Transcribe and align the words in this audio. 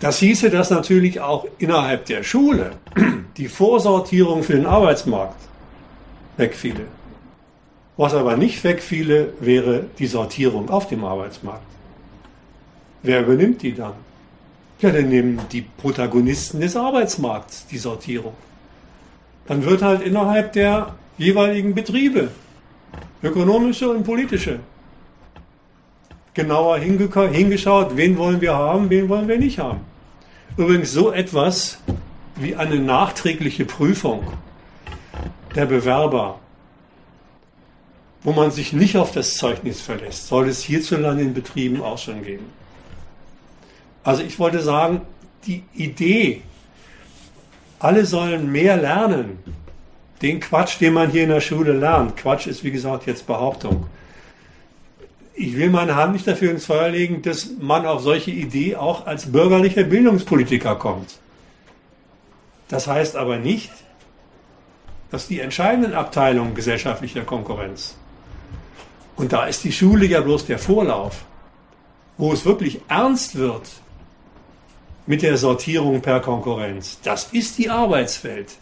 Das 0.00 0.18
hieße, 0.18 0.50
dass 0.50 0.70
natürlich 0.70 1.20
auch 1.20 1.46
innerhalb 1.58 2.06
der 2.06 2.22
Schule 2.22 2.72
die 3.36 3.48
Vorsortierung 3.48 4.42
für 4.42 4.54
den 4.54 4.66
Arbeitsmarkt 4.66 5.40
wegfiele. 6.36 6.86
Was 7.96 8.12
aber 8.12 8.36
nicht 8.36 8.62
wegfiele, 8.62 9.32
wäre 9.40 9.86
die 9.98 10.06
Sortierung 10.06 10.68
auf 10.68 10.88
dem 10.88 11.04
Arbeitsmarkt. 11.04 11.64
Wer 13.02 13.22
übernimmt 13.22 13.62
die 13.62 13.74
dann? 13.74 13.94
Ja, 14.80 14.90
dann 14.90 15.08
nehmen 15.08 15.40
die 15.50 15.62
Protagonisten 15.62 16.60
des 16.60 16.76
Arbeitsmarkts 16.76 17.66
die 17.66 17.78
Sortierung. 17.78 18.34
Dann 19.46 19.64
wird 19.64 19.80
halt 19.80 20.02
innerhalb 20.02 20.52
der 20.52 20.94
jeweiligen 21.16 21.74
Betriebe, 21.74 22.28
ökonomische 23.22 23.88
und 23.88 24.04
politische, 24.04 24.60
genauer 26.36 26.78
hingeschaut, 26.78 27.96
wen 27.96 28.18
wollen 28.18 28.40
wir 28.42 28.54
haben, 28.54 28.90
wen 28.90 29.08
wollen 29.08 29.26
wir 29.26 29.38
nicht 29.38 29.58
haben. 29.58 29.80
Übrigens 30.56 30.92
so 30.92 31.10
etwas 31.10 31.78
wie 32.36 32.54
eine 32.54 32.78
nachträgliche 32.78 33.64
Prüfung 33.64 34.22
der 35.54 35.64
Bewerber, 35.64 36.38
wo 38.22 38.32
man 38.32 38.50
sich 38.50 38.74
nicht 38.74 38.98
auf 38.98 39.12
das 39.12 39.36
Zeugnis 39.36 39.80
verlässt, 39.80 40.28
soll 40.28 40.48
es 40.48 40.62
hierzulande 40.62 41.22
in 41.22 41.32
Betrieben 41.32 41.80
auch 41.80 41.98
schon 41.98 42.22
geben. 42.22 42.44
Also 44.04 44.22
ich 44.22 44.38
wollte 44.38 44.60
sagen, 44.60 45.00
die 45.46 45.64
Idee, 45.74 46.42
alle 47.78 48.04
sollen 48.04 48.52
mehr 48.52 48.76
lernen, 48.76 49.38
den 50.20 50.40
Quatsch, 50.40 50.80
den 50.80 50.92
man 50.92 51.10
hier 51.10 51.22
in 51.22 51.30
der 51.30 51.40
Schule 51.40 51.72
lernt, 51.72 52.16
Quatsch 52.18 52.46
ist 52.46 52.62
wie 52.62 52.70
gesagt 52.70 53.06
jetzt 53.06 53.26
Behauptung, 53.26 53.86
ich 55.36 55.56
will 55.56 55.70
meine 55.70 55.96
Hand 55.96 56.14
nicht 56.14 56.26
dafür 56.26 56.50
ins 56.50 56.64
Feuer 56.64 56.88
legen, 56.88 57.20
dass 57.22 57.50
man 57.60 57.84
auf 57.86 58.00
solche 58.00 58.30
Idee 58.30 58.76
auch 58.76 59.06
als 59.06 59.30
bürgerlicher 59.30 59.84
Bildungspolitiker 59.84 60.76
kommt. 60.76 61.18
Das 62.68 62.86
heißt 62.86 63.16
aber 63.16 63.36
nicht, 63.36 63.70
dass 65.10 65.28
die 65.28 65.40
entscheidenden 65.40 65.92
Abteilungen 65.92 66.54
gesellschaftlicher 66.54 67.22
Konkurrenz, 67.22 67.96
und 69.16 69.32
da 69.32 69.46
ist 69.46 69.64
die 69.64 69.72
Schule 69.72 70.06
ja 70.06 70.20
bloß 70.20 70.46
der 70.46 70.58
Vorlauf, 70.58 71.24
wo 72.18 72.32
es 72.32 72.44
wirklich 72.44 72.80
ernst 72.88 73.36
wird 73.36 73.68
mit 75.06 75.22
der 75.22 75.36
Sortierung 75.36 76.00
per 76.00 76.20
Konkurrenz, 76.20 76.98
das 77.02 77.32
ist 77.32 77.58
die 77.58 77.70
Arbeitswelt. 77.70 78.56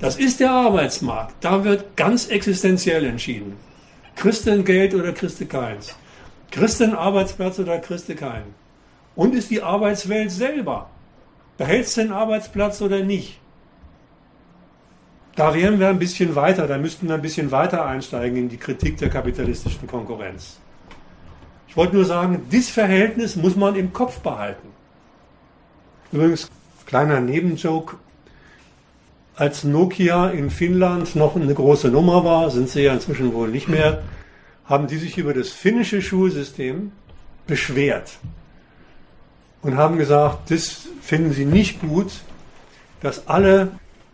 Das 0.00 0.16
ist 0.16 0.38
der 0.38 0.50
Arbeitsmarkt. 0.50 1.34
Da 1.40 1.64
wird 1.64 1.96
ganz 1.96 2.28
existenziell 2.28 3.04
entschieden. 3.04 3.56
Kriegst 4.14 4.46
du 4.46 4.52
ein 4.52 4.64
Geld 4.64 4.94
oder 4.94 5.12
du 5.12 5.46
keins? 5.46 5.96
Einen 6.56 6.94
Arbeitsplatz 6.94 7.58
oder 7.58 7.78
du 8.08 8.14
keinen? 8.14 8.54
Und 9.14 9.34
ist 9.34 9.50
die 9.50 9.62
Arbeitswelt 9.62 10.30
selber? 10.30 10.88
Behältst 11.56 11.96
du 11.96 12.02
den 12.02 12.12
Arbeitsplatz 12.12 12.80
oder 12.80 13.02
nicht? 13.02 13.38
Da 15.34 15.54
wären 15.54 15.78
wir 15.78 15.88
ein 15.88 15.98
bisschen 15.98 16.34
weiter, 16.34 16.66
da 16.66 16.78
müssten 16.78 17.06
wir 17.06 17.14
ein 17.14 17.22
bisschen 17.22 17.50
weiter 17.52 17.84
einsteigen 17.84 18.36
in 18.36 18.48
die 18.48 18.56
Kritik 18.56 18.96
der 18.98 19.08
kapitalistischen 19.08 19.86
Konkurrenz. 19.86 20.58
Ich 21.68 21.76
wollte 21.76 21.94
nur 21.94 22.04
sagen, 22.04 22.46
dieses 22.50 22.70
Verhältnis 22.70 23.36
muss 23.36 23.54
man 23.54 23.76
im 23.76 23.92
Kopf 23.92 24.18
behalten. 24.20 24.68
Übrigens, 26.10 26.50
kleiner 26.86 27.20
Nebenjoke, 27.20 27.96
als 29.36 29.62
Nokia 29.62 30.30
in 30.30 30.50
Finnland 30.50 31.14
noch 31.14 31.36
eine 31.36 31.54
große 31.54 31.88
Nummer 31.88 32.24
war, 32.24 32.50
sind 32.50 32.68
sie 32.68 32.82
ja 32.82 32.94
inzwischen 32.94 33.32
wohl 33.32 33.48
nicht 33.48 33.68
mehr, 33.68 34.02
haben 34.68 34.86
die 34.86 34.98
sich 34.98 35.16
über 35.18 35.34
das 35.34 35.48
finnische 35.48 36.02
Schulsystem 36.02 36.92
beschwert 37.46 38.18
und 39.62 39.76
haben 39.76 39.96
gesagt, 39.96 40.50
das 40.50 40.88
finden 41.00 41.32
sie 41.32 41.46
nicht 41.46 41.80
gut, 41.80 42.12
dass 43.00 43.26
alle 43.28 43.72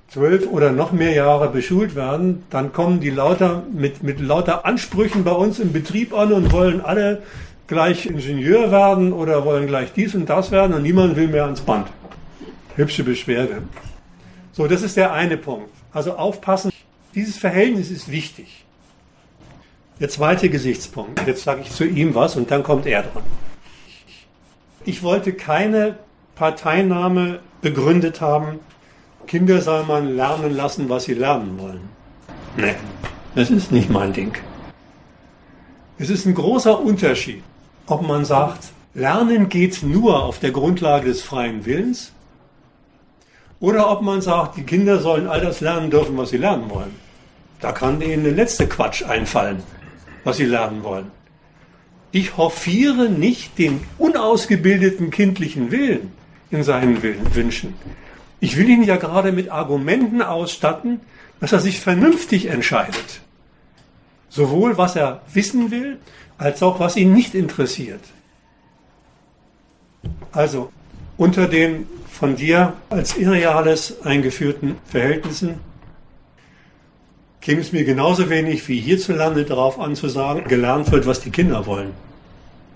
zwölf 0.08 0.47
oder 0.47 0.70
noch 0.70 0.92
mehr 0.92 1.12
Jahre 1.12 1.48
beschult 1.50 1.97
werden, 1.97 2.44
dann 2.50 2.72
kommen 2.72 3.00
die 3.00 3.10
lauter 3.10 3.64
mit, 3.72 4.03
mit 4.04 4.20
lauter 4.20 4.64
Ansprüchen 4.64 5.25
bei 5.25 5.32
uns 5.32 5.59
im 5.59 5.72
Betrieb 5.72 6.14
an 6.14 6.32
und 6.32 6.53
wollen 6.53 6.81
alle 6.81 7.22
gleich 7.66 8.06
Ingenieur 8.06 8.70
werden 8.70 9.12
oder 9.12 9.44
wollen 9.44 9.66
gleich 9.66 9.93
dies 9.93 10.14
und 10.14 10.28
das 10.28 10.53
werden 10.53 10.75
und 10.75 10.82
niemand 10.82 11.16
will 11.16 11.28
mehr 11.28 11.44
ans 11.44 11.62
Band. 11.62 11.88
Hübsche 12.76 13.03
Beschwerde. 13.03 13.62
So, 14.53 14.69
das 14.69 14.82
ist 14.82 14.97
der 14.97 15.12
eine 15.12 15.37
Punkt. 15.37 15.70
Also 15.93 16.14
aufpassen, 16.14 16.70
dieses 17.14 17.37
Verhältnis 17.37 17.91
ist 17.91 18.10
wichtig. 18.10 18.64
Der 20.00 20.09
zweite 20.09 20.50
Gesichtspunkt. 20.50 21.25
Jetzt 21.27 21.44
sage 21.44 21.60
ich 21.62 21.71
zu 21.71 21.84
ihm 21.84 22.15
was 22.15 22.34
und 22.37 22.50
dann 22.50 22.62
kommt 22.65 22.87
er 22.87 23.03
dran. 23.03 23.22
Ich 24.84 25.03
wollte 25.03 25.32
keine 25.32 25.97
Parteinahme 26.34 27.38
begründet 27.62 28.21
haben, 28.21 28.59
Kinder 29.27 29.62
soll 29.62 29.84
man 29.84 30.16
lernen 30.16 30.55
lassen, 30.55 30.88
was 30.88 31.05
sie 31.05 31.15
lernen 31.15 31.59
wollen. 31.59 31.88
Nee, 32.56 32.75
das 33.34 33.50
ist 33.50 33.72
nicht 33.72 33.88
mein 33.88 34.12
Ding. 34.12 34.37
Es 35.97 36.11
ist 36.11 36.26
ein 36.26 36.34
großer 36.34 36.78
Unterschied, 36.78 37.43
ob 37.87 38.06
man 38.06 38.25
sagt, 38.25 38.72
Lernen 38.94 39.49
geht 39.49 39.82
nur 39.82 40.22
auf 40.22 40.38
der 40.38 40.50
Grundlage 40.50 41.09
des 41.09 41.22
freien 41.22 41.65
Willens 41.65 42.12
oder 43.59 43.91
ob 43.91 44.03
man 44.03 44.21
sagt, 44.21 44.56
die 44.56 44.62
Kinder 44.62 45.00
sollen 45.00 45.26
all 45.26 45.41
das 45.41 45.61
lernen 45.61 45.91
dürfen, 45.91 46.16
was 46.16 46.31
sie 46.31 46.37
lernen 46.37 46.69
wollen. 46.71 46.94
Da 47.61 47.72
kann 47.72 48.00
ihnen 48.00 48.25
der 48.25 48.34
letzte 48.34 48.69
Quatsch 48.69 49.03
einfallen 49.03 49.62
was 50.25 50.39
sie 50.39 50.45
lernen 50.45 50.83
wollen. 50.83 51.11
Ich 52.12 52.37
hoffiere 52.37 53.09
nicht 53.09 53.59
den 53.59 53.81
unausgebildeten 53.99 55.11
kindlichen 55.11 55.71
Willen 55.71 56.12
in 56.51 56.62
seinen 56.62 57.03
Wünschen. 57.03 57.75
Ich 58.41 58.57
will 58.57 58.69
ihn 58.69 58.85
ja 58.85 58.97
gerade 58.97 59.33
mit 59.33 59.51
Argumenten 59.51 60.23
ausstatten, 60.23 61.01
dass 61.41 61.53
er 61.53 61.61
sich 61.61 61.81
vernünftig 61.81 62.47
entscheidet. 62.47 63.21
Sowohl 64.29 64.79
was 64.79 64.97
er 64.97 65.23
wissen 65.33 65.71
will, 65.71 65.99
als 66.39 66.62
auch 66.62 66.81
was 66.81 66.97
ihn 66.97 67.12
nicht 67.12 67.35
interessiert. 67.35 68.01
Also 70.33 70.73
unter 71.17 71.49
den 71.49 71.87
von 72.11 72.37
dir 72.37 72.75
als 72.91 73.17
Irreales 73.17 74.03
eingeführten 74.03 74.77
Verhältnissen 74.87 75.61
käme 77.44 77.60
es 77.60 77.72
mir 77.72 77.84
genauso 77.84 78.31
wenig 78.31 78.66
wie 78.69 78.81
hierzulande 78.81 79.44
darauf 79.44 79.78
an 79.78 79.94
zu 79.94 80.09
sagen, 80.09 80.44
gelernt 80.49 80.91
wird, 80.91 81.06
was 81.06 81.21
die 81.21 81.31
Kinder 81.31 81.66
wollen. 81.66 81.91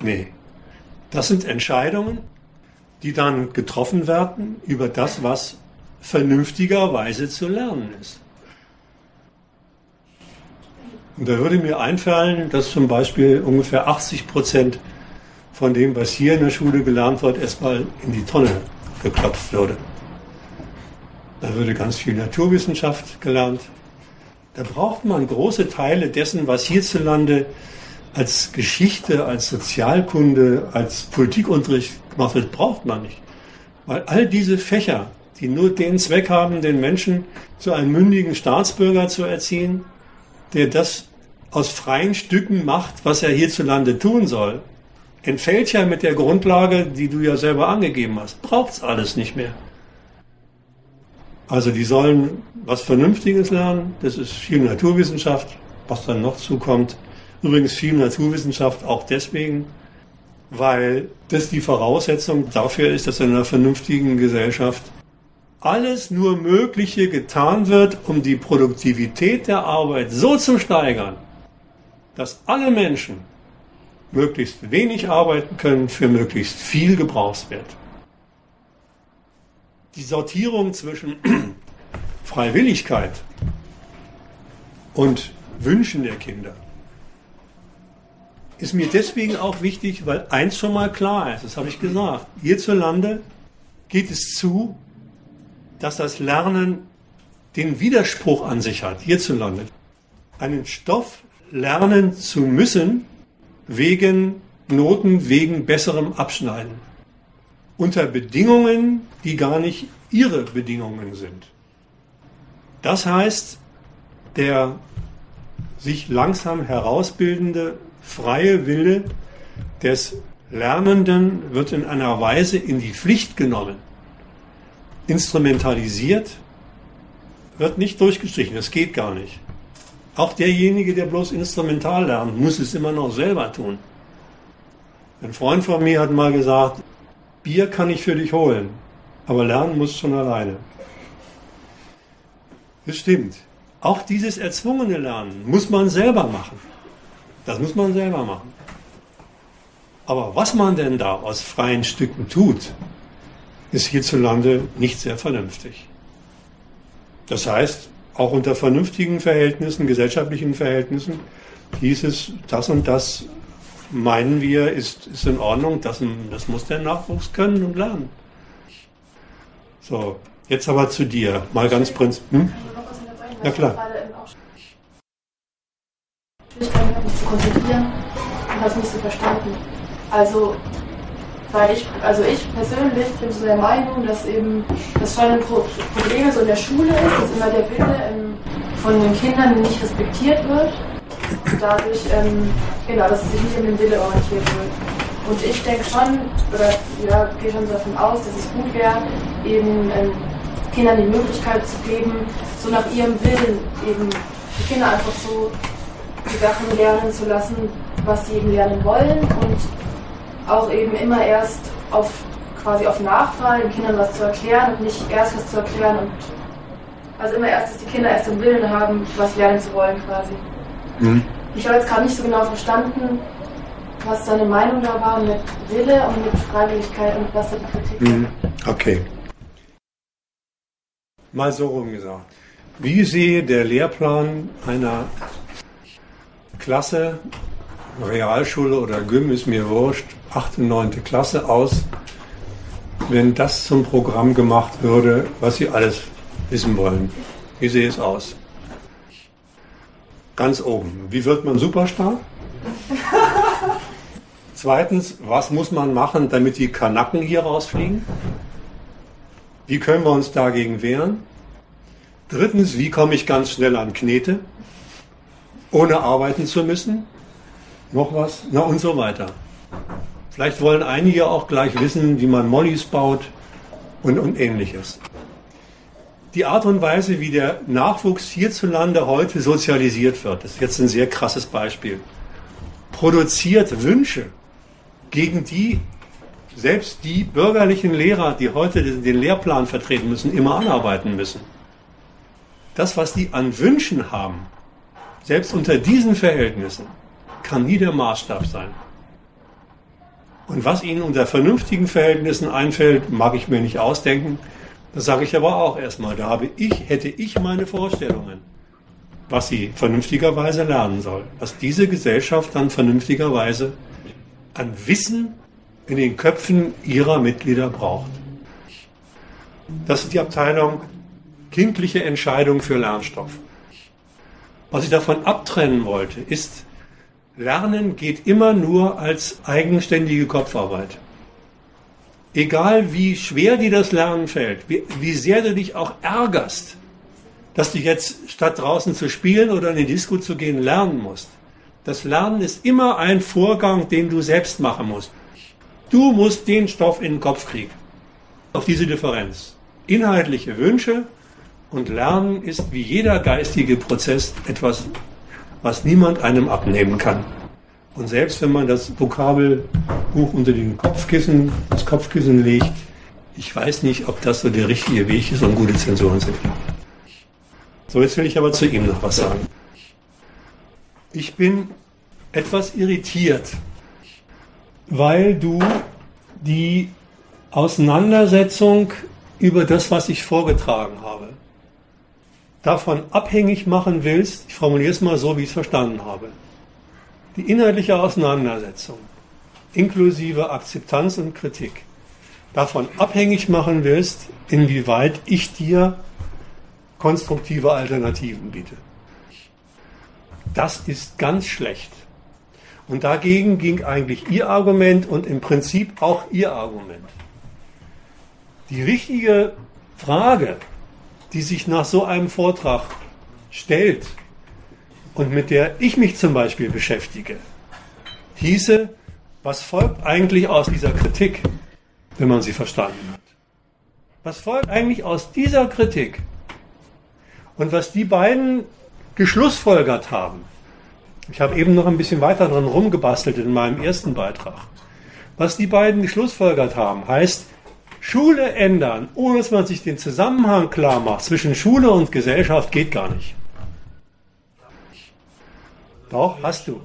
Nee. 0.03 0.27
Das 1.11 1.29
sind 1.29 1.47
Entscheidungen, 1.47 2.19
die 3.03 3.15
dann 3.15 3.55
getroffen 3.55 4.06
werden 4.06 4.56
über 4.67 4.89
das, 4.89 5.23
was 5.23 5.56
vernünftigerweise 6.03 7.31
zu 7.31 7.49
lernen 7.49 7.95
ist. 7.99 8.21
Und 11.17 11.29
da 11.29 11.39
würde 11.39 11.59
mir 11.59 11.81
einfallen, 11.81 12.50
dass 12.50 12.71
zum 12.71 12.89
Beispiel 12.89 13.41
ungefähr 13.41 13.89
80 13.89 14.27
Prozent 14.27 14.79
von 15.55 15.73
dem, 15.73 15.97
was 15.97 16.12
hier 16.12 16.35
in 16.35 16.41
der 16.41 16.50
Schule 16.50 16.85
gelernt 16.85 17.23
wird, 17.23 17.39
erstmal 17.39 17.87
in 18.05 18.12
die 18.12 18.25
Tonne 18.25 18.61
geklopft 19.03 19.50
würde. 19.50 19.79
Da 21.41 21.55
würde 21.55 21.73
ganz 21.73 21.97
viel 21.97 22.15
Naturwissenschaft 22.15 23.21
gelernt, 23.23 23.62
da 24.59 24.65
braucht 24.65 25.05
man 25.05 25.25
große 25.29 25.69
Teile 25.69 26.09
dessen, 26.09 26.49
was 26.49 26.65
hierzulande 26.65 27.47
als 28.13 28.51
Geschichte, 28.51 29.25
als 29.25 29.51
Sozialkunde, 29.51 30.71
als 30.73 31.03
Politikunterricht 31.03 31.93
gemacht 32.11 32.35
wird, 32.35 32.51
braucht 32.51 32.85
man 32.85 33.03
nicht. 33.03 33.19
Weil 33.87 34.03
all 34.07 34.27
diese 34.27 34.59
Fächer, 34.59 35.13
die 35.39 35.47
nur 35.47 35.73
den 35.73 35.97
Zweck 36.01 36.29
haben, 36.29 36.61
den 36.61 36.81
Menschen 36.81 37.25
zu 37.61 37.73
einem 37.73 37.93
mündigen 37.93 38.35
Staatsbürger 38.35 39.07
zu 39.07 39.23
erziehen, 39.23 39.85
der 40.55 40.67
das 40.67 41.05
aus 41.53 41.69
freien 41.69 42.17
Stücken 42.17 42.65
macht, 42.65 43.05
was 43.05 43.23
er 43.23 43.31
hierzulande 43.31 44.01
tun 44.01 44.27
soll, 44.27 44.61
entfällt 45.23 45.73
ja 45.73 45.87
mit 45.87 46.03
der 46.03 46.15
Grundlage, 46.15 46.85
die 46.85 47.07
du 47.07 47.21
ja 47.21 47.37
selber 47.37 47.69
angegeben 47.69 48.19
hast. 48.19 48.43
Braucht's 48.43 48.83
alles 48.83 49.17
nicht 49.17 49.37
mehr. 49.37 49.53
Also 51.49 51.71
die 51.71 51.85
sollen 51.85 52.43
was 52.65 52.83
Vernünftiges 52.83 53.50
lernen. 53.50 53.95
Das 54.03 54.19
ist 54.19 54.33
viel 54.33 54.61
Naturwissenschaft, 54.61 55.49
was 55.89 56.05
dann 56.05 56.21
noch 56.21 56.37
zukommt. 56.37 56.97
Übrigens 57.43 57.73
viel 57.73 57.95
Naturwissenschaft 57.95 58.85
auch 58.85 59.05
deswegen, 59.05 59.65
weil 60.50 61.09
das 61.29 61.49
die 61.49 61.61
Voraussetzung 61.61 62.50
dafür 62.50 62.91
ist, 62.91 63.06
dass 63.06 63.21
in 63.21 63.31
einer 63.31 63.47
vernünftigen 63.47 64.19
Gesellschaft 64.19 64.83
alles 65.61 66.11
nur 66.11 66.37
Mögliche 66.37 67.09
getan 67.09 67.69
wird, 67.69 67.97
um 68.06 68.23
die 68.23 68.37
Produktivität 68.37 69.49
der 69.49 69.65
Arbeit 69.65 70.12
so 70.12 70.37
zu 70.37 70.59
steigern, 70.59 71.17
dass 72.15 72.41
alle 72.47 72.71
Menschen 72.71 73.17
möglichst 74.12 74.71
wenig 74.71 75.09
arbeiten 75.09 75.56
können 75.56 75.89
für 75.89 76.09
möglichst 76.09 76.56
viel 76.59 76.97
Gebrauchswert 76.97 77.67
die 79.99 80.05
Sortierung 80.05 80.73
zwischen 80.75 81.17
Freiwilligkeit 82.25 83.21
und 84.95 85.33
Wünschen 85.59 86.05
der 86.05 86.15
Kinder 86.15 86.55
ist 88.59 88.75
mir 88.75 88.89
deswegen 88.93 89.37
auch 89.37 89.61
wichtig, 89.61 90.06
weil 90.06 90.27
eins 90.31 90.56
schon 90.56 90.73
mal 90.73 90.91
klar 90.91 91.35
ist, 91.35 91.45
das 91.45 91.56
habe 91.56 91.69
ich 91.69 91.81
gesagt, 91.81 92.27
hierzulande 92.43 93.21
geht 93.89 94.11
es 94.11 94.35
zu, 94.35 94.77
dass 95.79 95.97
das 95.97 96.19
Lernen 96.19 96.79
den 97.56 97.81
Widerspruch 97.81 98.47
an 98.47 98.61
sich 98.61 98.83
hat, 98.83 99.01
hierzulande. 99.01 99.67
Einen 100.39 100.67
Stoff 100.67 101.23
lernen 101.51 102.15
zu 102.15 102.41
müssen 102.41 103.05
wegen 103.67 104.41
Noten, 104.69 105.29
wegen 105.29 105.67
besserem 105.67 106.12
Abschneiden. 106.12 106.88
Unter 107.79 108.07
Bedingungen, 108.07 109.07
die 109.25 109.37
gar 109.37 109.59
nicht 109.59 109.87
ihre 110.11 110.43
Bedingungen 110.43 111.15
sind. 111.15 111.47
Das 112.83 113.07
heißt, 113.07 113.59
der 114.37 114.77
sich 115.79 116.09
langsam 116.09 116.65
herausbildende 116.65 117.79
freie 118.03 118.67
Wille 118.67 119.05
des 119.83 120.17
Lernenden 120.51 121.55
wird 121.55 121.73
in 121.73 121.85
einer 121.85 122.21
Weise 122.21 122.57
in 122.57 122.81
die 122.81 122.93
Pflicht 122.93 123.37
genommen, 123.37 123.77
instrumentalisiert, 125.07 126.31
wird 127.59 127.79
nicht 127.79 128.01
durchgestrichen, 128.01 128.55
das 128.55 128.71
geht 128.71 128.95
gar 128.95 129.15
nicht. 129.15 129.41
Auch 130.17 130.33
derjenige, 130.33 130.95
der 130.95 131.07
bloß 131.07 131.33
instrumental 131.33 132.07
lernt, 132.07 132.41
muss 132.41 132.59
es 132.59 132.75
immer 132.75 132.93
noch 132.93 133.13
selber 133.13 133.53
tun. 133.53 133.79
Ein 135.23 135.33
Freund 135.33 135.65
von 135.65 135.83
mir 135.83 136.01
hat 136.01 136.11
mal 136.11 136.33
gesagt, 136.33 136.83
Bier 137.49 137.71
kann 137.71 137.89
ich 137.89 138.03
für 138.03 138.15
dich 138.15 138.35
holen, 138.35 138.69
aber 139.27 139.43
lernen 139.43 139.79
musst 139.79 139.99
schon 139.99 140.12
alleine. 140.12 140.56
Das 142.85 142.99
stimmt. 142.99 143.37
Auch 143.81 144.03
dieses 144.03 144.37
erzwungene 144.37 144.99
Lernen 144.99 145.45
muss 145.47 145.71
man 145.71 145.89
selber 145.89 146.25
machen. 146.25 146.59
Das 147.47 147.59
muss 147.59 147.75
man 147.75 147.95
selber 147.95 148.23
machen. 148.23 148.53
Aber 150.05 150.37
was 150.37 150.53
man 150.53 150.77
denn 150.77 150.99
da 150.99 151.15
aus 151.15 151.41
freien 151.41 151.85
Stücken 151.85 152.29
tut, 152.29 152.73
ist 153.73 153.87
hierzulande 153.87 154.69
nicht 154.77 155.01
sehr 155.01 155.17
vernünftig. 155.17 155.87
Das 157.29 157.47
heißt, 157.47 157.89
auch 158.12 158.33
unter 158.33 158.56
vernünftigen 158.56 159.21
Verhältnissen, 159.21 159.87
gesellschaftlichen 159.87 160.53
Verhältnissen, 160.53 161.19
hieß 161.81 162.05
es, 162.05 162.33
das 162.47 162.69
und 162.69 162.87
das 162.87 163.25
meinen 163.90 164.40
wir, 164.40 164.73
ist, 164.73 165.06
ist 165.06 165.26
in 165.26 165.38
Ordnung, 165.38 165.81
das, 165.81 166.02
das 166.31 166.49
muss 166.49 166.67
der 166.67 166.81
Nachwuchs 166.81 167.32
können 167.32 167.64
und 167.64 167.76
lernen. 167.76 168.08
So, 169.81 170.17
jetzt 170.49 170.69
aber 170.69 170.90
zu 170.90 171.05
dir, 171.05 171.43
mal 171.52 171.69
ganz 171.69 171.90
prinzip. 171.90 172.23
Hm? 172.31 172.52
Ja 173.43 173.50
klar. 173.50 173.75
Schwierigkeiten 176.58 177.05
mich 177.05 177.14
zu 177.14 177.25
konzentrieren 177.25 177.93
und 178.49 178.67
es 178.67 178.76
nicht 178.76 178.88
so 178.88 178.99
verstanden. 178.99 179.56
Also, 180.11 180.56
weil 181.52 181.75
ich, 181.75 181.87
also 182.02 182.23
ich 182.23 182.52
persönlich 182.55 183.06
bin 183.20 183.32
so 183.32 183.44
der 183.44 183.56
Meinung, 183.56 184.06
dass 184.06 184.26
eben 184.26 184.64
das 184.99 185.14
schon 185.14 185.25
ein 185.25 185.41
Problem 185.41 186.31
so 186.32 186.41
in 186.41 186.46
der 186.46 186.56
Schule 186.56 186.88
ist, 186.88 187.23
dass 187.23 187.31
immer 187.37 187.50
der 187.50 187.70
Wille 187.70 188.00
ähm, 188.11 188.34
von 188.76 189.00
den 189.00 189.14
Kindern 189.14 189.61
nicht 189.61 189.82
respektiert 189.82 190.46
wird. 190.49 190.73
Dadurch, 191.61 192.01
ähm, 192.13 192.51
genau, 192.87 193.09
dass 193.09 193.23
es 193.23 193.33
sich 193.33 193.43
nicht 193.43 193.59
in 193.59 193.67
den 193.67 193.79
Wille 193.79 194.01
orientiert 194.01 194.43
wird. 194.57 194.73
Und 195.29 195.45
ich 195.45 195.63
denke 195.63 195.85
schon, 195.85 196.21
oder 196.53 196.71
ja, 197.09 197.29
gehe 197.41 197.53
schon 197.53 197.69
davon 197.69 197.97
aus, 197.99 198.21
dass 198.21 198.45
es 198.45 198.53
gut 198.53 198.73
wäre, 198.73 199.03
eben 199.45 199.91
ähm, 199.91 200.13
Kindern 200.73 200.97
die 200.97 201.17
Möglichkeit 201.17 201.67
zu 201.67 201.77
geben, 201.89 202.27
so 202.63 202.71
nach 202.71 202.85
ihrem 202.95 203.13
Willen 203.23 203.59
eben 203.87 204.09
die 204.09 204.73
Kinder 204.73 204.91
einfach 204.91 205.13
so 205.13 205.51
die 206.31 206.37
Sachen 206.37 206.77
lernen 206.77 207.13
zu 207.13 207.27
lassen, 207.27 207.57
was 208.05 208.27
sie 208.27 208.35
eben 208.35 208.53
lernen 208.53 208.83
wollen 208.85 209.21
und 209.21 210.51
auch 210.51 210.71
eben 210.71 210.95
immer 210.95 211.25
erst 211.25 211.61
auf 211.91 212.11
quasi 212.63 212.87
auf 212.87 213.01
Nachfrage 213.01 213.63
den 213.63 213.73
Kindern 213.73 213.99
was 213.99 214.13
zu 214.15 214.25
erklären 214.25 214.75
und 214.75 214.83
nicht 214.83 215.11
erst 215.11 215.37
was 215.37 215.51
zu 215.51 215.59
erklären 215.59 215.99
und 215.99 216.11
also 217.19 217.37
immer 217.37 217.49
erst, 217.49 217.75
dass 217.75 217.85
die 217.85 217.91
Kinder 217.91 218.11
erst 218.11 218.29
den 218.29 218.41
Willen 218.41 218.69
haben, 218.69 219.07
was 219.17 219.37
lernen 219.37 219.61
zu 219.61 219.73
wollen 219.75 220.01
quasi. 220.07 220.33
Mhm. 221.00 221.23
Ich 221.55 221.67
habe 221.67 221.77
jetzt 221.77 221.89
gerade 221.89 222.03
nicht 222.03 222.17
so 222.17 222.23
genau 222.23 222.45
verstanden, 222.45 223.19
was 224.05 224.27
seine 224.27 224.45
Meinung 224.45 224.83
da 224.83 225.00
war 225.00 225.21
mit 225.21 225.41
Wille 225.69 226.06
und 226.09 226.25
mit 226.25 226.39
Freiwilligkeit 226.50 227.17
und 227.17 227.35
was 227.35 227.50
da 227.50 227.56
die 227.56 227.65
Kritik 227.67 228.00
mhm. 228.00 228.27
Okay. 228.67 229.00
Mal 231.33 231.53
so 231.53 231.67
rum 231.69 231.91
gesagt. 231.91 232.33
Wie 232.79 233.03
sehe 233.05 233.43
der 233.43 233.65
Lehrplan 233.65 234.49
einer 234.67 235.05
Klasse, 236.59 237.19
Realschule 238.03 238.79
oder 238.79 239.01
Gym 239.01 239.31
ist 239.33 239.47
mir 239.47 239.69
wurscht, 239.69 240.06
8. 240.31 240.59
und 240.59 240.69
9. 240.69 241.05
Klasse 241.05 241.49
aus, 241.49 241.85
wenn 243.09 243.35
das 243.35 243.65
zum 243.65 243.85
Programm 243.85 244.35
gemacht 244.35 244.83
würde, 244.83 245.27
was 245.41 245.56
Sie 245.56 245.69
alles 245.69 246.03
wissen 246.51 246.77
wollen? 246.77 247.11
Wie 247.61 247.69
sehe 247.69 247.89
es 247.89 247.99
aus? 247.99 248.37
Ganz 250.38 250.61
oben. 250.61 251.08
Wie 251.11 251.25
wird 251.25 251.44
man 251.44 251.58
Superstar? 251.58 252.20
Zweitens, 254.55 255.19
was 255.26 255.50
muss 255.50 255.73
man 255.73 255.93
machen, 255.93 256.29
damit 256.29 256.58
die 256.58 256.69
Kanacken 256.69 257.20
hier 257.20 257.40
rausfliegen? 257.40 258.05
Wie 259.67 259.81
können 259.81 260.05
wir 260.05 260.12
uns 260.12 260.31
dagegen 260.31 260.81
wehren? 260.81 261.25
Drittens, 262.29 262.79
wie 262.79 262.88
komme 262.88 263.17
ich 263.17 263.26
ganz 263.26 263.50
schnell 263.50 263.75
an 263.75 263.93
Knete, 263.93 264.38
ohne 265.73 265.99
arbeiten 265.99 266.46
zu 266.46 266.62
müssen? 266.62 267.02
Noch 267.91 268.14
was? 268.14 268.44
Na 268.52 268.61
und 268.61 268.79
so 268.79 268.96
weiter. 268.96 269.26
Vielleicht 270.31 270.61
wollen 270.61 270.84
einige 270.84 271.26
auch 271.26 271.49
gleich 271.49 271.81
wissen, 271.81 272.20
wie 272.20 272.29
man 272.29 272.46
Mollys 272.46 272.84
baut 272.84 273.23
und, 274.05 274.20
und 274.20 274.38
ähnliches. 274.38 275.00
Die 276.35 276.45
Art 276.45 276.67
und 276.67 276.83
Weise, 276.83 277.21
wie 277.21 277.31
der 277.31 277.61
Nachwuchs 277.67 278.29
hierzulande 278.31 279.07
heute 279.07 279.41
sozialisiert 279.41 280.23
wird, 280.25 280.45
das 280.45 280.53
ist 280.53 280.61
jetzt 280.61 280.79
ein 280.79 280.89
sehr 280.89 281.09
krasses 281.09 281.47
Beispiel, 281.47 282.01
produziert 282.93 283.83
Wünsche, 283.83 284.27
gegen 285.11 285.45
die 285.45 285.81
selbst 286.55 286.99
die 287.05 287.25
bürgerlichen 287.25 287.95
Lehrer, 287.95 288.35
die 288.35 288.51
heute 288.51 288.83
den 288.83 289.17
Lehrplan 289.17 289.67
vertreten 289.67 290.09
müssen, 290.09 290.37
immer 290.37 290.57
anarbeiten 290.57 291.17
müssen 291.17 291.41
das, 292.79 292.97
was 292.97 293.13
die 293.13 293.31
an 293.33 293.59
Wünschen 293.59 294.13
haben, 294.13 294.47
selbst 295.25 295.53
unter 295.53 295.79
diesen 295.79 296.15
Verhältnissen, 296.15 296.87
kann 297.43 297.65
nie 297.65 297.77
der 297.77 297.91
Maßstab 297.91 298.47
sein. 298.47 298.69
Und 300.47 300.65
was 300.65 300.85
ihnen 300.85 301.03
unter 301.03 301.27
vernünftigen 301.27 301.89
Verhältnissen 301.89 302.49
einfällt, 302.49 303.11
mag 303.11 303.35
ich 303.35 303.49
mir 303.49 303.61
nicht 303.61 303.81
ausdenken. 303.81 304.39
Das 304.94 305.05
sage 305.05 305.24
ich 305.24 305.36
aber 305.36 305.56
auch 305.56 305.79
erstmal. 305.79 306.17
Da 306.17 306.29
habe 306.29 306.51
ich, 306.56 306.89
hätte 306.89 307.08
ich 307.08 307.39
meine 307.39 307.67
Vorstellungen, 307.67 308.41
was 309.29 309.48
sie 309.48 309.72
vernünftigerweise 309.74 310.65
lernen 310.65 311.03
soll. 311.03 311.24
Was 311.39 311.58
diese 311.58 311.89
Gesellschaft 311.89 312.55
dann 312.55 312.70
vernünftigerweise 312.70 313.72
an 314.55 314.72
Wissen 314.86 315.34
in 315.86 315.96
den 315.96 316.17
Köpfen 316.17 316.74
ihrer 316.84 317.19
Mitglieder 317.19 317.70
braucht. 317.70 318.10
Das 319.86 320.05
ist 320.05 320.13
die 320.13 320.20
Abteilung 320.20 320.81
kindliche 321.51 322.05
Entscheidung 322.05 322.60
für 322.60 322.77
Lernstoff. 322.77 323.32
Was 324.70 324.84
ich 324.84 324.91
davon 324.91 325.24
abtrennen 325.24 325.84
wollte, 325.84 326.20
ist, 326.20 326.65
Lernen 327.36 327.96
geht 327.96 328.27
immer 328.27 328.53
nur 328.53 328.98
als 328.98 329.39
eigenständige 329.44 330.27
Kopfarbeit. 330.27 330.98
Egal 332.35 332.93
wie 332.93 333.17
schwer 333.17 333.56
dir 333.56 333.70
das 333.70 333.93
Lernen 333.93 334.29
fällt, 334.29 334.69
wie, 334.69 334.82
wie 335.01 335.13
sehr 335.13 335.43
du 335.43 335.55
dich 335.55 335.75
auch 335.75 335.94
ärgerst, 336.03 336.77
dass 337.55 337.73
du 337.73 337.79
jetzt 337.79 338.31
statt 338.31 338.58
draußen 338.58 338.94
zu 338.94 339.08
spielen 339.08 339.51
oder 339.51 339.70
in 339.70 339.77
die 339.77 339.87
Disco 339.87 340.19
zu 340.19 340.37
gehen 340.37 340.63
lernen 340.63 341.03
musst. 341.03 341.29
Das 341.85 342.05
Lernen 342.05 342.43
ist 342.43 342.65
immer 342.65 342.99
ein 342.99 343.20
Vorgang, 343.20 343.89
den 343.89 344.11
du 344.11 344.20
selbst 344.20 344.61
machen 344.61 344.87
musst. 344.89 345.11
Du 345.91 346.13
musst 346.13 346.47
den 346.47 346.69
Stoff 346.69 347.01
in 347.01 347.15
den 347.15 347.20
Kopf 347.20 347.51
kriegen. 347.51 347.70
Auf 348.53 348.67
diese 348.67 348.87
Differenz. 348.87 349.56
Inhaltliche 349.87 350.58
Wünsche 350.58 351.05
und 351.70 351.89
Lernen 351.89 352.43
ist 352.43 352.70
wie 352.73 352.82
jeder 352.82 353.19
geistige 353.20 353.77
Prozess 353.77 354.35
etwas, 354.47 354.85
was 355.63 355.85
niemand 355.85 356.23
einem 356.23 356.49
abnehmen 356.49 356.99
kann. 356.99 357.25
Und 357.94 358.08
selbst 358.08 358.41
wenn 358.43 358.53
man 358.53 358.69
das 358.69 358.93
Vokabelbuch 358.99 360.32
unter 360.32 360.53
den 360.53 360.77
Kopfkissen, 360.77 361.51
Kopfkissen 361.89 362.45
legt, 362.45 362.73
ich 363.37 363.55
weiß 363.55 363.83
nicht, 363.83 364.09
ob 364.09 364.21
das 364.21 364.43
so 364.43 364.51
der 364.51 364.69
richtige 364.69 365.09
Weg 365.09 365.33
ist, 365.33 365.43
um 365.43 365.55
gute 365.55 365.75
Zensuren 365.75 366.21
zu 366.21 366.33
kriegen. 366.33 366.53
So, 367.87 368.03
jetzt 368.03 368.17
will 368.19 368.27
ich 368.27 368.37
aber 368.37 368.53
zu 368.53 368.67
ihm 368.67 368.87
noch 368.87 369.03
was 369.03 369.17
sagen. 369.17 369.41
Ich 371.13 371.35
bin 371.35 371.69
etwas 372.33 372.75
irritiert, 372.75 373.53
weil 374.89 375.35
du 375.35 375.61
die 376.43 376.91
Auseinandersetzung 377.51 378.93
über 379.39 379.65
das, 379.65 379.91
was 379.91 380.11
ich 380.11 380.25
vorgetragen 380.25 381.01
habe, 381.03 381.31
davon 382.63 383.05
abhängig 383.13 383.67
machen 383.67 384.05
willst, 384.05 384.45
ich 384.49 384.55
formuliere 384.55 384.91
es 384.91 385.01
mal 385.01 385.17
so, 385.17 385.39
wie 385.39 385.45
ich 385.45 385.49
es 385.49 385.55
verstanden 385.55 386.05
habe. 386.05 386.29
Die 387.37 387.51
inhaltliche 387.51 387.99
Auseinandersetzung, 387.99 388.99
inklusive 389.75 390.51
Akzeptanz 390.51 391.19
und 391.19 391.34
Kritik, 391.34 391.84
davon 392.53 392.89
abhängig 392.98 393.48
machen 393.48 393.84
willst, 393.84 394.29
inwieweit 394.48 395.20
ich 395.27 395.53
dir 395.53 395.98
konstruktive 396.98 397.72
Alternativen 397.72 398.51
biete. 398.51 398.75
Das 400.55 400.82
ist 400.87 401.19
ganz 401.19 401.46
schlecht. 401.46 401.93
Und 402.89 403.05
dagegen 403.05 403.58
ging 403.58 403.84
eigentlich 403.84 404.31
Ihr 404.31 404.48
Argument 404.48 405.06
und 405.06 405.27
im 405.27 405.41
Prinzip 405.41 406.01
auch 406.01 406.31
Ihr 406.31 406.53
Argument. 406.53 407.05
Die 408.70 408.82
richtige 408.82 409.53
Frage, 409.96 410.56
die 411.32 411.43
sich 411.43 411.67
nach 411.67 411.84
so 411.84 412.05
einem 412.05 412.31
Vortrag 412.31 412.82
stellt 413.51 414.06
und 415.15 415.32
mit 415.32 415.51
der 415.51 415.77
ich 415.81 415.96
mich 415.96 416.17
zum 416.17 416.32
Beispiel 416.32 416.70
beschäftige, 416.70 417.37
hieße, 418.37 418.89
was 419.43 419.63
folgt 419.63 420.05
eigentlich 420.05 420.49
aus 420.49 420.67
dieser 420.67 420.91
Kritik, 420.91 421.43
wenn 422.19 422.29
man 422.29 422.43
sie 422.43 422.53
verstanden 422.53 423.13
hat? 423.13 423.21
Was 424.25 424.41
folgt 424.41 424.69
eigentlich 424.69 425.05
aus 425.05 425.33
dieser 425.33 425.67
Kritik? 425.67 426.21
Und 427.57 427.73
was 427.73 427.93
die 427.93 428.05
beiden 428.05 428.65
geschlussfolgert 429.15 430.11
haben, 430.11 430.45
ich 431.31 431.41
habe 431.41 431.57
eben 431.57 431.75
noch 431.75 431.87
ein 431.87 431.99
bisschen 431.99 432.21
weiter 432.21 432.49
dran 432.49 432.65
rumgebastelt 432.65 433.39
in 433.39 433.53
meinem 433.53 433.83
ersten 433.83 434.15
Beitrag. 434.15 434.67
Was 435.37 435.57
die 435.57 435.67
beiden 435.67 436.03
geschlussfolgert 436.03 436.75
haben, 436.75 437.07
heißt, 437.07 437.47
Schule 438.01 438.53
ändern, 438.53 439.09
ohne 439.15 439.39
dass 439.39 439.51
man 439.51 439.67
sich 439.67 439.83
den 439.83 439.99
Zusammenhang 439.99 440.71
klar 440.71 441.01
macht 441.01 441.25
zwischen 441.25 441.55
Schule 441.55 441.91
und 441.91 442.11
Gesellschaft, 442.11 442.73
geht 442.73 442.91
gar 442.91 443.11
nicht. 443.11 443.35
Doch, 446.11 446.39
hast 446.43 446.69
du. 446.69 446.81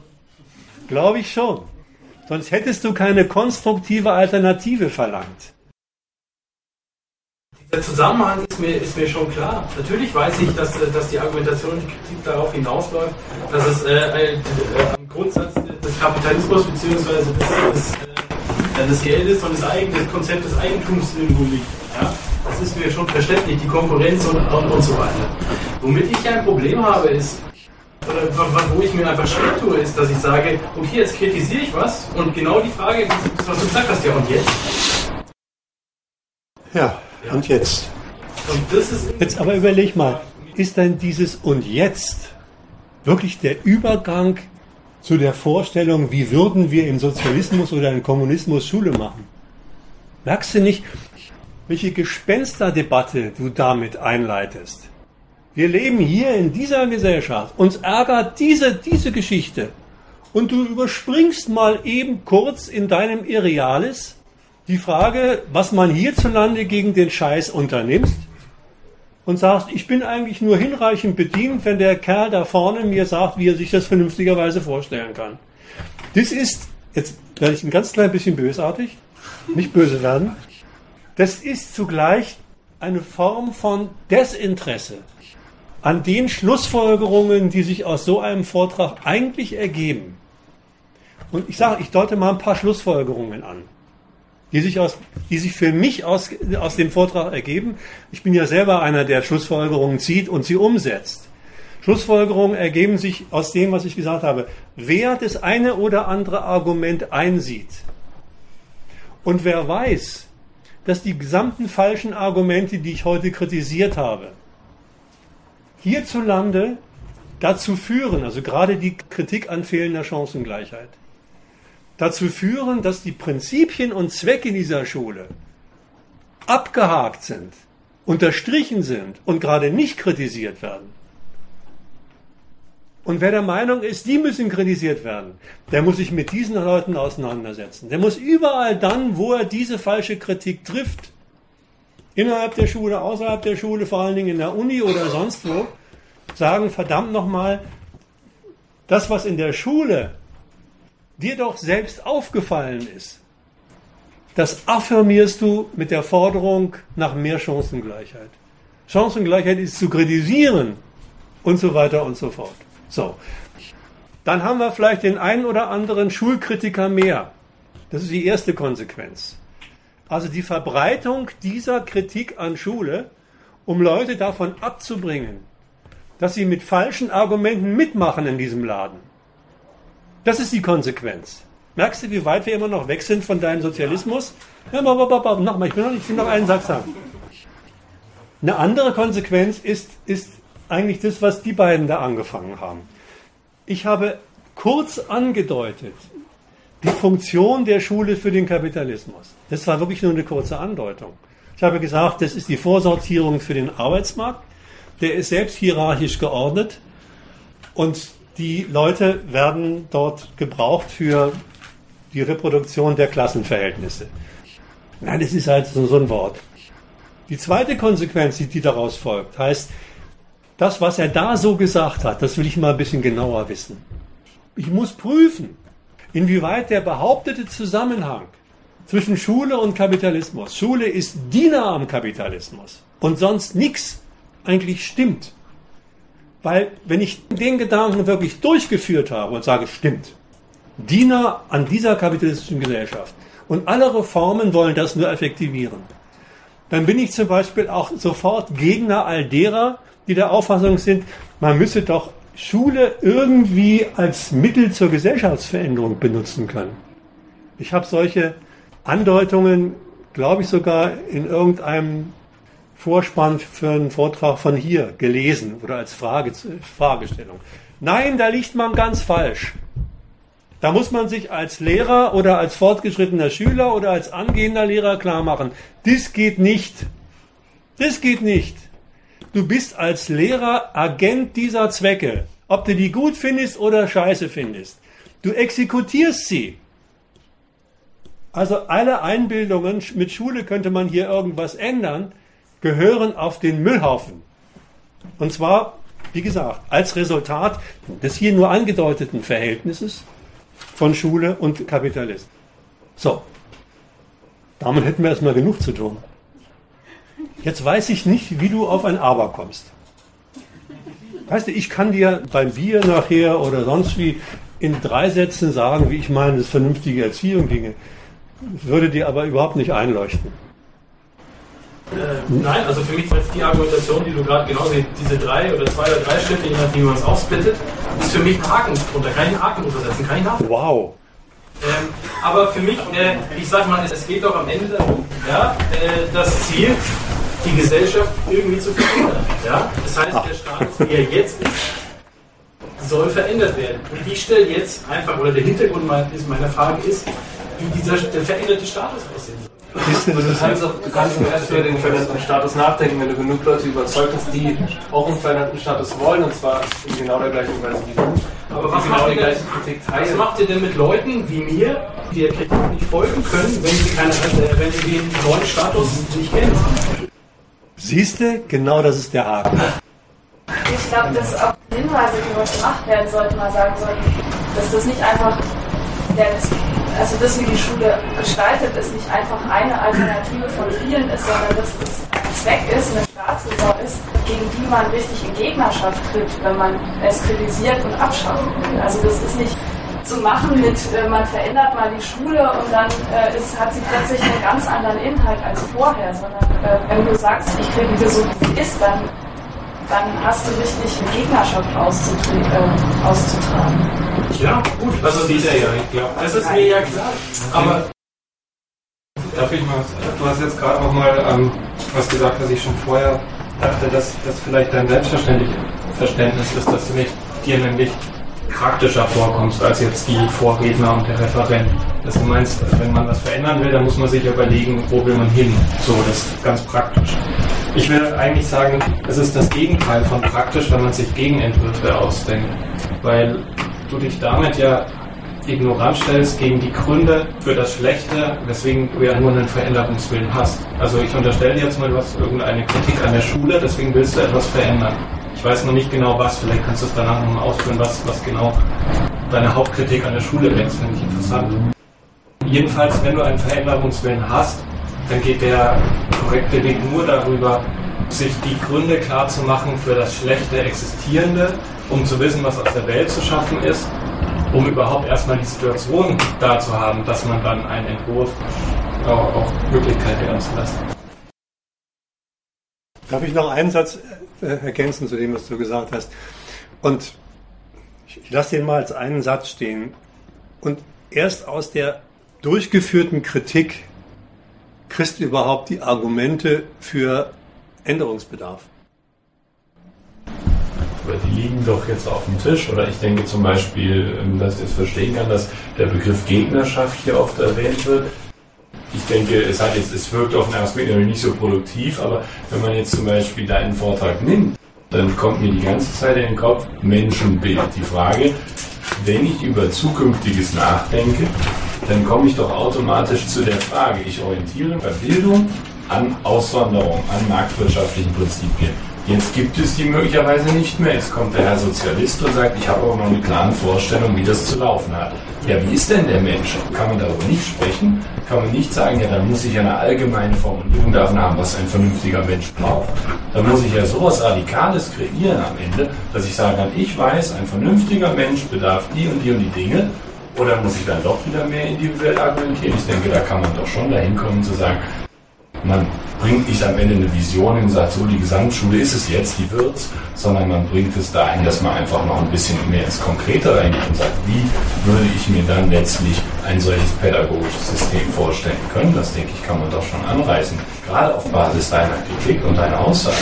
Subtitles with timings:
[0.88, 1.62] Glaube ich schon.
[2.27, 5.53] Sonst hättest du keine konstruktive Alternative verlangt.
[7.72, 9.68] Der Zusammenhang ist mir, ist mir schon klar.
[9.75, 13.15] Natürlich weiß ich, dass, äh, dass die Argumentation und die Kritik darauf hinausläuft,
[13.51, 14.38] dass es äh, äh,
[14.96, 16.94] am Grundsatz des Kapitalismus bzw.
[16.94, 17.25] des,
[17.74, 21.65] des, äh, des Geldes und des, Eigen, des Konzept des Eigentums irgendwo liegt.
[22.00, 22.13] Ja?
[22.46, 25.36] Das ist mir schon verständlich, die Konkurrenz und, und, und so weiter.
[25.82, 27.42] Womit ich ein Problem habe, ist,
[28.76, 32.08] wo ich mir einfach schwer tue, ist, dass ich sage, okay, jetzt kritisiere ich was
[32.16, 33.08] und genau die Frage,
[33.46, 34.50] was du gesagt hast, ja und jetzt?
[36.74, 37.00] Ja,
[37.32, 37.90] und jetzt?
[39.20, 40.22] Jetzt aber überleg mal,
[40.56, 42.30] ist denn dieses und jetzt
[43.06, 44.38] wirklich der Übergang
[45.02, 49.28] zu der Vorstellung, wie würden wir im Sozialismus oder im Kommunismus Schule machen?
[50.26, 50.84] Merkst du nicht,
[51.68, 54.90] welche Gespensterdebatte du damit einleitest?
[55.56, 57.54] Wir leben hier in dieser Gesellschaft.
[57.58, 59.70] Uns ärgert diese, diese Geschichte.
[60.34, 64.16] Und du überspringst mal eben kurz in deinem Irrealis
[64.68, 68.10] die Frage, was man hierzulande gegen den Scheiß unternimmt
[69.26, 73.38] und sagst, ich bin eigentlich nur hinreichend bedient, wenn der Kerl da vorne mir sagt,
[73.38, 75.38] wie er sich das vernünftigerweise vorstellen kann.
[76.16, 78.98] Das ist, jetzt werde ich ein ganz klein bisschen bösartig,
[79.54, 80.36] nicht böse werden,
[81.16, 82.38] das ist zugleich
[82.80, 84.98] eine Form von Desinteresse
[85.84, 90.18] an den Schlussfolgerungen, die sich aus so einem Vortrag eigentlich ergeben.
[91.32, 93.63] Und ich sage, ich deute mal ein paar Schlussfolgerungen an
[94.54, 94.98] die sich, aus,
[95.30, 97.75] die sich für mich aus, aus dem Vortrag ergeben.
[98.12, 101.28] Ich bin ja selber einer, der Schlussfolgerungen zieht und sie umsetzt.
[101.82, 104.48] Schlussfolgerungen ergeben sich aus dem, was ich gesagt habe.
[104.75, 107.68] Wer das eine oder andere Argument einsieht
[109.24, 110.28] und wer weiß,
[110.86, 114.34] dass die gesamten falschen Argumente, die ich heute kritisiert habe,
[115.84, 116.78] hierzulande
[117.40, 120.90] dazu führen, also gerade die Kritik an fehlender Chancengleichheit,
[121.98, 125.28] dazu führen, dass die Prinzipien und Zwecke dieser Schule
[126.48, 127.54] abgehakt sind,
[128.06, 130.90] unterstrichen sind und gerade nicht kritisiert werden.
[133.06, 135.34] Und wer der Meinung ist, die müssen kritisiert werden,
[135.72, 137.90] der muss sich mit diesen Leuten auseinandersetzen.
[137.90, 141.12] Der muss überall dann, wo er diese falsche Kritik trifft,
[142.15, 145.67] innerhalb der Schule, außerhalb der Schule, vor allen Dingen in der Uni oder sonst wo,
[146.36, 147.62] sagen, verdammt nochmal,
[148.88, 150.15] das, was in der Schule
[151.17, 153.20] dir doch selbst aufgefallen ist,
[154.36, 158.29] das affirmierst du mit der Forderung nach mehr Chancengleichheit.
[158.88, 160.75] Chancengleichheit ist zu kritisieren
[161.43, 162.55] und so weiter und so fort.
[162.89, 163.15] So.
[164.24, 167.32] Dann haben wir vielleicht den einen oder anderen Schulkritiker mehr.
[167.91, 169.38] Das ist die erste Konsequenz.
[170.10, 173.10] Also die Verbreitung dieser Kritik an Schule,
[173.66, 175.40] um Leute davon abzubringen,
[176.20, 179.00] dass sie mit falschen Argumenten mitmachen in diesem Laden.
[180.24, 181.44] Das ist die Konsequenz.
[181.76, 184.34] Merkst du, wie weit wir immer noch weg sind von deinem Sozialismus?
[184.72, 186.94] Ja, nochmal, ich will noch, ich will noch einen Satz sagen.
[188.42, 190.30] Eine andere Konsequenz ist, ist
[190.70, 192.82] eigentlich das, was die beiden da angefangen haben.
[193.66, 194.20] Ich habe
[194.56, 195.96] kurz angedeutet,
[196.84, 199.34] die Funktion der Schule für den Kapitalismus.
[199.50, 201.13] Das war wirklich nur eine kurze Andeutung.
[201.56, 204.44] Ich habe gesagt, das ist die Vorsortierung für den Arbeitsmarkt.
[205.02, 206.80] Der ist selbst hierarchisch geordnet
[207.74, 211.32] und die Leute werden dort gebraucht für
[212.13, 214.08] die Reproduktion der Klassenverhältnisse.
[215.02, 216.40] Nein, das ist halt so ein Wort.
[217.30, 219.70] Die zweite Konsequenz, die daraus folgt, heißt,
[220.58, 223.78] das, was er da so gesagt hat, das will ich mal ein bisschen genauer wissen.
[224.56, 225.58] Ich muss prüfen,
[226.13, 228.24] inwieweit der behauptete Zusammenhang
[228.86, 234.01] zwischen Schule und Kapitalismus, Schule ist Diener am Kapitalismus und sonst nichts,
[234.46, 235.34] eigentlich stimmt.
[236.41, 240.13] Weil wenn ich den Gedanken wirklich durchgeführt habe und sage, stimmt,
[240.77, 243.13] Diener an dieser kapitalistischen Gesellschaft
[243.48, 245.79] Und alle Reformen wollen das nur effektivieren.
[246.70, 251.05] Dann bin ich zum Beispiel auch sofort Gegner all derer, die der Auffassung sind,
[251.39, 256.72] man müsse doch Schule irgendwie als Mittel zur Gesellschaftsveränderung benutzen können.
[257.60, 258.34] Ich habe solche
[258.84, 259.75] Andeutungen,
[260.13, 262.12] glaube ich, sogar in irgendeinem
[262.75, 266.34] Vorspann für einen Vortrag von hier gelesen oder als Frage,
[266.78, 267.40] Fragestellung.
[267.80, 269.54] Nein, da liegt man ganz falsch.
[270.60, 275.22] Da muss man sich als Lehrer oder als fortgeschrittener Schüler oder als angehender Lehrer klar
[275.22, 275.52] machen,
[275.86, 276.74] das geht nicht.
[277.78, 278.56] Das geht nicht.
[279.34, 284.78] Du bist als Lehrer Agent dieser Zwecke, ob du die gut findest oder scheiße findest.
[285.24, 286.60] Du exekutierst sie.
[288.32, 292.12] Also alle Einbildungen, mit Schule könnte man hier irgendwas ändern,
[292.62, 294.22] gehören auf den Müllhaufen.
[295.18, 295.80] Und zwar,
[296.13, 297.60] wie gesagt, als Resultat
[298.04, 300.04] des hier nur angedeuteten Verhältnisses
[300.75, 302.28] von Schule und Kapitalist.
[302.96, 303.24] So,
[304.60, 305.98] damit hätten wir erstmal genug zu tun.
[307.44, 309.66] Jetzt weiß ich nicht, wie du auf ein Aber kommst.
[311.28, 314.22] Weißt du, ich kann dir beim Bier nachher oder sonst wie
[314.60, 317.74] in drei Sätzen sagen, wie ich meine, dass vernünftige Erziehung ginge.
[318.40, 320.32] Würde dir aber überhaupt nicht einleuchten.
[321.92, 324.66] Äh, nein, also für mich ist die Argumentation, die du gerade genau
[325.00, 327.56] diese drei oder zwei oder drei Schritte, je nachdem wie man es aufsplittet,
[328.00, 329.10] ist für mich ein Haken drunter.
[329.12, 330.50] Kann ich einen Haken untersetzen, kann ich nachvollziehen.
[330.50, 330.94] Wow.
[331.62, 331.90] Ähm,
[332.24, 336.12] aber für mich, äh, ich sag mal, es geht doch am Ende darum, ja, äh,
[336.14, 336.76] das Ziel,
[337.46, 339.26] die Gesellschaft irgendwie zu verändern.
[339.46, 339.72] Ja?
[339.84, 343.80] Das heißt, der Status, wie er jetzt ist, soll verändert werden.
[343.92, 347.06] Und ich stelle jetzt einfach, oder der Hintergrund meiner Frage ist,
[347.60, 349.50] wie dieser der veränderte Status aussehen soll.
[349.74, 353.68] Du kannst, auch, du kannst erst über den veränderten Status nachdenken, wenn du genug Leute
[353.68, 354.56] überzeugt hast, die
[354.92, 358.56] auch einen veränderten Status wollen, und zwar in genau der gleichen Weise wie du.
[358.56, 359.36] Aber was, genau macht ihr denn,
[359.88, 363.72] was macht ihr denn mit Leuten wie mir, die der Kritik nicht folgen können, wenn
[363.72, 364.14] sie, keine,
[364.60, 367.03] wenn sie den neuen Status nicht kennen?
[367.75, 369.60] Siehst du, genau das ist der Haken.
[370.74, 374.04] Ich glaube, dass auch Hinweise, die was gemacht werden sollten, mal sagen sollten,
[374.56, 375.38] dass das nicht einfach,
[377.00, 381.56] also das, wie die Schule gestaltet ist, nicht einfach eine Alternative von vielen ist, sondern
[381.58, 386.43] dass das ein Zweck ist, eine Staatsräson ist, gegen die man richtig in Gegnerschaft tritt,
[386.43, 388.80] wenn man es kritisiert und abschaffen will.
[388.82, 389.58] Also das ist nicht
[390.04, 393.82] zu machen mit, äh, man verändert mal die Schule und dann äh, ist, hat sie
[393.82, 398.24] plötzlich einen ganz anderen Inhalt als vorher, sondern äh, wenn du sagst, ich kriege so,
[398.24, 399.10] wie sie ist, dann,
[399.89, 401.78] dann hast du richtig eine Gegnerschaft äh,
[403.06, 403.89] auszutragen.
[404.39, 406.13] Ja, gut, also sieht er ja, ich glaube.
[406.20, 407.12] Das ist mir ja klar.
[407.54, 407.86] Aber
[409.36, 409.84] Darf ich mal,
[410.20, 411.52] du hast jetzt gerade auch mal ähm,
[411.96, 413.20] was gesagt, was ich schon vorher
[413.60, 417.12] dachte, dass das vielleicht dein Selbstverständnis ist, dass du nicht
[417.44, 417.92] dir nämlich
[418.54, 421.70] praktischer vorkommst als jetzt die Vorredner und der Referent.
[422.04, 425.16] Dass du meinst, wenn man was verändern will, dann muss man sich überlegen, wo will
[425.16, 425.54] man hin.
[425.82, 427.12] So, das ist ganz praktisch.
[427.76, 432.50] Ich will eigentlich sagen, es ist das Gegenteil von praktisch, wenn man sich Gegenentwürfe ausdenkt.
[433.02, 433.39] Weil
[433.89, 434.86] du dich damit ja
[435.48, 440.66] ignorant stellst gegen die Gründe für das Schlechte, weswegen du ja nur einen Veränderungswillen hast.
[440.80, 444.22] Also ich unterstelle jetzt mal, du hast irgendeine Kritik an der Schule, deswegen willst du
[444.22, 444.96] etwas verändern.
[445.43, 448.23] Ich weiß noch nicht genau was, vielleicht kannst du es danach nochmal ausführen, was, was
[448.23, 448.53] genau
[449.29, 450.63] deine Hauptkritik an der Schule wäre.
[450.63, 451.53] Das finde ich interessant.
[452.45, 454.63] Jedenfalls, wenn du einen Veränderungswillen hast,
[455.10, 455.82] dann geht der
[456.21, 457.60] korrekte Weg nur darüber,
[458.08, 461.53] sich die Gründe klar zu machen für das schlechte Existierende,
[461.89, 463.91] um zu wissen, was aus der Welt zu schaffen ist,
[464.53, 468.32] um überhaupt erstmal die Situation da zu haben, dass man dann einen Entwurf
[469.06, 470.92] auch, auch Möglichkeit werden zu lassen.
[473.13, 473.99] Darf ich noch einen Satz
[474.41, 476.12] äh, ergänzen zu dem, was du gesagt hast?
[476.82, 477.13] Und
[478.08, 479.93] ich lasse den mal als einen Satz stehen.
[480.62, 480.80] Und
[481.12, 482.02] erst aus der
[482.41, 483.84] durchgeführten Kritik
[484.89, 487.30] kriegst du überhaupt die Argumente für
[487.84, 488.63] Änderungsbedarf.
[490.26, 492.67] Aber die liegen doch jetzt auf dem Tisch.
[492.67, 496.99] Oder ich denke zum Beispiel, ähm, dass ich jetzt verstehen kann, dass der Begriff Gegnerschaft
[497.04, 498.08] hier oft erwähnt wird
[498.93, 502.23] ich denke, es hat jetzt, es wirkt auf den ersten Blick nicht so produktiv, aber
[502.49, 504.58] wenn man jetzt zum Beispiel deinen Vortrag nimmt,
[504.89, 507.60] dann kommt mir die ganze Zeit in den Kopf Menschenbild.
[507.75, 508.32] Die Frage,
[509.06, 511.25] wenn ich über Zukünftiges nachdenke,
[511.88, 515.49] dann komme ich doch automatisch zu der Frage, ich orientiere bei Bildung
[515.89, 518.71] an Auswanderung, an marktwirtschaftlichen Prinzipien.
[519.06, 520.93] Jetzt gibt es die möglicherweise nicht mehr.
[520.93, 524.23] Jetzt kommt der Herr Sozialist und sagt, ich habe aber noch eine klare Vorstellung, wie
[524.23, 525.12] das zu laufen hat.
[525.45, 526.56] Ja, wie ist denn der Mensch?
[526.71, 527.99] Kann man darüber nicht sprechen?
[528.34, 531.67] Kann man nicht sagen, ja, dann muss ich eine allgemeine Formulierung davon haben, was ein
[531.67, 532.89] vernünftiger Mensch braucht.
[533.32, 537.36] Dann muss ich ja sowas Radikales kreieren am Ende, dass ich sagen kann, ich weiß,
[537.36, 539.88] ein vernünftiger Mensch bedarf die und die und die Dinge
[540.36, 542.74] Oder muss ich dann doch wieder mehr individuell argumentieren?
[542.76, 544.80] Ich denke, da kann man doch schon dahin kommen zu sagen,
[545.63, 545.88] man
[546.19, 549.49] bringt nicht am Ende eine Vision und sagt, so die Gesamtschule ist es jetzt, die
[549.52, 553.56] wird's, sondern man bringt es dahin, dass man einfach noch ein bisschen mehr ins Konkrete
[553.58, 558.93] reingeht und sagt, wie würde ich mir dann letztlich ein solches pädagogisches System vorstellen können?
[558.95, 562.80] Das denke ich, kann man doch schon anreißen, gerade auf Basis deiner Kritik und deiner
[562.80, 563.17] Aussagen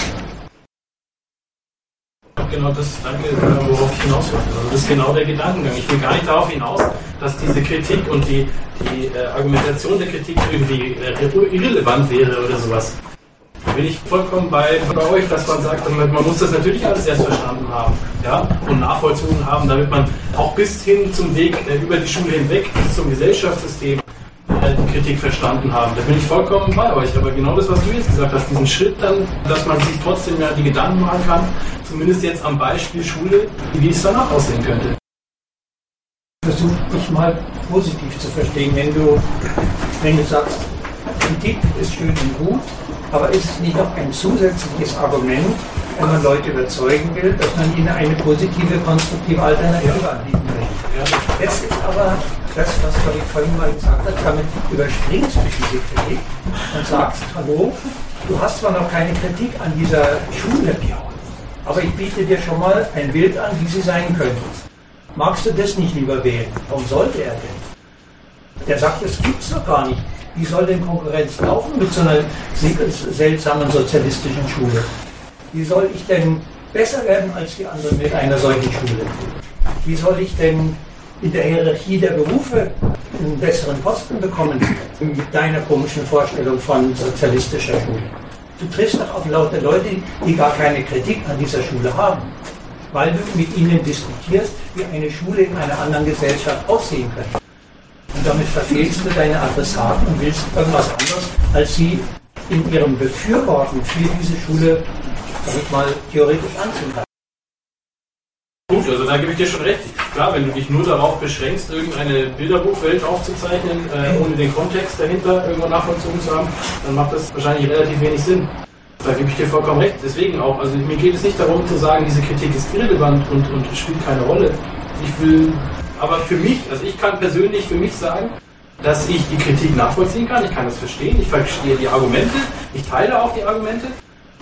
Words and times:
genau 2.51 2.71
das, 2.71 2.87
danke, 3.03 3.29
worauf 3.69 3.91
ich 3.93 4.03
hinaus 4.03 4.31
will. 4.31 4.39
Also 4.39 4.69
das 4.69 4.81
ist 4.81 4.89
genau 4.89 5.13
der 5.13 5.25
Gedankengang. 5.25 5.73
Ich 5.77 5.89
will 5.89 5.99
gar 5.99 6.13
nicht 6.13 6.27
darauf 6.27 6.49
hinaus, 6.49 6.81
dass 7.19 7.37
diese 7.37 7.61
Kritik 7.61 8.07
und 8.11 8.27
die, 8.27 8.47
die 8.81 9.07
äh, 9.07 9.25
Argumentation 9.27 9.97
der 9.97 10.07
Kritik 10.07 10.37
irgendwie 10.51 10.95
äh, 11.01 11.55
irrelevant 11.55 12.09
wäre 12.11 12.45
oder 12.45 12.57
sowas. 12.57 12.97
Da 13.65 13.73
bin 13.73 13.85
ich 13.85 13.99
vollkommen 13.99 14.49
bei, 14.49 14.81
bei 14.93 15.09
euch, 15.11 15.29
dass 15.29 15.47
man 15.47 15.61
sagt, 15.61 15.89
man, 15.89 16.11
muss 16.11 16.39
das 16.39 16.51
natürlich 16.51 16.85
alles 16.85 17.05
erst 17.05 17.23
verstanden 17.23 17.67
haben 17.69 17.93
ja, 18.23 18.47
und 18.67 18.79
nachvollzogen 18.79 19.45
haben, 19.45 19.69
damit 19.69 19.89
man 19.89 20.05
auch 20.35 20.55
bis 20.55 20.83
hin 20.83 21.13
zum 21.13 21.35
Weg 21.35 21.55
äh, 21.69 21.77
über 21.77 21.97
die 21.97 22.07
Schule 22.07 22.33
hinweg, 22.33 22.69
bis 22.73 22.95
zum 22.95 23.09
Gesellschaftssystem, 23.09 24.01
Kritik 24.91 25.19
verstanden 25.19 25.71
haben. 25.71 25.93
Da 25.95 26.01
bin 26.01 26.17
ich 26.17 26.23
vollkommen 26.23 26.75
bei 26.75 26.93
euch. 26.93 27.15
Aber 27.15 27.31
genau 27.31 27.55
das, 27.55 27.69
was 27.69 27.83
du 27.83 27.91
jetzt 27.91 28.07
gesagt 28.07 28.33
hast, 28.33 28.49
diesen 28.49 28.67
Schritt 28.67 29.01
dann, 29.01 29.27
dass 29.47 29.65
man 29.65 29.79
sich 29.79 29.99
trotzdem 30.03 30.39
ja 30.39 30.51
die 30.51 30.63
Gedanken 30.63 31.01
machen 31.01 31.21
kann, 31.25 31.43
zumindest 31.83 32.23
jetzt 32.23 32.43
am 32.43 32.57
Beispiel 32.57 33.03
Schule, 33.03 33.47
wie 33.73 33.89
es 33.89 34.01
danach 34.01 34.29
aussehen 34.31 34.63
könnte. 34.63 34.97
Versuch 36.43 36.71
dich 36.93 37.09
mal 37.11 37.37
positiv 37.69 38.19
zu 38.19 38.27
verstehen, 38.29 38.75
wenn 38.75 38.93
du, 38.93 39.21
wenn 40.01 40.17
du 40.17 40.23
sagst, 40.23 40.59
Kritik 41.19 41.57
ist 41.79 41.93
schön 41.93 42.09
und 42.09 42.37
gut, 42.39 42.61
aber 43.11 43.29
ist 43.29 43.45
es 43.45 43.59
nicht 43.59 43.75
noch 43.75 43.95
ein 43.95 44.11
zusätzliches 44.11 44.97
Argument, 44.97 45.55
wenn 45.99 46.07
man 46.07 46.23
Leute 46.23 46.49
überzeugen 46.49 47.15
will, 47.15 47.33
dass 47.33 47.55
man 47.57 47.77
ihnen 47.77 47.87
eine 47.87 48.15
positive, 48.15 48.77
konstruktive 48.85 49.41
Alternative 49.41 50.09
anbieten 50.09 50.41
möchte? 50.59 51.43
Jetzt 51.43 51.63
ist 51.63 51.83
aber 51.83 52.17
das, 52.55 52.67
was 52.83 53.15
ich 53.15 53.23
vorhin 53.31 53.57
mal 53.57 53.71
gesagt 53.71 54.25
habe, 54.25 54.39
überspringst 54.71 55.35
du 55.35 55.39
diese 55.45 55.81
Kritik 55.93 56.19
und 56.77 56.87
sagst, 56.87 57.23
hallo, 57.35 57.71
du 58.27 58.39
hast 58.39 58.59
zwar 58.59 58.71
noch 58.71 58.89
keine 58.91 59.13
Kritik 59.13 59.51
an 59.59 59.71
dieser 59.77 60.17
Schule, 60.31 60.75
aber 61.65 61.81
ich 61.81 61.91
biete 61.95 62.25
dir 62.25 62.37
schon 62.41 62.59
mal 62.59 62.87
ein 62.95 63.11
Bild 63.11 63.37
an, 63.37 63.51
wie 63.59 63.67
sie 63.67 63.81
sein 63.81 64.15
könnte. 64.17 64.41
Magst 65.15 65.45
du 65.45 65.51
das 65.53 65.77
nicht 65.77 65.95
lieber 65.95 66.23
wählen? 66.23 66.47
Warum 66.69 66.85
sollte 66.85 67.23
er 67.23 67.31
denn? 67.31 68.65
Der 68.67 68.77
sagt, 68.77 69.03
es 69.03 69.21
gibt 69.21 69.41
es 69.41 69.51
noch 69.51 69.65
gar 69.65 69.87
nicht. 69.87 70.01
Wie 70.35 70.45
soll 70.45 70.65
denn 70.65 70.85
Konkurrenz 70.85 71.39
laufen 71.41 71.77
mit 71.77 71.91
so 71.93 72.01
einer 72.01 72.19
seltsamen 73.11 73.69
sozialistischen 73.69 74.47
Schule? 74.47 74.83
Wie 75.51 75.63
soll 75.63 75.89
ich 75.93 76.05
denn 76.07 76.41
besser 76.71 77.03
werden 77.05 77.31
als 77.35 77.57
die 77.57 77.65
anderen 77.65 77.97
mit 77.97 78.13
einer 78.13 78.37
solchen 78.37 78.71
Schule? 78.71 79.05
Wie 79.85 79.95
soll 79.95 80.19
ich 80.19 80.35
denn 80.37 80.75
in 81.21 81.31
der 81.31 81.43
Hierarchie 81.43 81.97
der 81.97 82.11
Berufe 82.11 82.71
einen 83.19 83.37
besseren 83.39 83.79
Posten 83.81 84.19
bekommen 84.19 84.59
mit 84.99 85.33
deiner 85.33 85.59
komischen 85.61 86.05
Vorstellung 86.05 86.59
von 86.59 86.95
sozialistischer 86.95 87.79
Schule? 87.79 88.03
Du 88.59 88.67
triffst 88.67 88.99
doch 88.99 89.15
auf 89.15 89.27
lauter 89.27 89.59
Leute, 89.61 89.89
die 90.25 90.35
gar 90.35 90.53
keine 90.55 90.83
Kritik 90.83 91.21
an 91.27 91.37
dieser 91.39 91.61
Schule 91.63 91.95
haben, 91.95 92.21
weil 92.93 93.11
du 93.11 93.19
mit 93.37 93.55
ihnen 93.57 93.83
diskutierst, 93.83 94.53
wie 94.75 94.85
eine 94.85 95.09
Schule 95.09 95.43
in 95.43 95.57
einer 95.57 95.77
anderen 95.79 96.05
Gesellschaft 96.05 96.67
aussehen 96.67 97.11
könnte. 97.15 97.39
Und 98.13 98.27
damit 98.27 98.47
verfehlst 98.47 99.03
du 99.03 99.09
deine 99.09 99.39
Adressaten 99.39 100.05
und 100.07 100.21
willst 100.21 100.45
irgendwas 100.55 100.89
anderes, 100.89 101.29
als 101.53 101.75
sie 101.75 101.99
in 102.49 102.71
ihrem 102.71 102.97
Befürworten 102.97 103.83
für 103.83 104.07
diese 104.19 104.39
Schule, 104.41 104.83
damit 105.45 105.71
mal 105.71 105.87
theoretisch 106.11 106.55
anzunehmen. 106.61 107.10
Gut, 108.71 108.87
also 108.87 109.03
da 109.03 109.17
gebe 109.17 109.33
ich 109.33 109.37
dir 109.37 109.47
schon 109.47 109.63
recht. 109.63 109.81
Klar, 110.13 110.33
wenn 110.33 110.45
du 110.45 110.51
dich 110.53 110.69
nur 110.69 110.85
darauf 110.85 111.19
beschränkst, 111.19 111.69
irgendeine 111.71 112.27
Bilderbuchwelt 112.37 113.03
aufzuzeichnen, 113.03 113.79
äh, 113.93 114.17
ohne 114.17 114.33
den 114.37 114.53
Kontext 114.55 114.97
dahinter 114.97 115.45
irgendwo 115.45 115.67
nachvollzogen 115.67 116.21
zu 116.21 116.33
haben, 116.33 116.47
dann 116.85 116.95
macht 116.95 117.11
das 117.11 117.33
wahrscheinlich 117.33 117.69
relativ 117.69 117.99
wenig 117.99 118.21
Sinn. 118.21 118.47
Da 119.05 119.11
gebe 119.11 119.27
ich 119.27 119.35
dir 119.35 119.47
vollkommen 119.47 119.81
recht. 119.81 119.95
Deswegen 120.01 120.39
auch, 120.39 120.57
also 120.57 120.77
mir 120.77 120.95
geht 120.95 121.15
es 121.15 121.23
nicht 121.23 121.37
darum 121.37 121.67
zu 121.67 121.77
sagen, 121.77 122.05
diese 122.05 122.21
Kritik 122.21 122.55
ist 122.55 122.73
irrelevant 122.73 123.29
und, 123.29 123.45
und 123.51 123.65
spielt 123.75 124.05
keine 124.05 124.21
Rolle. 124.21 124.53
Ich 125.03 125.21
will, 125.21 125.51
aber 125.99 126.19
für 126.19 126.35
mich, 126.35 126.59
also 126.71 126.85
ich 126.85 126.97
kann 126.97 127.19
persönlich 127.19 127.67
für 127.67 127.75
mich 127.75 127.91
sagen, 127.91 128.29
dass 128.83 129.09
ich 129.09 129.21
die 129.27 129.37
Kritik 129.37 129.75
nachvollziehen 129.75 130.29
kann, 130.29 130.45
ich 130.45 130.51
kann 130.55 130.65
das 130.65 130.77
verstehen, 130.77 131.17
ich 131.19 131.27
verstehe 131.27 131.75
die 131.75 131.89
Argumente, 131.89 132.37
ich 132.73 132.87
teile 132.87 133.21
auch 133.21 133.33
die 133.33 133.43
Argumente, 133.43 133.87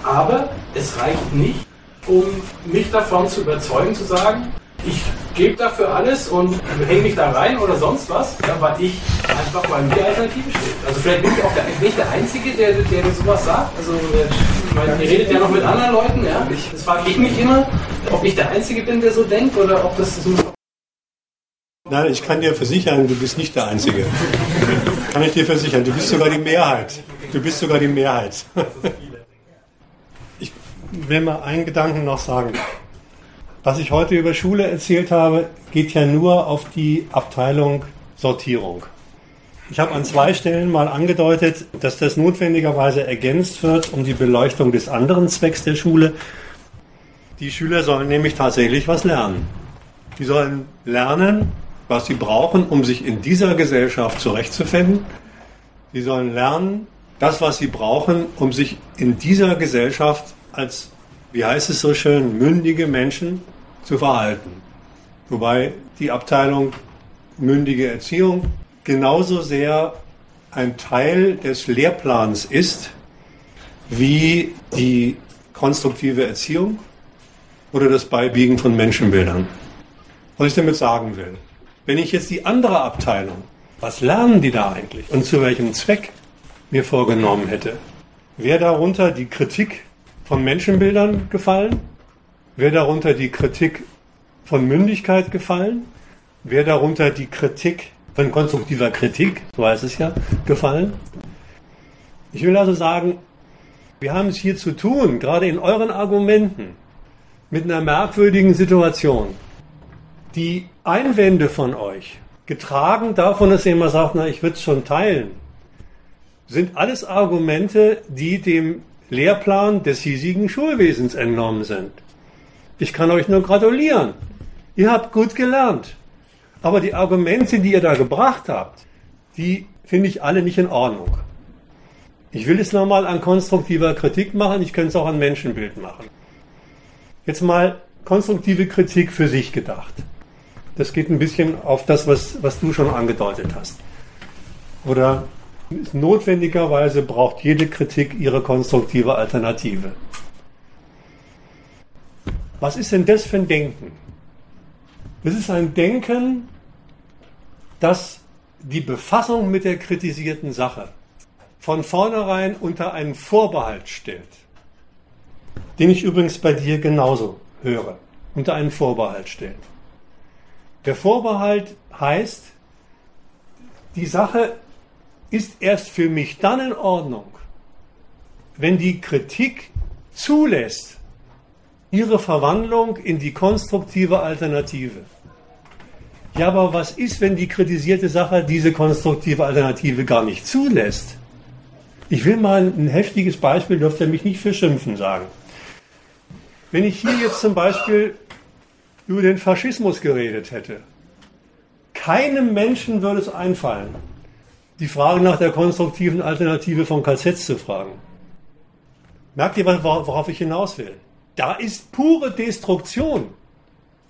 aber 0.04 0.50
es 0.76 0.96
reicht 1.02 1.34
nicht, 1.34 1.66
um 2.08 2.24
mich 2.66 2.90
davon 2.92 3.28
zu 3.28 3.42
überzeugen, 3.42 3.94
zu 3.96 4.04
sagen, 4.04 4.52
ich 4.86 5.02
gebe 5.36 5.56
dafür 5.56 5.94
alles 5.94 6.30
und 6.30 6.60
hänge 6.88 7.02
mich 7.02 7.16
da 7.16 7.32
rein 7.32 7.58
oder 7.60 7.76
sonst 7.76 8.10
was, 8.10 8.36
ja, 8.48 8.60
weil 8.60 8.76
ich 8.82 8.94
einfach 9.28 9.68
mal 9.70 9.82
mir 9.84 10.06
Alternative 10.06 10.50
steht. 10.50 10.88
Also 10.88 11.00
vielleicht 11.00 11.22
bin 11.22 11.32
ich 11.32 11.44
auch 11.44 11.54
der, 11.54 11.66
nicht 11.82 11.98
der 11.98 12.10
Einzige, 12.10 12.52
der, 12.52 12.74
der, 12.74 13.12
sowas 13.14 13.46
sagt. 13.46 13.78
Also 13.78 13.94
ich 13.94 14.76
meine, 14.76 15.04
ihr 15.04 15.10
redet 15.10 15.32
ja 15.32 15.40
noch 15.40 15.50
mit 15.50 15.64
anderen 15.64 15.94
Leuten, 15.94 16.26
ja. 16.26 16.48
Ich, 16.52 16.72
das 16.72 16.84
frage 16.84 17.10
ich 17.10 17.18
mich 17.18 17.38
immer, 17.40 17.70
ob 18.12 18.24
ich 18.24 18.36
der 18.36 18.50
Einzige 18.50 18.84
bin, 18.84 19.02
der 19.02 19.12
so 19.12 19.24
denkt 19.24 19.58
oder 19.58 19.84
ob 19.86 19.98
das 19.98 20.24
so 20.24 20.32
Nein, 21.90 22.12
ich 22.12 22.22
kann 22.22 22.40
dir 22.40 22.54
versichern, 22.54 23.08
du 23.08 23.16
bist 23.16 23.38
nicht 23.38 23.56
der 23.56 23.68
Einzige. 23.68 24.06
kann 25.14 25.24
ich 25.24 25.34
dir 25.34 25.46
versichern, 25.46 25.84
du 25.84 25.92
bist 25.92 26.10
sogar 26.10 26.30
die 26.30 26.38
Mehrheit. 26.38 27.02
Du 27.32 27.42
bist 27.42 27.60
sogar 27.60 27.80
die 27.80 27.88
Mehrheit 27.88 28.46
will 30.92 31.22
mal 31.22 31.42
einen 31.42 31.66
Gedanken 31.66 32.06
noch 32.06 32.20
sagen. 32.20 32.54
Was 33.64 33.80
ich 33.80 33.92
heute 33.92 34.16
über 34.16 34.34
Schule 34.34 34.66
erzählt 34.66 35.12
habe, 35.12 35.50
geht 35.72 35.94
ja 35.94 36.06
nur 36.06 36.48
auf 36.48 36.70
die 36.76 37.08
Abteilung 37.12 37.84
Sortierung. 38.16 38.86
Ich 39.72 39.80
habe 39.80 39.92
an 39.92 40.04
zwei 40.04 40.34
Stellen 40.34 40.72
mal 40.72 40.88
angedeutet, 40.88 41.66
dass 41.80 41.98
das 41.98 42.18
notwendigerweise 42.18 43.06
ergänzt 43.06 43.62
wird 43.62 43.94
um 43.94 44.04
die 44.04 44.16
Beleuchtung 44.16 44.72
des 44.72 44.90
anderen 44.90 45.30
Zwecks 45.30 45.64
der 45.64 45.76
Schule. 45.76 46.14
Die 47.40 47.52
Schüler 47.52 47.84
sollen 47.84 48.08
nämlich 48.08 48.34
tatsächlich 48.34 48.88
was 48.88 49.04
lernen. 49.04 49.48
Die 50.18 50.26
sollen 50.26 50.66
lernen, 50.86 51.52
was 51.88 52.08
sie 52.08 52.16
brauchen, 52.16 52.68
um 52.68 52.84
sich 52.84 53.06
in 53.06 53.22
dieser 53.22 53.56
Gesellschaft 53.56 54.20
zurechtzufinden. 54.20 55.06
Sie 55.94 56.02
sollen 56.02 56.34
lernen, 56.34 56.88
das, 57.20 57.42
was 57.42 57.58
sie 57.58 57.68
brauchen, 57.68 58.26
um 58.38 58.52
sich 58.52 58.78
in 58.98 59.20
dieser 59.20 59.56
Gesellschaft 59.56 60.34
als, 60.52 60.90
wie 61.32 61.46
heißt 61.46 61.70
es 61.70 61.82
so 61.82 61.94
schön, 61.94 62.38
mündige 62.38 62.88
Menschen 62.88 63.42
zu 63.84 63.98
verhalten. 63.98 64.62
Wobei 65.30 65.74
die 66.00 66.12
Abteilung 66.12 66.74
mündige 67.38 67.92
Erziehung 67.92 68.46
genauso 68.84 69.42
sehr 69.42 69.94
ein 70.52 70.78
Teil 70.78 71.36
des 71.36 71.68
Lehrplans 71.68 72.46
ist 72.46 72.90
wie 73.90 74.54
die 74.76 75.18
konstruktive 75.54 76.26
Erziehung 76.26 76.80
oder 77.72 77.90
das 77.90 78.06
Beibiegen 78.06 78.58
von 78.58 78.76
Menschenbildern. 78.76 79.48
Was 80.38 80.48
ich 80.48 80.56
damit 80.56 80.76
sagen 80.76 81.18
will, 81.18 81.36
wenn 81.86 81.98
ich 81.98 82.12
jetzt 82.12 82.30
die 82.30 82.46
andere 82.46 82.82
Abteilung, 82.82 83.44
was 83.80 84.02
lernen 84.02 84.42
die 84.42 84.52
da 84.52 84.72
eigentlich 84.72 85.10
und 85.10 85.26
zu 85.26 85.42
welchem 85.42 85.74
Zweck 85.74 86.12
mir 86.72 86.84
vorgenommen 86.84 87.48
hätte, 87.48 87.78
wäre 88.38 88.60
darunter 88.60 89.12
die 89.12 89.26
Kritik 89.26 89.84
von 90.30 90.44
Menschenbildern 90.44 91.28
gefallen? 91.32 91.80
Wäre 92.56 92.72
darunter 92.72 93.16
die 93.16 93.30
Kritik 93.30 93.84
von 94.46 94.68
Mündigkeit 94.68 95.32
gefallen? 95.32 95.86
Wäre 96.44 96.66
darunter 96.66 97.10
die 97.10 97.26
Kritik 97.26 97.92
von 98.14 98.32
konstruktiver 98.32 98.92
Kritik, 98.92 99.42
so 99.56 99.66
heißt 99.66 99.84
es 99.84 99.98
ja, 99.98 100.14
gefallen? 100.46 100.94
Ich 102.32 102.44
will 102.44 102.56
also 102.58 102.74
sagen, 102.74 103.18
wir 104.00 104.14
haben 104.14 104.28
es 104.28 104.38
hier 104.38 104.56
zu 104.56 104.74
tun, 104.74 105.18
gerade 105.18 105.48
in 105.48 105.58
euren 105.58 105.90
Argumenten, 105.90 106.76
mit 107.50 107.64
einer 107.64 107.82
merkwürdigen 107.82 108.54
Situation. 108.54 109.30
Die 110.36 110.68
Einwände 110.84 111.50
von 111.50 111.74
euch, 111.74 112.20
getragen 112.46 113.16
davon, 113.16 113.50
dass 113.50 113.66
ihr 113.66 113.72
immer 113.72 113.90
sagt, 113.90 114.14
na, 114.14 114.28
ich 114.28 114.44
würde 114.44 114.58
es 114.58 114.62
schon 114.62 114.86
teilen, 114.86 115.32
sind 116.46 116.78
alles 116.78 117.04
Argumente, 117.04 118.04
die 118.10 118.40
dem 118.40 118.84
Lehrplan 119.10 119.84
des 119.84 120.02
hiesigen 120.02 120.50
Schulwesens 120.50 121.16
entnommen 121.16 121.64
sind. 121.64 121.92
Ich 122.78 122.94
kann 122.94 123.12
euch 123.12 123.28
nur 123.28 123.42
gratulieren. 123.42 124.14
Ihr 124.76 124.92
habt 124.92 125.12
gut 125.12 125.36
gelernt. 125.36 125.96
Aber 126.62 126.82
die 126.82 126.94
Argumente, 126.94 127.60
die 127.60 127.74
ihr 127.74 127.82
da 127.82 127.96
gebracht 127.96 128.50
habt, 128.50 128.86
die 129.38 129.66
finde 129.86 130.08
ich 130.08 130.22
alle 130.24 130.42
nicht 130.42 130.58
in 130.58 130.68
Ordnung. 130.68 131.18
Ich 132.32 132.46
will 132.46 132.60
es 132.60 132.74
nochmal 132.74 133.08
an 133.08 133.22
konstruktiver 133.22 133.96
Kritik 133.96 134.34
machen, 134.34 134.62
ich 134.62 134.74
könnte 134.74 134.90
es 134.90 134.96
auch 134.96 135.08
an 135.08 135.18
Menschenbild 135.18 135.78
machen. 135.82 136.06
Jetzt 137.26 137.42
mal 137.42 137.82
konstruktive 138.06 138.68
Kritik 138.68 139.12
für 139.12 139.28
sich 139.28 139.52
gedacht. 139.52 139.94
das 140.76 140.94
geht 140.94 141.10
ein 141.10 141.20
bisschen 141.20 141.62
auf 141.62 141.86
das, 141.86 142.08
was, 142.08 142.42
was 142.42 142.60
du 142.60 142.72
schon 142.72 142.90
angedeutet 142.90 143.48
hast. 143.54 143.80
Oder 144.86 145.28
notwendigerweise 145.94 147.02
braucht 147.02 147.44
jede 147.44 147.68
Kritik 147.68 148.20
ihre 148.20 148.42
konstruktive 148.42 149.16
Alternative. 149.16 149.94
Was 152.60 152.76
ist 152.76 152.92
denn 152.92 153.06
das 153.06 153.26
für 153.26 153.38
ein 153.38 153.48
Denken? 153.48 153.92
Das 155.24 155.34
ist 155.34 155.50
ein 155.50 155.74
Denken, 155.74 156.48
das 157.80 158.20
die 158.62 158.82
Befassung 158.82 159.50
mit 159.52 159.64
der 159.64 159.78
kritisierten 159.78 160.52
Sache 160.52 160.90
von 161.60 161.84
vornherein 161.84 162.56
unter 162.56 162.94
einen 162.94 163.16
Vorbehalt 163.16 163.88
stellt, 163.88 164.28
den 165.78 165.90
ich 165.90 166.04
übrigens 166.04 166.38
bei 166.38 166.54
dir 166.54 166.80
genauso 166.80 167.40
höre, 167.62 167.98
unter 168.36 168.54
einen 168.54 168.72
Vorbehalt 168.72 169.30
stellt. 169.30 169.56
Der 170.86 170.96
Vorbehalt 170.96 171.76
heißt, 171.98 172.44
die 173.96 174.06
Sache 174.06 174.56
ist 175.32 175.58
erst 175.60 175.90
für 175.90 176.10
mich 176.10 176.40
dann 176.40 176.60
in 176.60 176.74
Ordnung, 176.74 177.26
wenn 178.58 178.78
die 178.78 179.00
Kritik 179.02 179.72
zulässt 180.14 180.98
ihre 181.92 182.20
Verwandlung 182.20 182.98
in 182.98 183.20
die 183.20 183.34
konstruktive 183.34 184.20
Alternative. 184.20 185.02
Ja, 186.38 186.48
aber 186.48 186.74
was 186.74 186.92
ist, 186.92 187.22
wenn 187.22 187.36
die 187.36 187.48
kritisierte 187.48 188.10
Sache 188.10 188.44
diese 188.44 188.72
konstruktive 188.72 189.46
Alternative 189.46 190.06
gar 190.06 190.24
nicht 190.24 190.46
zulässt? 190.46 191.18
Ich 192.10 192.26
will 192.26 192.38
mal 192.38 192.62
ein 192.62 192.88
heftiges 192.88 193.38
Beispiel, 193.38 193.80
dürft 193.80 194.00
ihr 194.02 194.08
mich 194.08 194.24
nicht 194.24 194.40
für 194.40 194.54
Schimpfen 194.54 194.98
sagen. 194.98 195.26
Wenn 196.72 196.84
ich 196.84 197.02
hier 197.02 197.16
jetzt 197.22 197.42
zum 197.42 197.56
Beispiel 197.56 198.16
über 199.08 199.22
den 199.22 199.38
Faschismus 199.38 200.02
geredet 200.02 200.52
hätte, 200.52 200.82
keinem 201.94 202.54
Menschen 202.54 203.02
würde 203.02 203.22
es 203.22 203.30
einfallen, 203.30 203.96
die 204.80 204.88
Frage 204.88 205.22
nach 205.22 205.38
der 205.38 205.52
konstruktiven 205.52 206.22
Alternative 206.22 206.86
von 206.86 207.04
KZ 207.04 207.38
zu 207.38 207.58
fragen. 207.58 207.92
Merkt 209.36 209.58
ihr, 209.58 209.66
worauf 209.66 210.30
ich 210.30 210.38
hinaus 210.38 210.78
will? 210.78 210.96
Da 211.36 211.54
ist 211.54 211.92
pure 211.92 212.32
Destruktion 212.32 213.30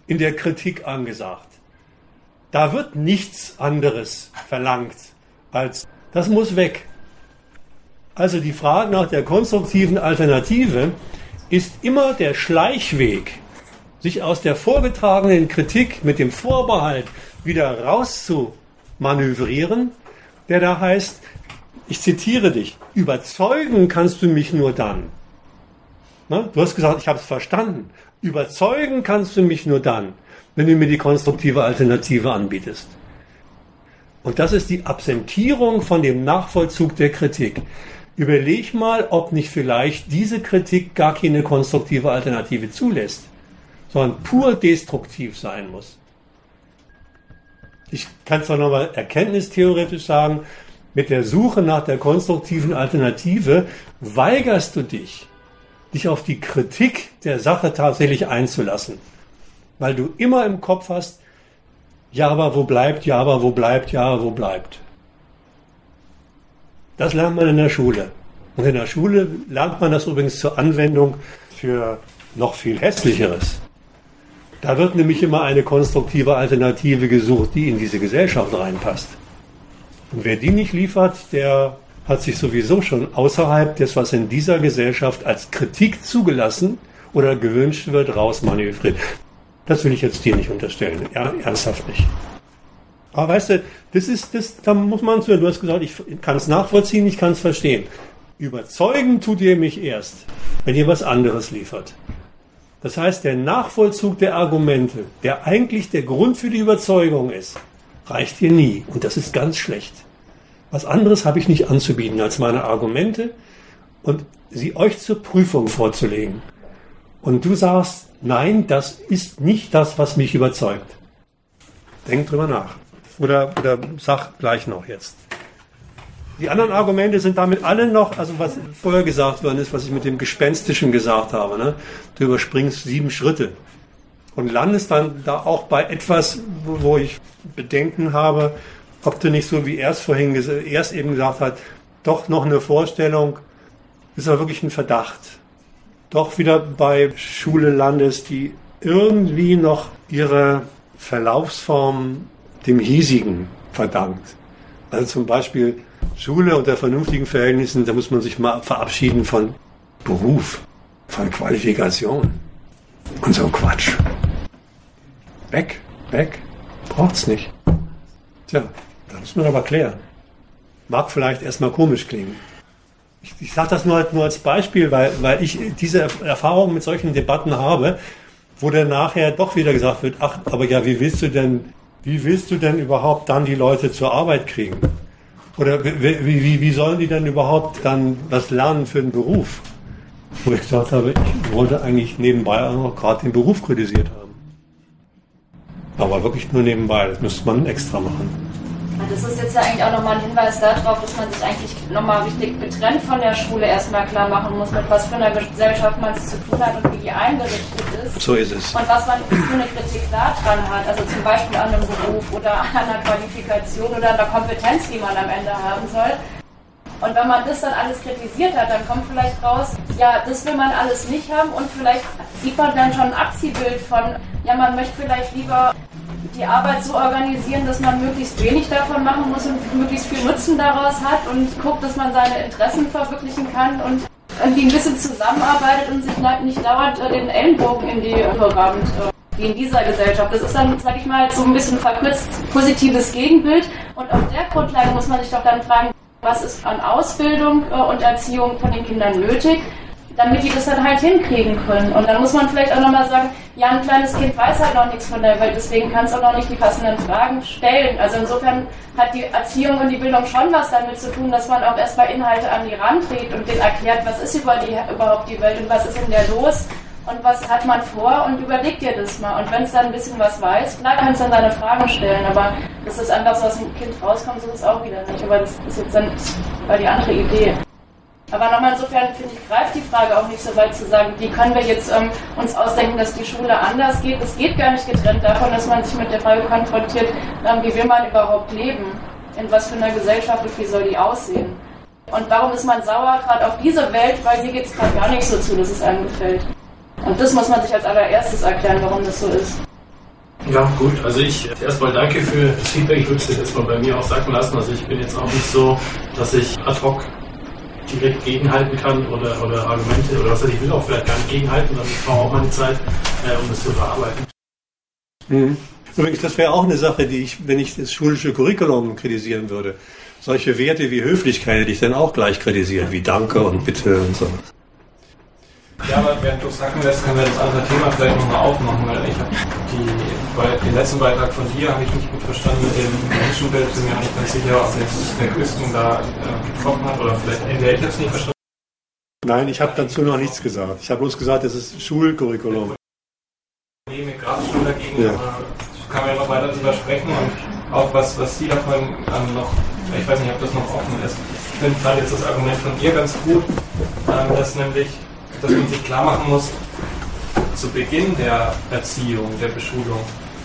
in 0.07 0.17
der 0.17 0.35
Kritik 0.35 0.87
angesagt. 0.87 1.47
Da 2.51 2.73
wird 2.73 2.95
nichts 2.95 3.59
anderes 3.59 4.31
verlangt 4.47 4.95
als, 5.51 5.87
das 6.11 6.29
muss 6.29 6.55
weg. 6.55 6.85
Also 8.15 8.39
die 8.39 8.53
Frage 8.53 8.91
nach 8.91 9.07
der 9.07 9.23
konstruktiven 9.23 9.97
Alternative 9.97 10.91
ist 11.49 11.83
immer 11.83 12.13
der 12.13 12.33
Schleichweg, 12.33 13.39
sich 13.99 14.23
aus 14.23 14.41
der 14.41 14.55
vorgetragenen 14.55 15.47
Kritik 15.47 16.03
mit 16.03 16.19
dem 16.19 16.31
Vorbehalt 16.31 17.05
wieder 17.43 17.83
rauszumanövrieren, 17.83 19.91
der 20.49 20.59
da 20.59 20.79
heißt, 20.79 21.21
ich 21.87 22.01
zitiere 22.01 22.51
dich, 22.51 22.77
überzeugen 22.93 23.87
kannst 23.87 24.21
du 24.21 24.27
mich 24.27 24.53
nur 24.53 24.73
dann. 24.73 25.05
Na, 26.27 26.49
du 26.53 26.61
hast 26.61 26.75
gesagt, 26.75 27.01
ich 27.01 27.07
habe 27.07 27.19
es 27.19 27.25
verstanden. 27.25 27.89
Überzeugen 28.21 29.01
kannst 29.01 29.37
du 29.37 29.41
mich 29.41 29.65
nur 29.65 29.79
dann, 29.79 30.13
wenn 30.55 30.67
du 30.67 30.75
mir 30.75 30.87
die 30.87 30.97
konstruktive 30.97 31.63
Alternative 31.63 32.31
anbietest. 32.31 32.87
Und 34.21 34.37
das 34.37 34.53
ist 34.53 34.69
die 34.69 34.85
Absentierung 34.85 35.81
von 35.81 36.03
dem 36.03 36.23
Nachvollzug 36.23 36.95
der 36.95 37.11
Kritik. 37.11 37.61
Überleg 38.15 38.73
mal, 38.73 39.07
ob 39.09 39.31
nicht 39.31 39.49
vielleicht 39.49 40.11
diese 40.11 40.41
Kritik 40.41 40.93
gar 40.93 41.15
keine 41.15 41.41
konstruktive 41.41 42.11
Alternative 42.11 42.69
zulässt, 42.69 43.23
sondern 43.87 44.21
pur 44.21 44.55
destruktiv 44.55 45.37
sein 45.37 45.71
muss. 45.71 45.97
Ich 47.91 48.07
kann 48.25 48.43
zwar 48.43 48.57
nochmal 48.57 48.91
erkenntnistheoretisch 48.93 50.05
sagen, 50.05 50.41
mit 50.93 51.09
der 51.09 51.23
Suche 51.23 51.61
nach 51.61 51.83
der 51.83 51.97
konstruktiven 51.97 52.73
Alternative 52.73 53.67
weigerst 54.01 54.75
du 54.75 54.83
dich, 54.83 55.27
dich 55.93 56.07
auf 56.07 56.23
die 56.23 56.39
Kritik 56.39 57.09
der 57.23 57.39
Sache 57.39 57.73
tatsächlich 57.73 58.27
einzulassen. 58.27 58.97
Weil 59.77 59.95
du 59.95 60.13
immer 60.17 60.45
im 60.45 60.61
Kopf 60.61 60.89
hast, 60.89 61.19
ja, 62.11 62.29
aber 62.29 62.55
wo 62.55 62.63
bleibt, 62.63 63.05
ja, 63.05 63.19
aber 63.19 63.41
wo 63.41 63.51
bleibt, 63.51 63.91
ja, 63.91 64.21
wo 64.21 64.31
bleibt. 64.31 64.79
Das 66.97 67.13
lernt 67.13 67.35
man 67.35 67.47
in 67.47 67.57
der 67.57 67.69
Schule. 67.69 68.11
Und 68.57 68.65
in 68.65 68.73
der 68.73 68.87
Schule 68.87 69.27
lernt 69.47 69.79
man 69.79 69.91
das 69.91 70.05
übrigens 70.05 70.39
zur 70.39 70.57
Anwendung 70.57 71.15
für 71.55 71.99
noch 72.35 72.55
viel 72.55 72.79
hässlicheres. 72.79 73.61
Da 74.61 74.77
wird 74.77 74.95
nämlich 74.95 75.23
immer 75.23 75.43
eine 75.43 75.63
konstruktive 75.63 76.35
Alternative 76.35 77.07
gesucht, 77.07 77.51
die 77.55 77.69
in 77.69 77.79
diese 77.79 77.99
Gesellschaft 77.99 78.53
reinpasst. 78.53 79.07
Und 80.11 80.25
wer 80.25 80.35
die 80.35 80.51
nicht 80.51 80.73
liefert, 80.73 81.15
der 81.31 81.77
hat 82.07 82.21
sich 82.21 82.37
sowieso 82.37 82.81
schon 82.81 83.13
außerhalb 83.13 83.75
des, 83.75 83.95
was 83.95 84.11
in 84.13 84.27
dieser 84.27 84.59
Gesellschaft 84.59 85.25
als 85.25 85.51
Kritik 85.51 86.03
zugelassen 86.03 86.77
oder 87.13 87.35
gewünscht 87.35 87.87
wird, 87.91 88.15
rausmanövriert. 88.15 88.97
Das 89.65 89.85
will 89.85 89.93
ich 89.93 90.01
jetzt 90.01 90.25
dir 90.25 90.35
nicht 90.35 90.49
unterstellen. 90.49 91.07
Ja, 91.13 91.31
ernsthaft 91.43 91.87
nicht. 91.87 92.03
Aber 93.13 93.33
weißt 93.33 93.49
du, 93.51 93.63
das 93.93 94.07
ist, 94.07 94.33
das, 94.33 94.61
da 94.61 94.73
muss 94.73 95.01
man 95.01 95.21
zu, 95.21 95.37
du 95.37 95.47
hast 95.47 95.61
gesagt, 95.61 95.83
ich 95.83 96.21
kann 96.21 96.37
es 96.37 96.47
nachvollziehen, 96.47 97.07
ich 97.07 97.17
kann 97.17 97.31
es 97.31 97.39
verstehen. 97.39 97.85
Überzeugen 98.39 99.21
tut 99.21 99.41
ihr 99.41 99.55
mich 99.55 99.83
erst, 99.83 100.25
wenn 100.65 100.75
ihr 100.75 100.87
was 100.87 101.03
anderes 101.03 101.51
liefert. 101.51 101.93
Das 102.81 102.97
heißt, 102.97 103.23
der 103.23 103.35
Nachvollzug 103.35 104.19
der 104.19 104.35
Argumente, 104.35 105.05
der 105.23 105.45
eigentlich 105.45 105.89
der 105.89 106.03
Grund 106.03 106.37
für 106.37 106.49
die 106.49 106.59
Überzeugung 106.59 107.29
ist, 107.29 107.57
reicht 108.07 108.39
dir 108.39 108.51
nie. 108.51 108.85
Und 108.87 109.03
das 109.03 109.17
ist 109.17 109.33
ganz 109.33 109.57
schlecht. 109.57 109.93
Was 110.71 110.85
anderes 110.85 111.25
habe 111.25 111.39
ich 111.39 111.47
nicht 111.47 111.69
anzubieten 111.69 112.21
als 112.21 112.39
meine 112.39 112.63
Argumente 112.63 113.31
und 114.03 114.23
sie 114.49 114.75
euch 114.75 114.99
zur 114.99 115.21
Prüfung 115.21 115.67
vorzulegen. 115.67 116.41
Und 117.21 117.43
du 117.43 117.55
sagst, 117.55 118.07
nein, 118.21 118.67
das 118.67 118.93
ist 118.93 119.41
nicht 119.41 119.73
das, 119.73 119.99
was 119.99 120.15
mich 120.15 120.35
überzeugt. 120.35 120.95
Denk 122.07 122.27
drüber 122.27 122.47
nach. 122.47 122.75
Oder, 123.17 123.53
oder 123.59 123.77
sag 123.97 124.39
gleich 124.39 124.67
noch 124.67 124.87
jetzt. 124.87 125.15
Die 126.39 126.49
anderen 126.49 126.71
Argumente 126.71 127.19
sind 127.19 127.37
damit 127.37 127.63
alle 127.63 127.87
noch, 127.87 128.17
also 128.17 128.33
was 128.37 128.57
vorher 128.81 129.03
gesagt 129.03 129.43
worden 129.43 129.57
ist, 129.57 129.73
was 129.73 129.83
ich 129.83 129.91
mit 129.91 130.05
dem 130.05 130.17
Gespenstischen 130.17 130.91
gesagt 130.91 131.33
habe. 131.33 131.57
Ne? 131.57 131.75
Du 132.15 132.25
überspringst 132.25 132.83
sieben 132.83 133.11
Schritte 133.11 133.51
und 134.35 134.51
landest 134.51 134.91
dann 134.91 135.21
da 135.25 135.39
auch 135.39 135.63
bei 135.63 135.83
etwas, 135.83 136.39
wo 136.63 136.97
ich 136.97 137.19
Bedenken 137.55 138.13
habe, 138.13 138.53
ob 139.03 139.19
du 139.19 139.29
nicht 139.29 139.49
so 139.49 139.65
wie 139.65 139.77
er 139.77 139.91
es 139.91 139.99
vorhin 139.99 140.35
erst 140.65 140.93
eben 140.93 141.11
gesagt 141.11 141.41
hat, 141.41 141.57
doch 142.03 142.29
noch 142.29 142.45
eine 142.45 142.61
Vorstellung, 142.61 143.39
ist 144.15 144.27
ja 144.27 144.39
wirklich 144.39 144.63
ein 144.63 144.69
Verdacht, 144.69 145.19
doch 146.09 146.37
wieder 146.37 146.59
bei 146.59 147.11
Schule 147.15 147.69
landest, 147.69 148.29
die 148.29 148.53
irgendwie 148.81 149.55
noch 149.55 149.87
ihre 150.09 150.63
Verlaufsform 150.97 152.27
dem 152.65 152.79
Hiesigen 152.79 153.47
verdankt. 153.73 154.35
Also 154.91 155.05
zum 155.05 155.25
Beispiel 155.25 155.81
Schule 156.15 156.57
unter 156.57 156.75
vernünftigen 156.75 157.25
Verhältnissen, 157.25 157.85
da 157.85 157.93
muss 157.93 158.11
man 158.11 158.21
sich 158.21 158.39
mal 158.39 158.61
verabschieden 158.61 159.23
von 159.23 159.55
Beruf, 160.03 160.61
von 161.07 161.29
Qualifikation 161.29 162.31
und 163.21 163.33
so 163.33 163.47
Quatsch. 163.47 163.91
Weg, 165.51 165.79
weg, 166.11 166.39
braucht's 166.89 167.27
nicht. 167.27 167.51
Tja, 168.47 168.63
da 169.09 169.19
muss 169.19 169.35
man 169.35 169.45
aber 169.45 169.61
klären. 169.61 169.93
Mag 170.87 171.11
vielleicht 171.11 171.41
erstmal 171.41 171.71
komisch 171.71 172.07
klingen. 172.07 172.35
Ich, 173.21 173.33
ich 173.39 173.53
sage 173.53 173.69
das 173.69 173.85
nur, 173.85 174.07
nur 174.11 174.23
als 174.23 174.39
Beispiel, 174.39 174.91
weil, 174.91 175.11
weil 175.21 175.43
ich 175.43 175.59
diese 175.79 176.07
Erfahrung 176.23 176.73
mit 176.73 176.83
solchen 176.83 177.13
Debatten 177.13 177.55
habe, 177.55 177.99
wo 178.59 178.69
dann 178.69 178.89
nachher 178.89 179.31
doch 179.31 179.55
wieder 179.55 179.73
gesagt 179.73 180.03
wird, 180.03 180.15
ach, 180.19 180.39
aber 180.45 180.65
ja, 180.65 180.85
wie 180.85 180.99
willst 180.99 181.21
du 181.21 181.29
denn, 181.29 181.73
wie 182.03 182.23
willst 182.23 182.51
du 182.51 182.57
denn 182.57 182.79
überhaupt 182.79 183.29
dann 183.29 183.45
die 183.45 183.55
Leute 183.55 183.91
zur 183.91 184.13
Arbeit 184.13 184.47
kriegen? 184.47 184.77
Oder 185.59 185.83
wie, 185.83 186.25
wie, 186.25 186.61
wie 186.61 186.71
sollen 186.71 186.99
die 186.99 187.07
denn 187.07 187.25
überhaupt 187.25 187.83
dann 187.83 188.15
was 188.29 188.49
lernen 188.49 188.85
für 188.85 189.01
den 189.01 189.11
Beruf? 189.11 189.61
Wo 190.45 190.53
ich 190.53 190.61
gesagt 190.61 190.93
habe, 190.93 191.11
ich 191.11 191.51
wollte 191.51 191.81
eigentlich 191.81 192.17
nebenbei 192.17 192.63
auch 192.63 192.75
noch 192.75 192.95
gerade 192.95 193.23
den 193.23 193.33
Beruf 193.33 193.61
kritisiert 193.61 194.09
haben. 194.09 194.33
Aber 195.97 196.23
wirklich 196.23 196.49
nur 196.53 196.63
nebenbei, 196.63 197.09
das 197.09 197.19
müsste 197.19 197.45
man 197.45 197.65
extra 197.65 197.99
machen. 197.99 198.48
Das 199.07 199.23
ist 199.23 199.41
jetzt 199.41 199.55
ja 199.55 199.61
eigentlich 199.61 199.83
auch 199.83 199.91
nochmal 199.91 200.15
ein 200.15 200.21
Hinweis 200.21 200.59
darauf, 200.59 200.99
dass 201.01 201.15
man 201.15 201.31
sich 201.31 201.43
eigentlich 201.43 201.89
nochmal 201.89 202.23
richtig 202.23 202.59
getrennt 202.59 203.01
von 203.01 203.19
der 203.19 203.33
Schule 203.33 203.65
erstmal 203.65 204.05
klar 204.07 204.27
machen 204.27 204.57
muss, 204.57 204.71
mit 204.71 204.89
was 204.89 205.07
für 205.07 205.15
einer 205.15 205.31
Gesellschaft 205.31 205.99
man 206.01 206.13
es 206.13 206.31
zu 206.31 206.37
tun 206.43 206.59
hat 206.59 206.75
und 206.83 206.93
wie 206.93 206.97
die 206.97 207.11
eingerichtet 207.11 207.85
ist. 208.03 208.21
So 208.21 208.35
ist 208.35 208.51
es. 208.51 208.75
Und 208.75 208.87
was 208.87 209.07
man 209.07 209.19
für 209.29 209.53
eine 209.53 209.65
Kritik 209.65 210.01
da 210.11 210.35
dran 210.43 210.59
hat. 210.69 210.87
Also 210.87 211.03
zum 211.05 211.23
Beispiel 211.23 211.57
an 211.57 211.73
einem 211.73 211.87
Beruf 211.87 212.31
oder 212.33 212.61
an 212.61 212.67
einer 212.75 212.99
Qualifikation 213.03 213.87
oder 213.87 214.11
an 214.11 214.17
der 214.17 214.25
Kompetenz, 214.25 214.89
die 214.89 214.99
man 214.99 215.15
am 215.15 215.29
Ende 215.29 215.51
haben 215.51 215.87
soll. 215.91 216.17
Und 217.01 217.15
wenn 217.15 217.27
man 217.27 217.45
das 217.45 217.61
dann 217.61 217.73
alles 217.73 218.01
kritisiert 218.01 218.55
hat, 218.57 218.69
dann 218.69 218.85
kommt 218.85 219.05
vielleicht 219.09 219.41
raus, 219.41 219.69
ja, 219.97 220.21
das 220.27 220.45
will 220.45 220.55
man 220.55 220.71
alles 220.71 221.07
nicht 221.07 221.31
haben 221.31 221.49
und 221.51 221.69
vielleicht 221.71 222.03
sieht 222.43 222.57
man 222.57 222.75
dann 222.75 222.91
schon 222.91 223.03
ein 223.03 223.13
Abziehbild 223.13 223.79
von, 223.79 224.17
ja, 224.43 224.55
man 224.55 224.75
möchte 224.75 225.01
vielleicht 225.01 225.33
lieber 225.33 225.73
die 226.35 226.45
Arbeit 226.45 226.83
so 226.83 226.93
organisieren, 226.93 227.65
dass 227.65 227.79
man 227.79 228.03
möglichst 228.03 228.41
wenig 228.43 228.69
davon 228.69 229.03
machen 229.03 229.31
muss 229.31 229.45
und 229.45 229.75
möglichst 229.75 230.07
viel 230.07 230.23
Nutzen 230.25 230.57
daraus 230.57 230.95
hat 231.01 231.19
und 231.31 231.47
guckt, 231.61 231.83
dass 231.83 231.95
man 231.95 232.13
seine 232.13 232.45
Interessen 232.45 232.87
verwirklichen 232.87 233.51
kann 233.53 233.81
und 233.81 234.01
irgendwie 234.43 234.63
ein 234.63 234.71
bisschen 234.71 234.97
zusammenarbeitet 234.97 235.91
und 235.91 236.03
sich 236.03 236.17
nicht 236.43 236.63
dauernd 236.63 236.99
äh, 236.99 237.09
den 237.09 237.29
Ellenbogen 237.29 237.89
in 237.89 238.01
die 238.01 238.15
Programme 238.37 238.81
wie 239.37 239.47
in 239.47 239.55
dieser 239.55 239.83
Gesellschaft. 239.83 240.33
Das 240.33 240.41
ist 240.41 240.55
dann, 240.55 240.77
sag 240.79 240.97
ich 240.97 241.05
mal, 241.05 241.29
so 241.31 241.43
ein 241.43 241.53
bisschen 241.53 241.77
verkürzt 241.77 242.29
positives 242.51 243.11
Gegenbild. 243.11 243.69
Und 243.95 244.11
auf 244.11 244.21
der 244.31 244.45
Grundlage 244.51 244.91
muss 244.91 245.07
man 245.07 245.21
sich 245.21 245.31
doch 245.31 245.43
dann 245.43 245.61
fragen, 245.63 245.91
was 246.21 246.43
ist 246.43 246.65
an 246.65 246.79
Ausbildung 246.81 247.63
äh, 247.71 247.75
und 247.75 248.01
Erziehung 248.01 248.57
von 248.59 248.71
den 248.71 248.85
Kindern 248.85 249.19
nötig, 249.19 249.61
damit 250.15 250.43
die 250.43 250.49
das 250.49 250.65
dann 250.65 250.83
halt 250.83 250.99
hinkriegen 250.99 251.57
können. 251.65 251.93
Und 251.93 252.07
dann 252.07 252.21
muss 252.21 252.33
man 252.33 252.49
vielleicht 252.49 252.73
auch 252.73 252.81
nochmal 252.81 253.07
sagen, 253.09 253.29
ja, 253.55 253.69
ein 253.69 253.81
kleines 253.81 254.17
Kind 254.17 254.37
weiß 254.37 254.59
halt 254.59 254.73
noch 254.73 254.85
nichts 254.85 255.07
von 255.07 255.21
der 255.21 255.39
Welt, 255.39 255.53
deswegen 255.55 255.91
kann 255.91 256.05
es 256.05 256.13
auch 256.13 256.21
noch 256.21 256.35
nicht 256.35 256.49
die 256.49 256.55
passenden 256.55 256.97
Fragen 256.99 257.41
stellen. 257.41 257.99
Also 257.99 258.17
insofern 258.17 258.67
hat 258.97 259.13
die 259.13 259.23
Erziehung 259.23 259.79
und 259.79 259.89
die 259.89 259.97
Bildung 259.97 260.25
schon 260.25 260.51
was 260.51 260.71
damit 260.71 260.99
zu 260.99 261.11
tun, 261.11 261.31
dass 261.31 261.47
man 261.47 261.63
auch 261.63 261.77
erstmal 261.77 262.09
Inhalte 262.09 262.49
an 262.51 262.67
die 262.67 262.75
Rand 262.75 263.07
trägt 263.09 263.33
und 263.33 263.47
denen 263.47 263.61
erklärt, 263.61 264.05
was 264.05 264.21
ist 264.21 264.35
über 264.35 264.55
die, 264.57 264.77
überhaupt 264.93 265.29
die 265.29 265.39
Welt 265.41 265.59
und 265.59 265.69
was 265.69 265.85
ist 265.85 266.01
in 266.01 266.09
der 266.09 266.27
los 266.29 266.67
und 267.05 267.23
was 267.23 267.47
hat 267.49 267.65
man 267.65 267.81
vor 267.81 268.25
und 268.27 268.39
überleg 268.39 268.79
dir 268.79 268.95
das 268.95 269.19
mal. 269.19 269.41
Und 269.41 269.51
wenn 269.51 269.63
es 269.63 269.71
dann 269.71 269.87
ein 269.87 269.91
bisschen 269.91 270.19
was 270.19 270.41
weiß, 270.41 270.79
klar 270.79 270.95
kannst 270.97 271.19
du 271.19 271.25
dann 271.25 271.41
deine 271.41 271.51
Fragen 271.51 271.87
stellen, 271.89 272.25
aber 272.25 272.53
das 272.85 273.09
einfach 273.09 273.35
so 273.35 273.47
aus 273.47 273.57
dem 273.57 273.73
Kind 273.75 273.93
rauskommt, 274.01 274.41
so 274.41 274.47
ist 274.47 274.55
es 274.55 274.63
auch 274.63 274.83
wieder 274.83 275.03
nicht. 275.11 275.23
Aber 275.23 275.39
das 275.39 275.59
ist 275.67 275.79
jetzt 275.79 275.95
dann 275.95 276.11
war 276.67 276.77
die 276.77 276.87
andere 276.87 277.13
Idee. 277.13 277.55
Aber 278.31 278.51
nochmal 278.51 278.73
insofern, 278.73 279.13
finde 279.15 279.33
ich, 279.33 279.49
greift 279.49 279.73
die 279.73 279.81
Frage 279.81 280.15
auch 280.15 280.27
nicht 280.27 280.41
so 280.41 280.55
weit 280.55 280.75
zu 280.75 280.85
sagen, 280.85 281.13
wie 281.17 281.29
können 281.29 281.53
wir 281.55 281.63
jetzt 281.63 281.91
ähm, 281.91 282.11
uns 282.37 282.55
ausdenken, 282.55 282.97
dass 282.97 283.13
die 283.13 283.25
Schule 283.25 283.57
anders 283.57 284.01
geht. 284.01 284.21
Es 284.21 284.37
geht 284.37 284.57
gar 284.57 284.71
nicht 284.71 284.87
getrennt 284.87 285.23
davon, 285.23 285.51
dass 285.51 285.65
man 285.65 285.83
sich 285.83 285.97
mit 285.97 286.11
der 286.11 286.21
Frage 286.21 286.43
konfrontiert, 286.43 287.11
ähm, 287.45 287.63
wie 287.63 287.73
will 287.73 287.85
man 287.85 288.07
überhaupt 288.07 288.51
leben? 288.51 288.85
In 289.37 289.49
was 289.51 289.69
für 289.69 289.77
einer 289.77 289.91
Gesellschaft 289.91 290.43
und 290.43 290.57
wie 290.59 290.65
soll 290.65 290.83
die 290.83 290.97
aussehen? 290.97 291.55
Und 292.11 292.29
warum 292.29 292.51
ist 292.51 292.65
man 292.65 292.81
sauer 292.83 293.19
gerade 293.25 293.47
auf 293.47 293.57
diese 293.63 293.81
Welt? 293.93 294.15
Weil 294.23 294.41
hier 294.41 294.51
geht 294.51 294.65
es 294.65 294.75
gerade 294.75 294.93
gar 294.93 295.09
nicht 295.09 295.23
so 295.23 295.37
zu, 295.37 295.55
dass 295.55 295.69
es 295.69 295.81
einem 295.81 296.03
gefällt. 296.03 296.45
Und 297.05 297.19
das 297.19 297.33
muss 297.33 297.47
man 297.47 297.61
sich 297.61 297.73
als 297.73 297.85
allererstes 297.85 298.41
erklären, 298.41 298.79
warum 298.81 299.03
das 299.03 299.21
so 299.21 299.27
ist. 299.27 299.61
Ja, 300.47 300.63
gut. 300.77 300.93
Also 301.03 301.19
ich 301.19 301.49
erstmal 301.61 301.93
danke 301.93 302.21
für 302.21 302.47
das 302.47 302.69
Feedback. 302.69 302.99
Ich 302.99 303.07
würde 303.07 303.17
es 303.17 303.27
jetzt 303.27 303.39
erstmal 303.39 303.65
bei 303.65 303.79
mir 303.79 303.97
auch 303.97 304.03
sagen 304.03 304.31
lassen. 304.31 304.55
Also 304.55 304.71
ich 304.71 304.85
bin 304.87 304.99
jetzt 304.99 305.17
auch 305.17 305.23
nicht 305.25 305.51
so, 305.51 305.77
dass 306.15 306.33
ich 306.33 306.57
ad 306.65 306.81
hoc 306.81 307.03
direkt 307.91 308.25
gegenhalten 308.25 308.77
kann 308.77 309.07
oder, 309.07 309.41
oder 309.43 309.67
Argumente 309.67 310.19
oder 310.19 310.31
was 310.31 310.43
weiß 310.43 310.49
ich, 310.49 310.61
will 310.61 310.71
auch 310.71 310.83
vielleicht 310.85 311.05
gar 311.05 311.17
nicht 311.17 311.29
gegenhalten, 311.29 311.75
dann 311.75 311.85
brauche 312.05 312.19
auch 312.19 312.33
meine 312.33 312.49
Zeit, 312.49 312.77
äh, 313.25 313.41
um 313.41 313.49
das 313.49 313.63
zu 313.63 313.71
verarbeiten. 313.71 314.25
Mhm. 315.27 315.57
Übrigens, 315.97 316.21
das 316.21 316.37
wäre 316.37 316.51
auch 316.51 316.63
eine 316.63 316.77
Sache, 316.77 317.07
die 317.07 317.23
ich, 317.23 317.47
wenn 317.47 317.59
ich 317.59 317.75
das 317.75 317.91
schulische 317.91 318.33
Curriculum 318.33 318.95
kritisieren 318.95 319.49
würde, 319.49 319.75
solche 320.21 320.57
Werte 320.57 320.91
wie 320.91 321.01
Höflichkeit 321.01 321.61
hätte 321.61 321.71
ich 321.71 321.79
dann 321.79 321.93
auch 321.93 322.13
gleich 322.13 322.39
kritisiert, 322.39 322.91
wie 322.91 323.01
Danke 323.01 323.41
und 323.41 323.65
Bitte 323.65 323.99
und 323.99 324.15
so. 324.15 324.27
Ja, 325.89 325.97
aber 325.97 326.17
während 326.21 326.43
du 326.43 326.49
sagen 326.49 326.81
lässt, 326.83 327.03
können 327.05 327.17
wir 327.17 327.25
das 327.25 327.39
andere 327.39 327.67
Thema 327.67 327.91
vielleicht 327.91 328.17
nochmal 328.17 328.49
aufmachen, 328.49 328.87
weil 328.87 329.09
ich 329.09 329.17
habe 329.17 329.29
die, 329.85 330.65
den 330.65 330.75
letzten 330.75 330.99
Beitrag 330.99 331.33
von 331.33 331.45
dir 331.53 331.73
habe 331.73 331.83
ich 331.83 331.93
nicht 331.93 332.11
gut 332.11 332.23
verstanden 332.23 332.63
mit 332.63 332.77
dem 332.77 333.09
Menschenbild, 333.09 333.73
bin 333.73 333.85
mir 333.85 333.95
auch 333.95 333.99
nicht 333.99 334.15
ganz 334.15 334.31
sicher, 334.33 334.61
ob 334.61 334.79
jetzt 334.79 335.21
der 335.21 335.27
Küsten 335.29 335.73
da 335.73 336.01
äh, 336.01 336.57
getroffen 336.57 336.85
hat 336.85 336.99
oder 336.99 337.15
vielleicht 337.15 337.41
entweder 337.47 337.73
ich 337.73 337.81
jetzt 337.81 337.99
nicht 337.99 338.09
verstanden. 338.09 338.39
Nein, 339.25 339.47
ich 339.47 339.61
habe 339.61 339.73
dazu 339.75 340.01
noch 340.01 340.17
nichts 340.17 340.41
gesagt. 340.41 340.81
Ich 340.81 340.89
habe 340.89 341.01
bloß 341.01 341.17
gesagt, 341.17 341.43
es 341.43 341.55
ist 341.55 341.81
Schulcurriculum. 341.81 342.75
Probleme 343.85 344.13
Grafschule 344.13 344.65
dagegen, 344.65 345.03
ja. 345.03 345.13
kann 345.89 346.05
man 346.05 346.15
ja 346.15 346.21
noch 346.21 346.29
weiter 346.29 346.47
darüber 346.47 346.73
sprechen 346.73 347.09
und 347.09 347.73
auch 347.73 347.93
was, 347.93 348.17
was 348.17 348.37
Sie 348.39 348.47
davon 348.47 348.75
ähm, 348.81 349.33
noch, 349.33 349.51
ich 349.99 350.07
weiß 350.07 350.19
nicht, 350.21 350.31
ob 350.31 350.39
das 350.39 350.53
noch 350.53 350.73
offen 350.73 351.03
ist. 351.05 351.17
Ich 351.53 351.59
finde 351.59 351.79
gerade 351.81 352.01
jetzt 352.01 352.13
das 352.13 352.25
Argument 352.25 352.57
von 352.57 352.71
ihr 352.81 352.91
ganz 352.91 353.15
gut, 353.25 353.43
ähm, 354.07 354.35
dass 354.35 354.55
nämlich 354.55 354.87
dass 355.41 355.51
man 355.51 355.67
sich 355.67 355.83
klar 355.83 356.03
machen 356.03 356.29
muss, 356.29 356.49
zu 357.59 357.69
Beginn 357.69 358.15
der 358.15 358.53
Erziehung, 358.71 359.29
der 359.41 359.49
Beschulung, 359.49 359.99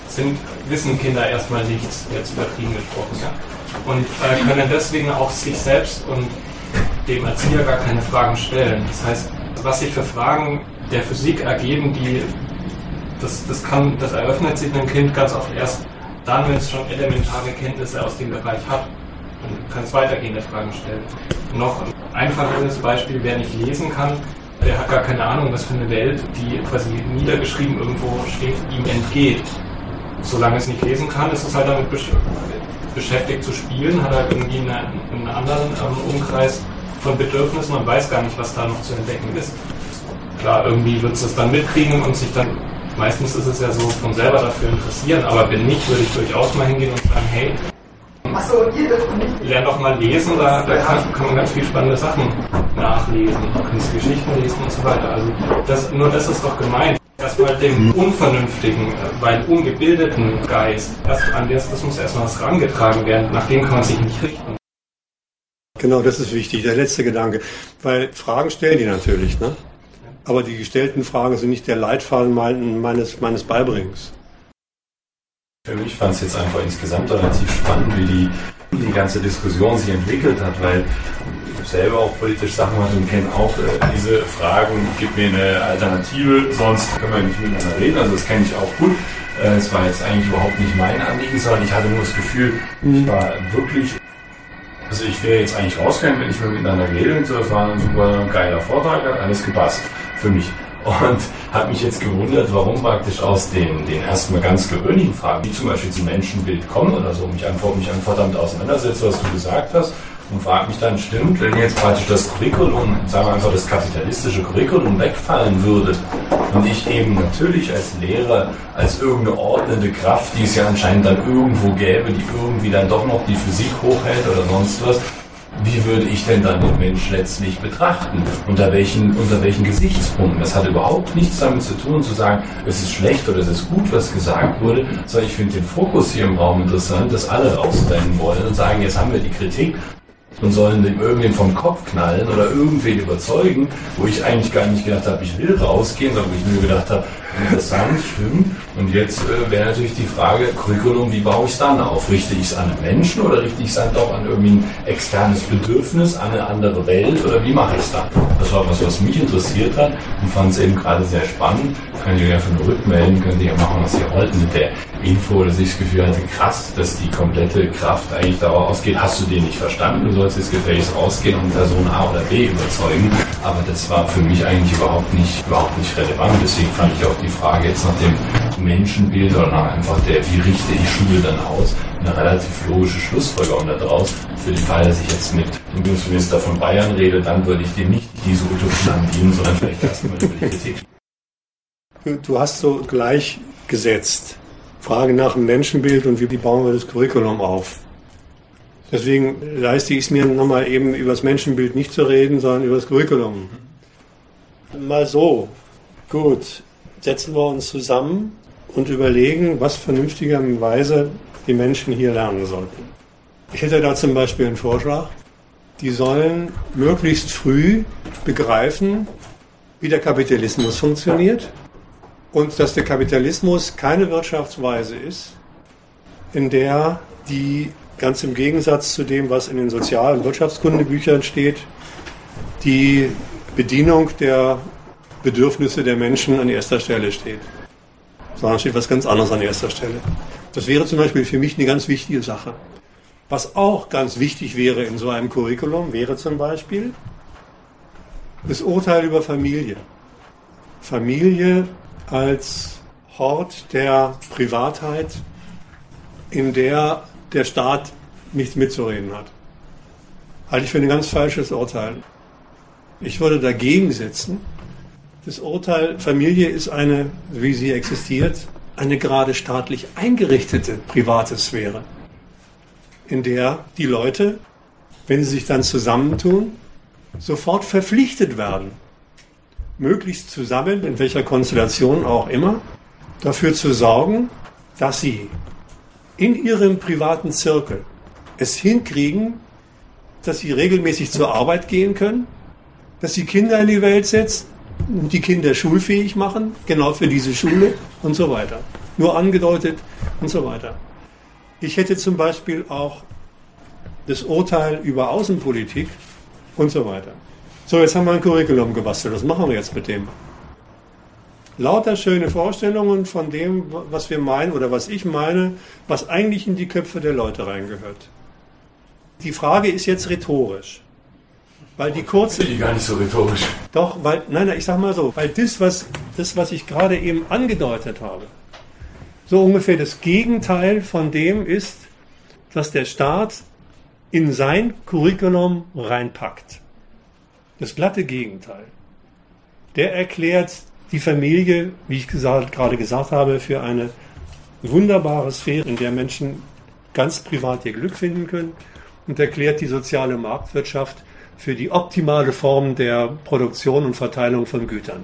sind, 0.08 0.36
wissen 0.68 0.98
Kinder 0.98 1.28
erstmal 1.28 1.64
nichts, 1.64 2.06
jetzt 2.12 2.32
übertrieben 2.32 2.74
gesprochen, 2.74 3.18
ja. 3.22 3.32
Und 3.90 4.04
äh, 4.04 4.48
können 4.48 4.68
deswegen 4.70 5.10
auch 5.10 5.30
sich 5.30 5.56
selbst 5.56 6.04
und 6.08 6.28
dem 7.06 7.24
Erzieher 7.24 7.62
gar 7.62 7.78
keine 7.78 8.02
Fragen 8.02 8.36
stellen. 8.36 8.84
Das 8.86 9.04
heißt, 9.04 9.32
was 9.62 9.80
sich 9.80 9.92
für 9.92 10.02
Fragen 10.02 10.60
der 10.90 11.02
Physik 11.02 11.40
ergeben, 11.40 11.92
die 11.92 12.22
das, 13.20 13.46
das 13.46 13.62
kann, 13.62 13.96
das 13.98 14.12
eröffnet 14.12 14.58
sich 14.58 14.72
einem 14.74 14.86
Kind 14.86 15.14
ganz 15.14 15.34
oft 15.34 15.52
erst 15.54 15.86
dann, 16.24 16.48
wenn 16.48 16.56
es 16.56 16.70
schon 16.70 16.86
elementare 16.88 17.50
Kenntnisse 17.52 18.04
aus 18.04 18.18
dem 18.18 18.30
Bereich 18.30 18.60
hat 18.68 18.86
und 19.42 19.72
kann 19.72 19.84
es 19.84 19.92
weitergehende 19.92 20.42
Fragen 20.42 20.72
stellen. 20.72 21.02
Noch 21.54 21.80
ein 21.82 21.92
einfacheres 22.12 22.78
Beispiel, 22.78 23.20
wer 23.22 23.38
nicht 23.38 23.54
lesen 23.54 23.90
kann, 23.90 24.16
der 24.64 24.78
hat 24.78 24.88
gar 24.88 25.02
keine 25.02 25.22
Ahnung, 25.22 25.52
was 25.52 25.64
für 25.64 25.74
eine 25.74 25.88
Welt, 25.90 26.22
die 26.36 26.58
quasi 26.68 26.90
niedergeschrieben 26.90 27.78
irgendwo 27.78 28.24
steht, 28.36 28.56
ihm 28.70 28.84
entgeht. 28.86 29.42
Solange 30.22 30.56
es 30.56 30.68
nicht 30.68 30.82
lesen 30.82 31.08
kann, 31.08 31.30
ist 31.30 31.46
es 31.46 31.54
halt 31.54 31.68
damit 31.68 31.86
beschäftigt 32.94 33.44
zu 33.44 33.52
spielen, 33.52 34.02
hat 34.02 34.14
halt 34.14 34.32
irgendwie 34.32 34.58
eine, 34.58 34.88
einen 35.12 35.28
anderen 35.28 35.68
ähm, 35.68 36.14
Umkreis 36.14 36.64
von 37.00 37.18
Bedürfnissen 37.18 37.76
und 37.76 37.86
weiß 37.86 38.10
gar 38.10 38.22
nicht, 38.22 38.38
was 38.38 38.54
da 38.54 38.66
noch 38.66 38.80
zu 38.82 38.94
entdecken 38.94 39.36
ist. 39.36 39.52
Klar, 40.40 40.64
irgendwie 40.66 41.00
wird 41.02 41.12
es 41.12 41.22
das 41.22 41.34
dann 41.34 41.50
mitkriegen 41.50 42.02
und 42.02 42.16
sich 42.16 42.32
dann, 42.32 42.56
meistens 42.96 43.34
ist 43.36 43.46
es 43.46 43.60
ja 43.60 43.70
so, 43.70 43.88
von 43.88 44.14
selber 44.14 44.38
dafür 44.38 44.70
interessieren, 44.70 45.24
aber 45.24 45.50
wenn 45.50 45.66
nicht, 45.66 45.86
würde 45.88 46.02
ich 46.02 46.14
durchaus 46.14 46.54
mal 46.54 46.66
hingehen 46.66 46.90
und 46.90 47.02
sagen, 47.02 47.26
hey, 47.30 47.54
Achso, 48.34 48.68
ihr 48.70 48.88
dürft 48.88 49.16
nicht. 49.16 49.44
Lern 49.44 49.64
doch 49.64 49.78
mal 49.78 49.96
lesen, 49.98 50.36
da, 50.36 50.66
da 50.66 50.76
kann, 50.78 51.12
kann, 51.12 51.26
man 51.26 51.36
ganz 51.36 51.52
viele 51.52 51.66
spannende 51.66 51.96
Sachen 51.96 52.28
nachlesen. 52.76 53.42
Du 53.54 53.62
kannst 53.62 53.92
Geschichten 53.94 54.42
lesen 54.42 54.62
und 54.62 54.72
so 54.72 54.82
weiter. 54.82 55.08
Also 55.10 55.32
das, 55.66 55.92
nur 55.92 56.10
das 56.10 56.28
ist 56.28 56.42
doch 56.42 56.58
gemeint. 56.58 56.98
Erstmal 57.18 57.56
dem 57.56 57.92
unvernünftigen, 57.92 58.92
weil 59.20 59.44
ungebildeten 59.44 60.42
Geist, 60.46 60.94
erst 61.06 61.32
an 61.32 61.48
das, 61.48 61.70
das 61.70 61.82
muss 61.82 61.98
erstmal 61.98 62.24
was 62.24 62.42
rangetragen 62.42 63.06
werden, 63.06 63.32
nach 63.32 63.46
dem 63.46 63.62
kann 63.62 63.74
man 63.74 63.82
sich 63.82 64.00
nicht 64.00 64.22
richten. 64.22 64.56
Genau, 65.78 66.02
das 66.02 66.18
ist 66.18 66.34
wichtig, 66.34 66.62
der 66.62 66.74
letzte 66.74 67.04
Gedanke. 67.04 67.40
Weil 67.82 68.12
Fragen 68.12 68.50
stellen 68.50 68.78
die 68.78 68.84
natürlich, 68.84 69.38
ne? 69.38 69.56
Aber 70.24 70.42
die 70.42 70.56
gestellten 70.56 71.04
Fragen 71.04 71.36
sind 71.36 71.50
nicht 71.50 71.68
der 71.68 71.76
Leitfaden 71.76 72.34
meines, 72.34 73.20
meines 73.20 73.44
Beibringens. 73.44 74.12
Für 75.66 75.76
mich 75.76 75.94
fand 75.94 76.12
es 76.14 76.20
jetzt 76.20 76.36
einfach 76.36 76.62
insgesamt 76.62 77.10
relativ 77.10 77.50
spannend, 77.50 77.96
wie 77.96 78.04
die, 78.04 78.30
die 78.72 78.92
ganze 78.92 79.18
Diskussion 79.18 79.78
sich 79.78 79.94
entwickelt 79.94 80.38
hat, 80.38 80.62
weil 80.62 80.84
ich 81.62 81.66
selber 81.66 82.00
auch 82.00 82.18
politisch 82.18 82.52
Sachen 82.52 82.78
mache 82.78 82.94
und 82.94 83.08
kenne 83.08 83.32
auch 83.32 83.56
äh, 83.56 83.80
diese 83.96 84.20
Fragen, 84.24 84.74
gib 84.98 85.16
mir 85.16 85.28
eine 85.28 85.62
Alternative, 85.62 86.52
sonst 86.52 86.94
können 87.00 87.14
wir 87.14 87.22
nicht 87.22 87.40
miteinander 87.40 87.80
reden. 87.80 87.96
Also 87.96 88.12
das 88.12 88.26
kenne 88.26 88.44
ich 88.44 88.54
auch 88.54 88.76
gut. 88.76 88.94
Äh, 89.42 89.56
es 89.56 89.72
war 89.72 89.86
jetzt 89.86 90.02
eigentlich 90.04 90.26
überhaupt 90.26 90.60
nicht 90.60 90.76
mein 90.76 91.00
Anliegen, 91.00 91.38
sondern 91.38 91.64
ich 91.64 91.72
hatte 91.72 91.88
nur 91.88 92.00
das 92.00 92.14
Gefühl, 92.14 92.52
ich 92.82 93.08
war 93.08 93.32
wirklich 93.52 93.94
also 94.90 95.06
ich 95.06 95.22
wäre 95.24 95.40
jetzt 95.40 95.56
eigentlich 95.56 95.78
rausgegangen, 95.78 96.20
wenn 96.20 96.28
ich 96.28 96.40
miteinander 96.40 96.86
geredet 96.88 97.20
hätte. 97.20 97.38
Das 97.38 97.50
war 97.50 97.72
ein 97.72 97.80
super 97.80 98.28
geiler 98.30 98.60
Vortrag, 98.60 99.02
hat 99.02 99.18
alles 99.18 99.42
gepasst 99.42 99.80
für 100.16 100.28
mich 100.28 100.44
und 100.84 101.18
habe 101.52 101.68
mich 101.70 101.82
jetzt 101.82 102.00
gewundert, 102.00 102.52
warum 102.52 102.80
praktisch 102.80 103.20
aus 103.22 103.50
den, 103.50 103.84
den 103.86 104.02
erstmal 104.02 104.40
ganz 104.40 104.68
gewöhnlichen 104.68 105.14
Fragen, 105.14 105.44
wie 105.44 105.52
zum 105.52 105.68
Beispiel 105.68 105.90
zum 105.90 106.04
Menschenbild 106.04 106.68
kommen 106.68 106.94
oder 106.94 107.12
so, 107.14 107.26
mich 107.26 107.44
einfach, 107.46 107.74
mich 107.74 107.90
einfach 107.90 108.16
damit 108.16 108.36
auseinandersetze, 108.36 109.08
was 109.08 109.20
du 109.20 109.30
gesagt 109.30 109.74
hast 109.74 109.92
und 110.30 110.42
frage 110.42 110.68
mich 110.68 110.78
dann, 110.78 110.98
stimmt, 110.98 111.40
wenn 111.40 111.56
jetzt 111.56 111.76
praktisch 111.76 112.06
das 112.08 112.32
Curriculum, 112.34 112.96
sagen 113.06 113.26
wir 113.26 113.34
einfach 113.34 113.52
das 113.52 113.66
kapitalistische 113.66 114.42
Curriculum 114.42 114.98
wegfallen 114.98 115.62
würde 115.62 115.94
und 116.54 116.66
ich 116.66 116.88
eben 116.90 117.14
natürlich 117.14 117.70
als 117.72 117.92
Lehrer, 118.00 118.50
als 118.74 119.00
irgendeine 119.00 119.38
ordnende 119.38 119.90
Kraft, 119.90 120.32
die 120.38 120.44
es 120.44 120.54
ja 120.54 120.66
anscheinend 120.66 121.06
dann 121.06 121.18
irgendwo 121.26 121.72
gäbe, 121.72 122.12
die 122.12 122.24
irgendwie 122.42 122.70
dann 122.70 122.88
doch 122.88 123.06
noch 123.06 123.24
die 123.26 123.34
Physik 123.34 123.70
hochhält 123.82 124.26
oder 124.26 124.44
sonst 124.48 124.86
was, 124.86 125.00
wie 125.64 125.84
würde 125.84 126.04
ich 126.04 126.24
denn 126.26 126.42
dann 126.42 126.60
den 126.60 126.78
Mensch 126.78 127.10
letztlich 127.10 127.58
betrachten? 127.58 128.22
Unter 128.46 128.72
welchen, 128.72 129.16
unter 129.16 129.42
welchen 129.42 129.64
Gesichtspunkten? 129.64 130.40
Das 130.40 130.54
hat 130.54 130.66
überhaupt 130.66 131.14
nichts 131.16 131.38
damit 131.40 131.62
zu 131.62 131.74
tun, 131.74 132.02
zu 132.02 132.14
sagen, 132.14 132.42
es 132.66 132.82
ist 132.82 132.92
schlecht 132.92 133.28
oder 133.28 133.38
es 133.38 133.48
ist 133.48 133.70
gut, 133.70 133.90
was 133.90 134.12
gesagt 134.12 134.60
wurde, 134.60 134.86
sondern 135.06 135.28
ich 135.28 135.34
finde 135.34 135.54
den 135.54 135.64
Fokus 135.64 136.12
hier 136.12 136.24
im 136.24 136.38
Raum 136.38 136.62
interessant, 136.62 137.12
dass 137.12 137.28
alle 137.28 137.54
rausrennen 137.54 138.18
wollen 138.18 138.46
und 138.46 138.54
sagen, 138.54 138.82
jetzt 138.82 138.98
haben 138.98 139.12
wir 139.12 139.20
die 139.20 139.30
Kritik 139.30 139.74
und 140.42 140.52
sollen 140.52 140.82
dem 140.82 141.00
irgendwen 141.00 141.32
vom 141.32 141.54
Kopf 141.54 141.84
knallen 141.90 142.28
oder 142.28 142.50
irgendwen 142.50 143.00
überzeugen, 143.00 143.68
wo 143.96 144.06
ich 144.06 144.24
eigentlich 144.24 144.52
gar 144.52 144.66
nicht 144.66 144.84
gedacht 144.84 145.06
habe, 145.06 145.24
ich 145.24 145.36
will 145.38 145.56
rausgehen, 145.56 146.14
sondern 146.14 146.32
wo 146.32 146.36
ich 146.36 146.52
nur 146.52 146.62
gedacht 146.62 146.90
habe, 146.90 147.04
interessant, 147.42 148.00
stimmt. 148.14 148.46
Und 148.76 148.92
jetzt 148.92 149.20
äh, 149.20 149.50
wäre 149.50 149.66
natürlich 149.66 149.94
die 149.94 150.06
Frage, 150.06 150.46
Curriculum, 150.48 151.12
wie 151.12 151.20
baue 151.20 151.46
ich 151.46 151.52
es 151.52 151.58
dann 151.58 151.80
auf? 151.80 152.10
Richte 152.10 152.34
ich 152.34 152.42
es 152.42 152.56
an 152.56 152.70
einen 152.70 152.82
Menschen 152.82 153.22
oder 153.22 153.42
richte 153.42 153.62
ich 153.62 153.68
es 153.68 153.74
dann 153.74 153.92
doch 153.94 154.12
an 154.12 154.26
irgendwie 154.26 154.50
ein 154.50 154.64
externes 154.86 155.40
Bedürfnis, 155.42 156.16
an 156.16 156.32
eine 156.32 156.46
andere 156.46 156.86
Welt 156.86 157.24
oder 157.24 157.42
wie 157.44 157.52
mache 157.52 157.76
ich 157.76 157.82
es 157.82 157.92
dann? 157.92 158.08
Das 158.38 158.52
war 158.52 158.68
was, 158.68 158.84
was 158.84 159.00
mich 159.00 159.20
interessiert 159.20 159.76
hat 159.76 159.92
und 160.22 160.28
fand 160.28 160.50
es 160.52 160.58
eben 160.58 160.74
gerade 160.76 161.04
sehr 161.04 161.24
spannend. 161.24 161.76
Könnt 162.04 162.20
ihr 162.20 162.28
ja 162.28 162.38
von 162.38 162.56
rückmelden, 162.66 163.22
könnt 163.22 163.40
ihr 163.40 163.48
ja 163.48 163.56
machen, 163.56 163.82
was 163.82 163.94
ihr 163.98 164.10
wollt 164.12 164.34
mit 164.34 164.54
der 164.54 164.70
Info, 165.04 165.44
dass 165.44 165.58
ich 165.58 165.70
das 165.70 165.78
Gefühl 165.78 166.06
hatte, 166.06 166.20
krass, 166.36 166.72
dass 166.74 166.98
die 166.98 167.10
komplette 167.10 167.70
Kraft 167.70 168.12
eigentlich 168.12 168.38
darauf 168.38 168.70
ausgeht, 168.70 168.96
hast 168.98 169.20
du 169.20 169.26
den 169.26 169.44
nicht 169.44 169.58
verstanden, 169.58 170.06
du 170.06 170.12
sollst 170.12 170.38
jetzt 170.38 170.50
gefälligst 170.50 170.94
rausgehen 170.96 171.38
und 171.38 171.50
Person 171.52 171.86
A 171.88 172.10
oder 172.10 172.20
B 172.22 172.46
überzeugen. 172.46 173.10
Aber 173.42 173.62
das 173.66 173.88
war 173.90 174.08
für 174.08 174.22
mich 174.22 174.44
eigentlich 174.44 174.72
überhaupt 174.72 175.12
nicht, 175.14 175.46
überhaupt 175.46 175.76
nicht 175.78 175.96
relevant. 175.96 176.34
Deswegen 176.42 176.70
fand 176.70 176.92
ich 176.98 177.06
auch 177.06 177.16
die 177.22 177.28
Frage 177.28 177.68
jetzt 177.68 177.84
nach 177.84 177.94
dem 177.98 178.64
Menschenbild 178.64 179.34
oder 179.34 179.50
nach 179.50 179.72
einfach 179.72 180.00
der, 180.00 180.24
wie 180.32 180.40
richte 180.40 180.72
ich 180.72 180.90
Schule 180.90 181.20
dann 181.22 181.38
aus, 181.40 181.74
eine 182.00 182.16
relativ 182.16 182.68
logische 182.68 182.98
Schlussfolgerung 182.98 183.66
daraus. 183.66 184.12
Für 184.36 184.50
den 184.50 184.58
Fall, 184.58 184.84
dass 184.84 185.00
ich 185.00 185.10
jetzt 185.10 185.34
mit 185.34 185.46
dem 185.74 185.82
Bundesminister 185.82 186.38
von 186.38 186.58
Bayern 186.58 186.92
rede, 186.92 187.20
dann 187.20 187.44
würde 187.46 187.62
ich 187.62 187.72
dem 187.74 187.90
nicht 187.90 188.08
diese 188.24 188.44
Utopie 188.44 188.90
andienen, 188.90 189.32
sondern 189.32 189.56
vielleicht 189.56 189.84
erstmal 189.84 190.16
über 190.16 190.26
die 190.26 190.48
Kritik. 190.48 190.84
Du 192.22 192.38
hast 192.38 192.60
so 192.60 192.82
gleichgesetzt. 192.86 194.36
Frage 194.84 195.14
nach 195.14 195.32
dem 195.32 195.46
Menschenbild 195.46 196.04
und 196.04 196.20
wie 196.20 196.36
bauen 196.36 196.66
wir 196.66 196.74
das 196.74 196.86
Curriculum 196.86 197.40
auf. 197.40 197.78
Deswegen 198.92 199.36
leiste 199.56 199.94
ich 199.94 200.00
es 200.00 200.10
mir 200.10 200.26
nochmal 200.26 200.68
eben 200.68 200.94
über 200.94 201.12
das 201.12 201.22
Menschenbild 201.22 201.74
nicht 201.74 201.90
zu 201.90 202.02
reden, 202.02 202.38
sondern 202.38 202.64
über 202.64 202.74
das 202.74 202.86
Curriculum. 202.86 203.48
Mal 204.78 205.06
so. 205.06 205.48
Gut. 206.10 206.62
Setzen 207.00 207.34
wir 207.34 207.46
uns 207.46 207.68
zusammen 207.68 208.36
und 208.74 208.90
überlegen, 208.90 209.58
was 209.58 209.74
vernünftigerweise 209.74 211.08
die 211.46 211.54
Menschen 211.54 211.94
hier 211.94 212.12
lernen 212.12 212.44
sollten. 212.44 212.82
Ich 213.54 213.62
hätte 213.62 213.80
da 213.80 213.94
zum 213.94 214.12
Beispiel 214.12 214.48
einen 214.48 214.56
Vorschlag. 214.58 215.08
Die 215.80 215.90
sollen 215.90 216.52
möglichst 216.74 217.32
früh 217.32 217.84
begreifen, 218.26 219.08
wie 219.80 219.88
der 219.88 220.00
Kapitalismus 220.00 220.76
funktioniert 220.76 221.48
und 222.34 222.58
dass 222.58 222.74
der 222.74 222.84
Kapitalismus 222.84 223.76
keine 223.76 224.10
Wirtschaftsweise 224.10 224.96
ist, 224.96 225.30
in 226.32 226.50
der 226.50 227.00
die 227.28 227.70
ganz 227.96 228.24
im 228.24 228.34
Gegensatz 228.34 228.92
zu 228.92 229.04
dem, 229.04 229.30
was 229.30 229.46
in 229.48 229.56
den 229.56 229.70
Sozial- 229.70 230.16
und 230.16 230.24
Wirtschaftskundebüchern 230.24 231.22
steht, 231.22 231.58
die 232.64 233.10
Bedienung 233.54 234.10
der 234.18 234.58
Bedürfnisse 235.22 235.84
der 235.84 235.94
Menschen 235.96 236.40
an 236.40 236.48
erster 236.48 236.80
Stelle 236.80 237.12
steht. 237.12 237.38
Sondern 238.34 238.58
steht 238.58 238.74
was 238.74 238.88
ganz 238.88 239.06
anderes 239.06 239.30
an 239.30 239.40
erster 239.40 239.70
Stelle. 239.70 240.00
Das 240.52 240.66
wäre 240.66 240.86
zum 240.86 240.98
Beispiel 240.98 241.24
für 241.24 241.38
mich 241.38 241.56
eine 241.56 241.66
ganz 241.66 241.86
wichtige 241.86 242.20
Sache. 242.20 242.52
Was 243.28 243.54
auch 243.54 243.88
ganz 243.88 244.18
wichtig 244.18 244.56
wäre 244.56 244.82
in 244.82 244.98
so 244.98 245.08
einem 245.10 245.30
Curriculum, 245.30 245.92
wäre 245.92 246.16
zum 246.16 246.36
Beispiel 246.36 246.92
das 248.42 248.60
Urteil 248.60 249.04
über 249.04 249.22
Familie. 249.22 249.76
Familie 250.80 251.68
als 252.10 252.80
Hort 253.18 253.72
der 253.72 254.18
Privatheit, 254.30 255.16
in 256.30 256.52
der 256.52 257.04
der 257.32 257.44
Staat 257.44 257.92
nichts 258.32 258.56
mitzureden 258.56 259.14
hat. 259.14 259.26
Halte 260.50 260.64
ich 260.64 260.70
für 260.70 260.78
ein 260.78 260.88
ganz 260.88 261.08
falsches 261.08 261.52
Urteil. 261.52 261.96
Ich 263.00 263.20
würde 263.20 263.40
dagegen 263.40 263.92
setzen, 263.92 264.40
das 265.24 265.38
Urteil 265.38 265.98
Familie 265.98 266.48
ist 266.48 266.68
eine, 266.68 267.10
wie 267.30 267.54
sie 267.54 267.72
existiert, 267.72 268.46
eine 268.76 268.98
gerade 268.98 269.34
staatlich 269.34 269.86
eingerichtete 269.94 270.78
private 270.88 271.38
Sphäre, 271.38 271.82
in 273.08 273.22
der 273.22 273.64
die 273.78 273.86
Leute, 273.86 274.38
wenn 275.06 275.24
sie 275.24 275.30
sich 275.30 275.46
dann 275.46 275.62
zusammentun, 275.62 276.52
sofort 277.18 277.64
verpflichtet 277.64 278.36
werden, 278.36 278.72
möglichst 279.78 280.30
zusammen, 280.30 280.84
in 280.84 280.98
welcher 280.98 281.22
Konstellation 281.22 282.04
auch 282.04 282.28
immer, 282.28 282.60
dafür 283.22 283.54
zu 283.54 283.72
sorgen, 283.72 284.30
dass 284.78 285.00
sie 285.00 285.28
in 286.16 286.44
ihrem 286.44 286.78
privaten 286.78 287.32
Zirkel 287.32 287.84
es 288.38 288.54
hinkriegen, 288.54 289.34
dass 290.24 290.38
sie 290.40 290.52
regelmäßig 290.52 291.10
zur 291.10 291.34
Arbeit 291.34 291.68
gehen 291.68 291.94
können, 291.94 292.26
dass 293.00 293.14
sie 293.14 293.24
Kinder 293.24 293.60
in 293.60 293.66
die 293.66 293.82
Welt 293.82 294.06
setzen 294.06 294.46
und 294.88 295.12
die 295.12 295.20
Kinder 295.20 295.54
schulfähig 295.54 296.16
machen, 296.16 296.54
genau 296.66 296.92
für 296.92 297.08
diese 297.08 297.34
Schule 297.34 297.74
und 298.02 298.14
so 298.14 298.30
weiter. 298.30 298.60
Nur 298.96 299.16
angedeutet 299.16 299.78
und 300.20 300.28
so 300.28 300.44
weiter. 300.44 300.76
Ich 301.60 301.76
hätte 301.76 301.96
zum 301.96 302.16
Beispiel 302.16 302.64
auch 302.68 303.02
das 304.06 304.22
Urteil 304.22 304.80
über 304.82 305.10
Außenpolitik 305.10 305.88
und 306.56 306.70
so 306.70 306.86
weiter. 306.86 307.12
So, 307.66 307.78
jetzt 307.78 307.94
haben 307.94 308.04
wir 308.04 308.12
ein 308.12 308.20
Curriculum 308.20 308.74
gebastelt. 308.74 309.14
Was 309.14 309.22
machen 309.22 309.48
wir 309.48 309.56
jetzt 309.56 309.74
mit 309.74 309.88
dem? 309.88 310.06
Lauter 311.56 311.96
schöne 311.96 312.28
Vorstellungen 312.28 313.06
von 313.06 313.30
dem, 313.30 313.64
was 313.90 314.10
wir 314.10 314.18
meinen 314.18 314.52
oder 314.52 314.70
was 314.70 314.88
ich 314.88 315.04
meine, 315.04 315.52
was 315.88 316.08
eigentlich 316.08 316.46
in 316.46 316.56
die 316.56 316.66
Köpfe 316.66 317.00
der 317.00 317.12
Leute 317.12 317.46
reingehört. 317.46 318.08
Die 319.22 319.32
Frage 319.32 319.68
ist 319.68 319.86
jetzt 319.86 320.10
rhetorisch. 320.10 320.82
Weil 321.76 321.92
die 321.92 322.02
kurze. 322.02 322.42
Ich 322.42 322.58
gar 322.58 322.72
nicht 322.72 322.84
so 322.84 322.96
rhetorisch. 322.96 323.46
Doch, 323.72 324.04
weil, 324.04 324.22
nein, 324.28 324.48
nein, 324.48 324.58
ich 324.58 324.64
sag 324.64 324.78
mal 324.78 324.92
so, 324.92 325.12
weil 325.16 325.28
das, 325.28 325.60
was, 325.60 325.86
das, 326.16 326.36
was 326.36 326.52
ich 326.52 326.66
gerade 326.66 326.98
eben 326.98 327.24
angedeutet 327.30 328.00
habe, 328.00 328.26
so 329.26 329.42
ungefähr 329.42 329.76
das 329.76 330.00
Gegenteil 330.00 330.82
von 330.82 331.10
dem 331.10 331.46
ist, 331.46 331.78
dass 332.52 332.70
der 332.72 332.84
Staat 332.84 333.42
in 334.10 334.32
sein 334.32 334.74
Curriculum 334.86 335.64
reinpackt. 335.74 336.60
Das 337.64 337.74
glatte 337.74 338.04
Gegenteil. 338.04 338.64
Der 339.74 339.94
erklärt 339.94 340.52
die 340.92 340.98
Familie, 340.98 341.72
wie 341.88 341.96
ich 341.96 342.06
gesagt, 342.06 342.52
gerade 342.52 342.76
gesagt 342.76 343.10
habe, 343.10 343.40
für 343.40 343.62
eine 343.62 343.88
wunderbare 344.60 345.32
Sphäre, 345.32 345.66
in 345.66 345.76
der 345.76 345.90
Menschen 345.90 346.42
ganz 346.92 347.20
privat 347.20 347.64
ihr 347.64 347.72
Glück 347.72 347.96
finden 347.96 348.26
können 348.26 348.52
und 349.06 349.18
erklärt 349.18 349.62
die 349.62 349.66
soziale 349.66 350.18
Marktwirtschaft 350.18 351.04
für 351.38 351.54
die 351.54 351.70
optimale 351.70 352.34
Form 352.34 352.74
der 352.74 353.16
Produktion 353.24 353.86
und 353.86 353.96
Verteilung 353.96 354.44
von 354.44 354.66
Gütern. 354.66 355.02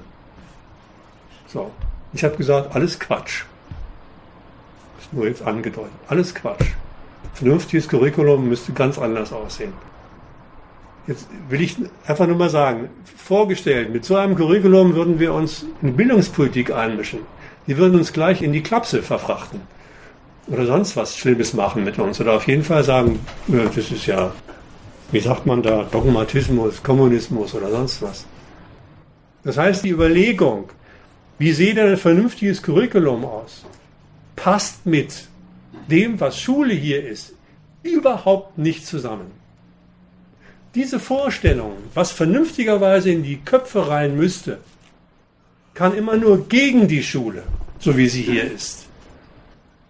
So, 1.47 1.71
ich 2.13 2.23
habe 2.25 2.37
gesagt, 2.37 2.77
alles 2.77 3.01
Quatsch. 3.01 3.45
Ist 5.01 5.15
nur 5.15 5.27
jetzt 5.27 5.41
angedeutet. 5.41 5.93
Alles 6.09 6.35
Quatsch. 6.35 6.67
Vernünftiges 7.33 7.89
Curriculum 7.89 8.51
müsste 8.51 8.75
ganz 8.75 8.99
anders 8.99 9.33
aussehen. 9.33 9.73
Jetzt 11.07 11.27
will 11.49 11.61
ich 11.61 11.77
einfach 12.07 12.27
nur 12.27 12.37
mal 12.37 12.51
sagen, 12.51 12.89
vorgestellt, 13.17 13.93
mit 13.93 14.05
so 14.05 14.17
einem 14.17 14.37
Curriculum 14.37 14.95
würden 14.95 15.19
wir 15.19 15.35
uns 15.35 15.65
in 15.83 15.97
Bildungspolitik 15.97 16.73
einmischen. 16.73 17.21
Die 17.67 17.77
würden 17.77 17.99
uns 17.99 18.13
gleich 18.13 18.43
in 18.43 18.53
die 18.53 18.63
Klapse 18.63 19.03
verfrachten. 19.03 19.61
Oder 20.47 20.67
sonst 20.67 20.97
was 20.97 21.17
Schlimmes 21.17 21.55
machen 21.55 21.85
mit 21.85 21.99
uns. 21.99 22.21
Oder 22.21 22.35
auf 22.35 22.47
jeden 22.47 22.65
Fall 22.65 22.85
sagen, 22.85 23.21
das 23.49 23.91
ist 23.91 24.07
ja, 24.07 24.33
wie 25.13 25.21
sagt 25.21 25.47
man 25.47 25.63
da, 25.63 25.85
Dogmatismus, 25.85 26.83
Kommunismus 26.83 27.55
oder 27.55 27.71
sonst 27.71 28.03
was. 28.03 28.27
Das 29.45 29.57
heißt, 29.57 29.85
die 29.85 29.91
Überlegung, 29.91 30.71
wie 31.39 31.53
sieht 31.53 31.77
denn 31.77 31.91
ein 31.91 31.97
vernünftiges 31.97 32.63
Curriculum 32.63 33.25
aus, 33.25 33.65
passt 34.37 34.85
mit 34.85 35.29
dem, 35.89 36.21
was 36.21 36.39
Schule 36.39 36.75
hier 36.75 37.07
ist, 37.07 37.35
überhaupt 37.83 38.59
nicht 38.59 38.87
zusammen. 38.87 39.40
Diese 40.75 41.01
Vorstellung, 41.01 41.73
was 41.95 42.13
vernünftigerweise 42.13 43.11
in 43.11 43.25
die 43.25 43.39
Köpfe 43.39 43.89
rein 43.89 44.17
müsste, 44.17 44.59
kann 45.75 45.97
immer 45.97 46.17
nur 46.17 46.49
gegen 46.49 46.87
die 46.87 47.03
Schule, 47.03 47.43
so 47.81 47.97
wie 47.97 48.09
sie 48.09 48.23
hier 48.23 48.45
ist, 48.45 48.87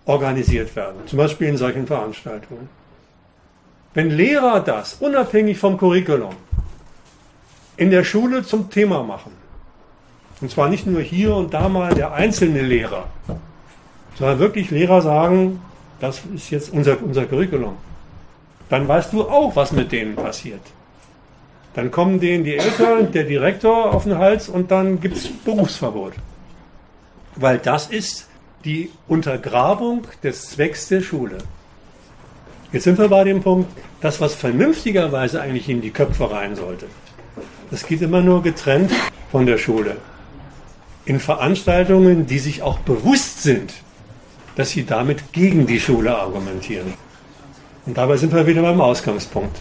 organisiert 0.06 0.74
werden. 0.76 1.06
Zum 1.06 1.18
Beispiel 1.18 1.48
in 1.48 1.58
solchen 1.58 1.86
Veranstaltungen. 1.86 2.68
Wenn 3.92 4.10
Lehrer 4.10 4.60
das 4.60 4.94
unabhängig 5.00 5.58
vom 5.58 5.76
Curriculum 5.76 6.34
in 7.76 7.90
der 7.90 8.04
Schule 8.04 8.42
zum 8.42 8.70
Thema 8.70 9.02
machen, 9.02 9.32
und 10.40 10.50
zwar 10.50 10.70
nicht 10.70 10.86
nur 10.86 11.02
hier 11.02 11.34
und 11.34 11.52
da 11.52 11.68
mal 11.68 11.92
der 11.92 12.12
einzelne 12.12 12.62
Lehrer, 12.62 13.06
sondern 14.16 14.38
wirklich 14.38 14.70
Lehrer 14.70 15.02
sagen, 15.02 15.60
das 16.00 16.22
ist 16.34 16.50
jetzt 16.50 16.72
unser, 16.72 17.02
unser 17.02 17.26
Curriculum 17.26 17.76
dann 18.70 18.88
weißt 18.88 19.12
du 19.12 19.28
auch, 19.28 19.54
was 19.56 19.72
mit 19.72 19.92
denen 19.92 20.16
passiert. 20.16 20.62
Dann 21.74 21.90
kommen 21.90 22.18
denen 22.18 22.44
die 22.44 22.56
Eltern, 22.56 23.12
der 23.12 23.24
Direktor 23.24 23.94
auf 23.94 24.04
den 24.04 24.16
Hals 24.16 24.48
und 24.48 24.70
dann 24.70 25.00
gibt 25.00 25.16
es 25.16 25.28
Berufsverbot. 25.28 26.14
Weil 27.36 27.58
das 27.58 27.88
ist 27.88 28.28
die 28.64 28.90
Untergrabung 29.08 30.06
des 30.22 30.50
Zwecks 30.50 30.88
der 30.88 31.00
Schule. 31.00 31.38
Jetzt 32.72 32.84
sind 32.84 32.98
wir 32.98 33.08
bei 33.08 33.24
dem 33.24 33.42
Punkt, 33.42 33.70
das, 34.00 34.20
was 34.20 34.34
vernünftigerweise 34.34 35.40
eigentlich 35.40 35.68
in 35.68 35.80
die 35.80 35.90
Köpfe 35.90 36.30
rein 36.30 36.54
sollte, 36.54 36.86
das 37.70 37.86
geht 37.86 38.02
immer 38.02 38.20
nur 38.20 38.42
getrennt 38.42 38.92
von 39.30 39.46
der 39.46 39.58
Schule. 39.58 39.96
In 41.04 41.18
Veranstaltungen, 41.18 42.26
die 42.26 42.38
sich 42.38 42.62
auch 42.62 42.78
bewusst 42.80 43.42
sind, 43.42 43.72
dass 44.56 44.70
sie 44.70 44.84
damit 44.84 45.32
gegen 45.32 45.66
die 45.66 45.80
Schule 45.80 46.16
argumentieren. 46.16 46.94
Und 47.90 47.98
dabei 47.98 48.16
sind 48.16 48.32
wir 48.32 48.46
wieder 48.46 48.62
beim 48.62 48.80
Ausgangspunkt. 48.80 49.56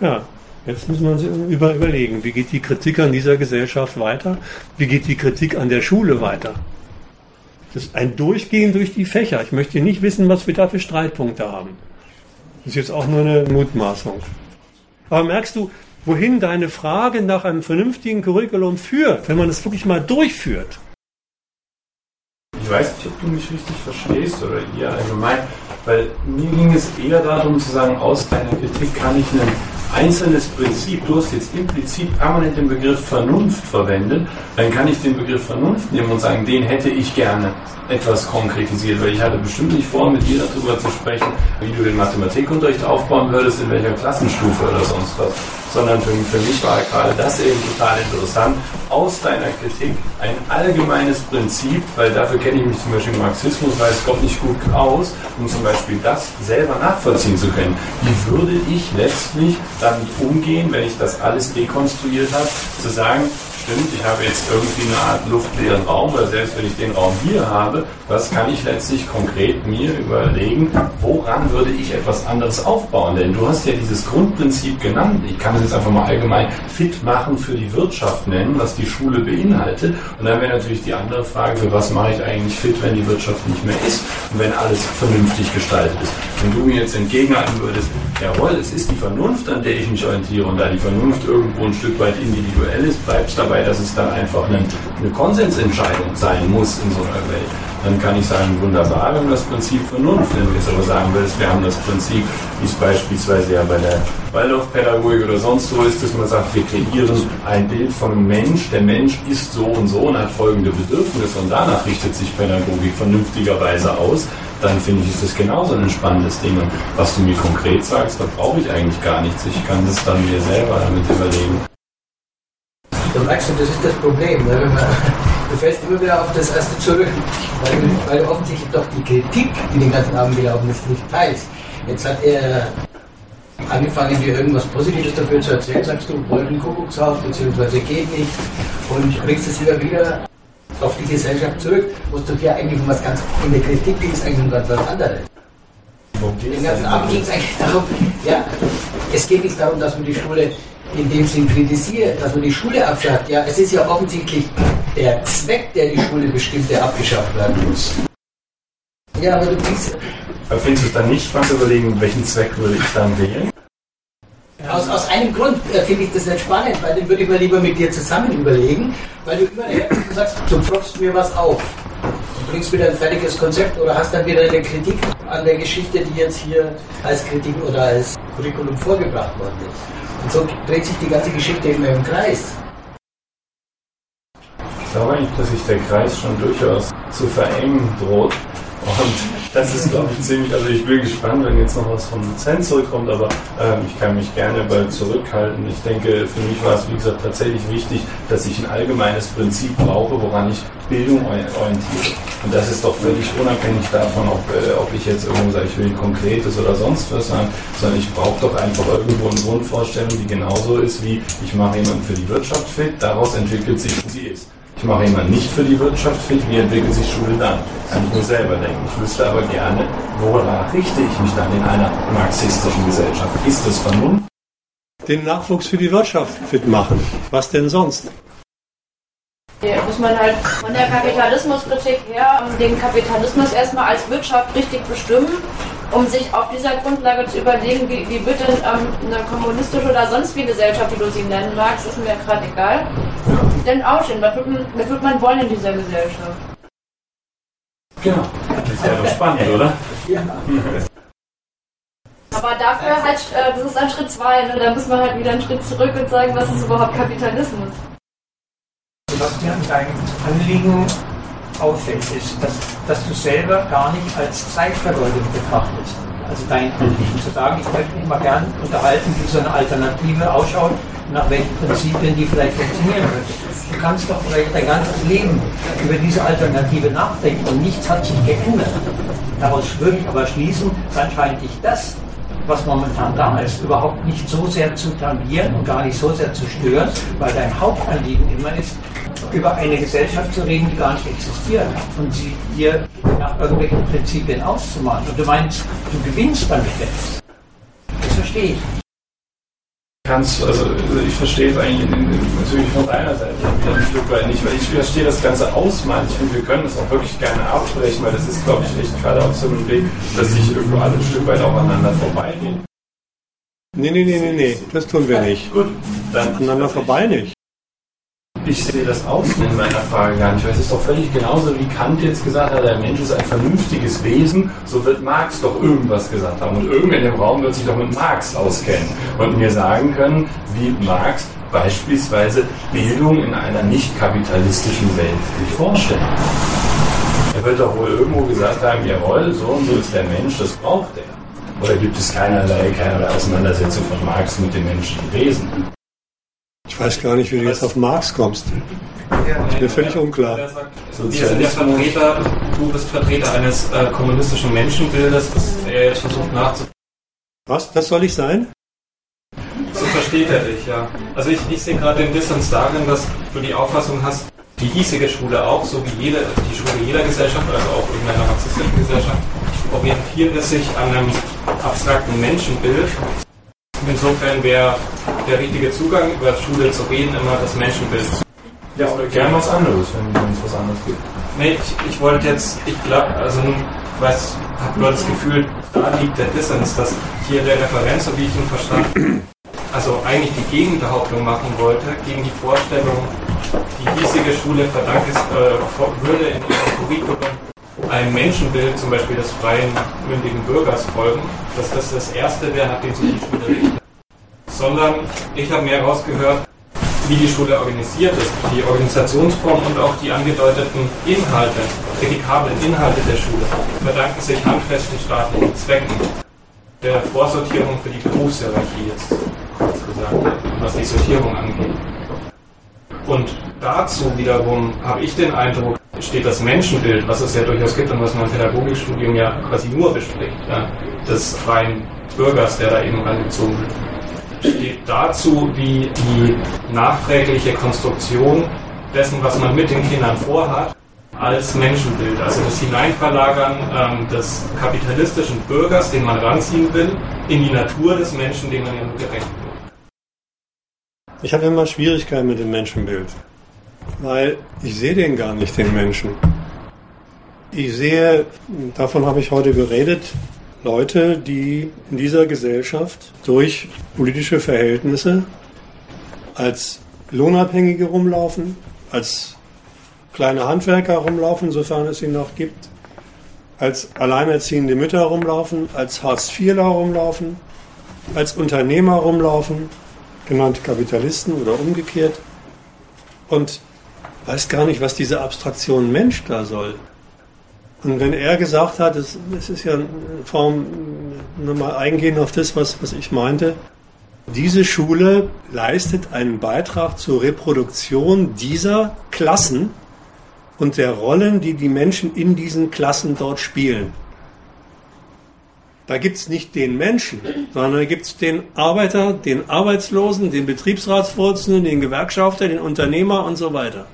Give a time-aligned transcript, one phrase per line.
[0.00, 0.22] Ja,
[0.64, 4.38] jetzt müssen wir uns über, überlegen, wie geht die Kritik an dieser Gesellschaft weiter?
[4.78, 6.54] Wie geht die Kritik an der Schule weiter?
[7.74, 9.42] Das ist ein Durchgehen durch die Fächer.
[9.42, 11.76] Ich möchte nicht wissen, was wir da für Streitpunkte haben.
[12.64, 14.22] Das ist jetzt auch nur eine Mutmaßung.
[15.10, 15.70] Aber merkst du,
[16.06, 20.80] wohin deine Frage nach einem vernünftigen Curriculum führt, wenn man es wirklich mal durchführt?
[22.62, 25.40] Ich weiß nicht, ob du mich richtig verstehst oder ihr allgemein,
[25.84, 29.48] weil mir ging es eher darum zu sagen, aus deiner Kritik kann ich ein
[29.94, 34.26] einzelnes Prinzip, du hast jetzt implizit permanent den Begriff Vernunft verwendet,
[34.56, 37.52] dann kann ich den Begriff Vernunft nehmen und sagen, den hätte ich gerne
[37.88, 41.26] etwas konkretisiert, weil ich hatte bestimmt nicht vor, mit dir darüber zu sprechen,
[41.60, 45.32] wie du den Mathematikunterricht aufbauen würdest, in welcher Klassenstufe oder sonst was,
[45.72, 48.56] sondern für, für mich war gerade das eben total interessant,
[48.88, 53.78] aus deiner Kritik ein allgemeines Prinzip, weil dafür kenne ich mich zum Beispiel im Marxismus,
[53.78, 57.76] weiß Gott nicht gut aus, um zum Beispiel das selber nachvollziehen zu können.
[58.02, 62.48] Wie würde ich letztlich damit umgehen, wenn ich das alles dekonstruiert habe,
[62.82, 63.22] zu sagen,
[63.70, 67.12] stimmt, ich habe jetzt irgendwie eine Art luftleeren Raum, weil selbst wenn ich den Raum
[67.24, 73.16] hier habe, was kann ich letztlich konkret mir überlegen, woran würde ich etwas anderes aufbauen?
[73.16, 75.22] Denn du hast ja dieses Grundprinzip genannt.
[75.26, 78.86] Ich kann es jetzt einfach mal allgemein fit machen für die Wirtschaft nennen, was die
[78.86, 79.94] Schule beinhaltet.
[80.18, 83.06] Und dann wäre natürlich die andere Frage, für was mache ich eigentlich fit, wenn die
[83.06, 84.02] Wirtschaft nicht mehr ist
[84.32, 86.29] und wenn alles vernünftig gestaltet ist.
[86.42, 90.06] Wenn du mir jetzt entgegenhalten würdest, jawohl, es ist die Vernunft, an der ich mich
[90.06, 93.94] orientiere und da die Vernunft irgendwo ein Stück weit individuell ist, bleibst dabei, dass es
[93.94, 94.64] dann einfach eine,
[94.98, 97.50] eine Konsensentscheidung sein muss in so einer Welt.
[97.84, 100.34] Dann kann ich sagen, wunderbar, wir haben das Prinzip Vernunft.
[100.34, 102.24] Wenn du jetzt aber sagen willst, wir haben das Prinzip,
[102.60, 104.00] wie es beispielsweise ja bei der
[104.32, 108.70] Waldorfpädagogik oder sonst so ist, dass man sagt, wir kreieren ein Bild von einem Mensch,
[108.70, 112.94] der Mensch ist so und so und hat folgende Bedürfnisse und danach richtet sich Pädagogik
[112.96, 114.26] vernünftigerweise aus,
[114.60, 116.58] dann finde ich, ist das genauso ein spannendes Ding.
[116.58, 119.46] Und was du mir konkret sagst, da brauche ich eigentlich gar nichts.
[119.46, 121.60] Ich kann das dann mir selber damit überlegen.
[123.14, 124.46] Du merkst du, das ist das Problem.
[124.46, 124.70] Ne?
[125.50, 127.08] Du fällst immer wieder auf das erste zurück,
[127.62, 131.48] weil, weil offensichtlich doch die Kritik, die den ganzen Abend gelaufen ist, nicht teilst.
[131.88, 132.68] Jetzt hat er
[133.68, 138.30] angefangen, dir irgendwas Positives dafür zu erzählen, sagst du, Wolkenkuckuckshaus, beziehungsweise geht nicht,
[138.90, 140.29] und bringst es wieder wieder
[140.82, 144.00] auf die Gesellschaft zurück, wo es doch hier eigentlich um was ganz, in der Kritik
[144.00, 145.20] ging es eigentlich um ganz was anderes.
[146.42, 147.84] Den ganzen Abend ging es eigentlich darum,
[148.26, 148.44] ja,
[149.12, 150.50] es geht nicht darum, dass man die Schule
[150.96, 153.28] in dem Sinn kritisiert, dass man die Schule abschafft.
[153.28, 154.44] Ja, es ist ja offensichtlich
[154.96, 157.94] der Zweck, der die Schule bestimmt, der abgeschafft werden muss.
[159.20, 159.96] Ja, aber du bringst
[160.48, 163.50] Aber findest du es dann nicht spannend zu überlegen, welchen Zweck würde ich dann wählen?
[164.68, 167.38] Aus, aus einem Grund äh, finde ich das nicht spannend, weil den würde ich mir
[167.38, 168.94] lieber mit dir zusammen überlegen,
[169.24, 171.62] weil du immer du sagst, du pfropfst mir was auf.
[172.02, 174.98] Du bringst wieder ein fertiges Konzept oder hast dann wieder eine Kritik
[175.28, 180.24] an der Geschichte, die jetzt hier als Kritik oder als Curriculum vorgebracht worden ist.
[180.24, 182.52] Und so dreht sich die ganze Geschichte immer im Kreis.
[184.84, 188.34] Ich glaube eigentlich, dass sich der Kreis schon durchaus zu verengen droht.
[188.84, 192.22] Und das ist, glaube ich, ziemlich, also ich bin gespannt, wenn jetzt noch was vom
[192.22, 193.28] Dozent zurückkommt, aber
[193.60, 195.68] ähm, ich kann mich gerne bald zurückhalten.
[195.68, 199.76] Ich denke, für mich war es, wie gesagt, tatsächlich wichtig, dass ich ein allgemeines Prinzip
[199.76, 202.14] brauche, woran ich Bildung orientiere.
[202.42, 205.78] Und das ist doch völlig unabhängig davon, ob, äh, ob ich jetzt irgendwo sage, ich
[205.78, 207.48] will ein konkretes oder sonst was sagen,
[207.80, 212.02] sondern ich brauche doch einfach irgendwo eine Grundvorstellung, die genauso ist wie, ich mache jemanden
[212.02, 214.48] für die Wirtschaft fit, daraus entwickelt sich, wie sie ist.
[214.80, 217.58] Ich mache jemanden nicht für die Wirtschaft fit, wie entwickelt sich Schule dann?
[217.90, 218.80] Kann ich nur selber denken.
[218.86, 219.86] Ich wüsste aber gerne,
[220.20, 223.46] woran richte ich mich dann in einer marxistischen Gesellschaft?
[223.46, 224.24] Ist das Vernunft?
[225.06, 226.98] Den Nachwuchs für die Wirtschaft fit machen.
[227.30, 228.10] Was denn sonst?
[229.60, 235.28] Hier muss man halt von der Kapitalismuskritik her den Kapitalismus erstmal als Wirtschaft richtig bestimmen,
[235.92, 240.06] um sich auf dieser Grundlage zu überlegen, wie, wie wird denn ähm, eine kommunistische oder
[240.06, 242.86] sonst wie Gesellschaft, wie du sie nennen magst, ist mir gerade egal,
[243.66, 246.38] denn aussehen, was wird, man, was wird man wollen in dieser Gesellschaft?
[248.02, 248.22] Genau.
[248.48, 249.72] Das ist ja doch spannend, oder?
[252.32, 254.58] Aber dafür halt, äh, das ist dann Schritt zwei, ne?
[254.58, 257.68] da muss man halt wieder einen Schritt zurück und sagen, was ist überhaupt Kapitalismus?
[259.18, 259.94] Was mir an deinem
[260.26, 260.86] Anliegen
[261.60, 262.52] auffällt, ist, dass,
[262.86, 265.96] dass du selber gar nicht als Zeitvergeudung betrachtest.
[266.28, 270.32] Also dein Anliegen zu sagen, ich möchte mich mal gern unterhalten, wie so eine Alternative
[270.32, 270.72] ausschaut,
[271.12, 273.32] nach welchen Prinzipien die vielleicht funktionieren könnte.
[273.72, 275.40] Du kannst doch vielleicht dein ganzes Leben
[275.84, 278.68] über diese Alternative nachdenken und nichts hat sich geändert.
[279.40, 281.96] Daraus würde ich aber schließen, dann scheint dich das,
[282.50, 286.32] was momentan da ist, überhaupt nicht so sehr zu tangieren und gar nicht so sehr
[286.34, 286.88] zu stören,
[287.18, 288.76] weil dein Hauptanliegen immer ist,
[289.32, 292.88] über eine Gesellschaft zu reden, die gar nicht existiert und sie dir
[293.18, 295.06] nach irgendwelchen Prinzipien auszumalen.
[295.08, 297.22] Und du meinst, du gewinnst damit etwas.
[298.02, 298.79] Das verstehe ich.
[300.10, 300.66] Kannst, also
[301.06, 304.56] ich verstehe es eigentlich in, in, natürlich von deiner Seite ein Stück weit nicht, weil
[304.56, 306.06] ich verstehe das ganze Ausmalen.
[306.08, 309.02] Ich finde, wir können das auch wirklich gerne abbrechen, weil das ist, glaube ich, echt
[309.02, 309.84] gerade auf so einem Weg,
[310.16, 312.64] dass sich irgendwo alle ein Stück weit aufeinander vorbeigehen.
[313.76, 315.52] Nee, nee, nee, nee, nee, das tun wir nicht.
[315.52, 315.68] Gut,
[316.12, 317.32] dann Aneinander vorbei nicht.
[318.50, 321.56] Ich sehe das Außen in meiner Frage gar nicht, weil es ist doch völlig genauso,
[321.56, 325.62] wie Kant jetzt gesagt hat, der Mensch ist ein vernünftiges Wesen, so wird Marx doch
[325.62, 326.56] irgendwas gesagt haben.
[326.56, 328.88] Und irgendwer in dem Raum wird sich doch mit Marx auskennen
[329.18, 332.42] und mir sagen können, wie Marx beispielsweise
[332.72, 335.06] Bildung in einer nicht kapitalistischen Welt
[335.38, 336.00] sich vorstellt.
[337.36, 340.50] Er wird doch wohl irgendwo gesagt haben, jawohl, so und so ist der Mensch, das
[340.54, 341.64] braucht er.
[341.64, 345.70] Oder gibt es keinerlei, keinerlei Auseinandersetzung von Marx mit dem menschlichen Wesen?
[346.80, 348.46] Ich weiß gar nicht, wie du jetzt auf Marx kommst.
[349.50, 350.38] Ist mir völlig unklar.
[350.38, 352.24] Wir sind ja Vertreter,
[352.58, 356.72] du bist Vertreter eines äh, kommunistischen Menschenbildes, das er jetzt versucht nachzuvollziehen.
[357.46, 357.70] Was?
[357.72, 358.46] Das soll ich sein?
[359.74, 360.88] So versteht er dich, ja.
[361.14, 364.28] Also ich, ich sehe gerade den Dissens darin, dass du die Auffassung hast,
[364.58, 368.74] die hiesige Schule auch, so wie jede, die Schule jeder Gesellschaft, also auch irgendeiner marxistischen
[368.78, 369.18] Gesellschaft,
[369.70, 371.10] orientiert es sich an einem
[371.62, 372.88] abstrakten Menschenbild.
[373.88, 374.76] Insofern wäre
[375.28, 378.04] der richtige Zugang, über Schule zu reden, immer das Menschenbild.
[378.76, 380.98] Ja, oder gern was anderes, wenn es was anderes gibt.
[381.38, 385.46] Nee, ich, ich wollte jetzt, ich glaube, also nun, ich weiß, habe nur das Gefühl,
[385.72, 386.94] da liegt der Dissens, dass
[387.28, 389.22] hier der Referenz, so wie ich ihn verstanden
[389.72, 392.96] also eigentlich die Gegenbehauptung machen wollte, gegen die Vorstellung,
[393.78, 397.19] die hiesige Schule verdankt es, äh, würde in ihrem Curriculum
[397.88, 399.70] einem Menschenbild, zum Beispiel des freien,
[400.08, 401.22] mündigen Bürgers folgen,
[401.56, 403.82] dass das das Erste wäre, nach dem sich die Schule richtet.
[404.48, 404.94] Sondern
[405.34, 406.46] ich habe mehr rausgehört,
[407.08, 411.60] wie die Schule organisiert ist, die Organisationsform und auch die angedeuteten Inhalte,
[412.00, 413.44] kritikablen Inhalte der Schule,
[413.82, 415.94] verdanken sich handfesten staatlichen Zwecken.
[416.82, 419.08] Der Vorsortierung für die Berufshierarchie jetzt,
[419.58, 421.89] kurz gesagt, was die Sortierung angeht.
[423.06, 427.90] Und dazu wiederum habe ich den Eindruck, steht das Menschenbild, was es ja durchaus gibt
[427.90, 430.70] und was man im Pädagogikstudium ja quasi nur bespricht, ja,
[431.08, 431.82] des freien
[432.16, 433.70] Bürgers, der da eben rangezogen wird
[434.40, 436.36] steht dazu, wie die
[436.72, 438.48] nachträgliche Konstruktion
[438.94, 440.74] dessen, was man mit den Kindern vorhat,
[441.18, 442.18] als Menschenbild.
[442.20, 446.96] Also das Hineinverlagern ähm, des kapitalistischen Bürgers, den man ranziehen will,
[447.28, 449.26] in die Natur des Menschen, dem man ja gerecht.
[451.22, 453.08] Ich habe immer Schwierigkeiten mit dem Menschenbild,
[454.00, 456.12] weil ich sehe den gar nicht, den Menschen.
[457.52, 458.24] Ich sehe,
[458.74, 460.00] davon habe ich heute geredet,
[460.64, 463.68] Leute, die in dieser Gesellschaft durch
[463.98, 465.24] politische Verhältnisse
[466.36, 468.56] als Lohnabhängige rumlaufen,
[468.90, 469.36] als
[470.14, 472.70] kleine Handwerker rumlaufen, sofern es sie noch gibt,
[473.58, 477.36] als alleinerziehende Mütter rumlaufen, als Hartz-IVler rumlaufen,
[478.14, 479.68] als Unternehmer rumlaufen,
[480.30, 482.18] genannt Kapitalisten oder umgekehrt,
[483.28, 483.60] und
[484.26, 486.74] weiß gar nicht, was diese Abstraktion Mensch da soll.
[487.82, 489.86] Und wenn er gesagt hat, es, es ist ja in
[490.24, 490.66] Form,
[491.38, 493.54] nochmal eingehen auf das, was, was ich meinte,
[494.34, 499.70] diese Schule leistet einen Beitrag zur Reproduktion dieser Klassen
[500.58, 503.92] und der Rollen, die die Menschen in diesen Klassen dort spielen.
[505.90, 507.20] Da gibt es nicht den Menschen,
[507.52, 513.34] sondern da gibt es den Arbeiter, den Arbeitslosen, den Betriebsratsvorsitzenden, den Gewerkschafter, den Unternehmer und
[513.34, 513.86] so weiter.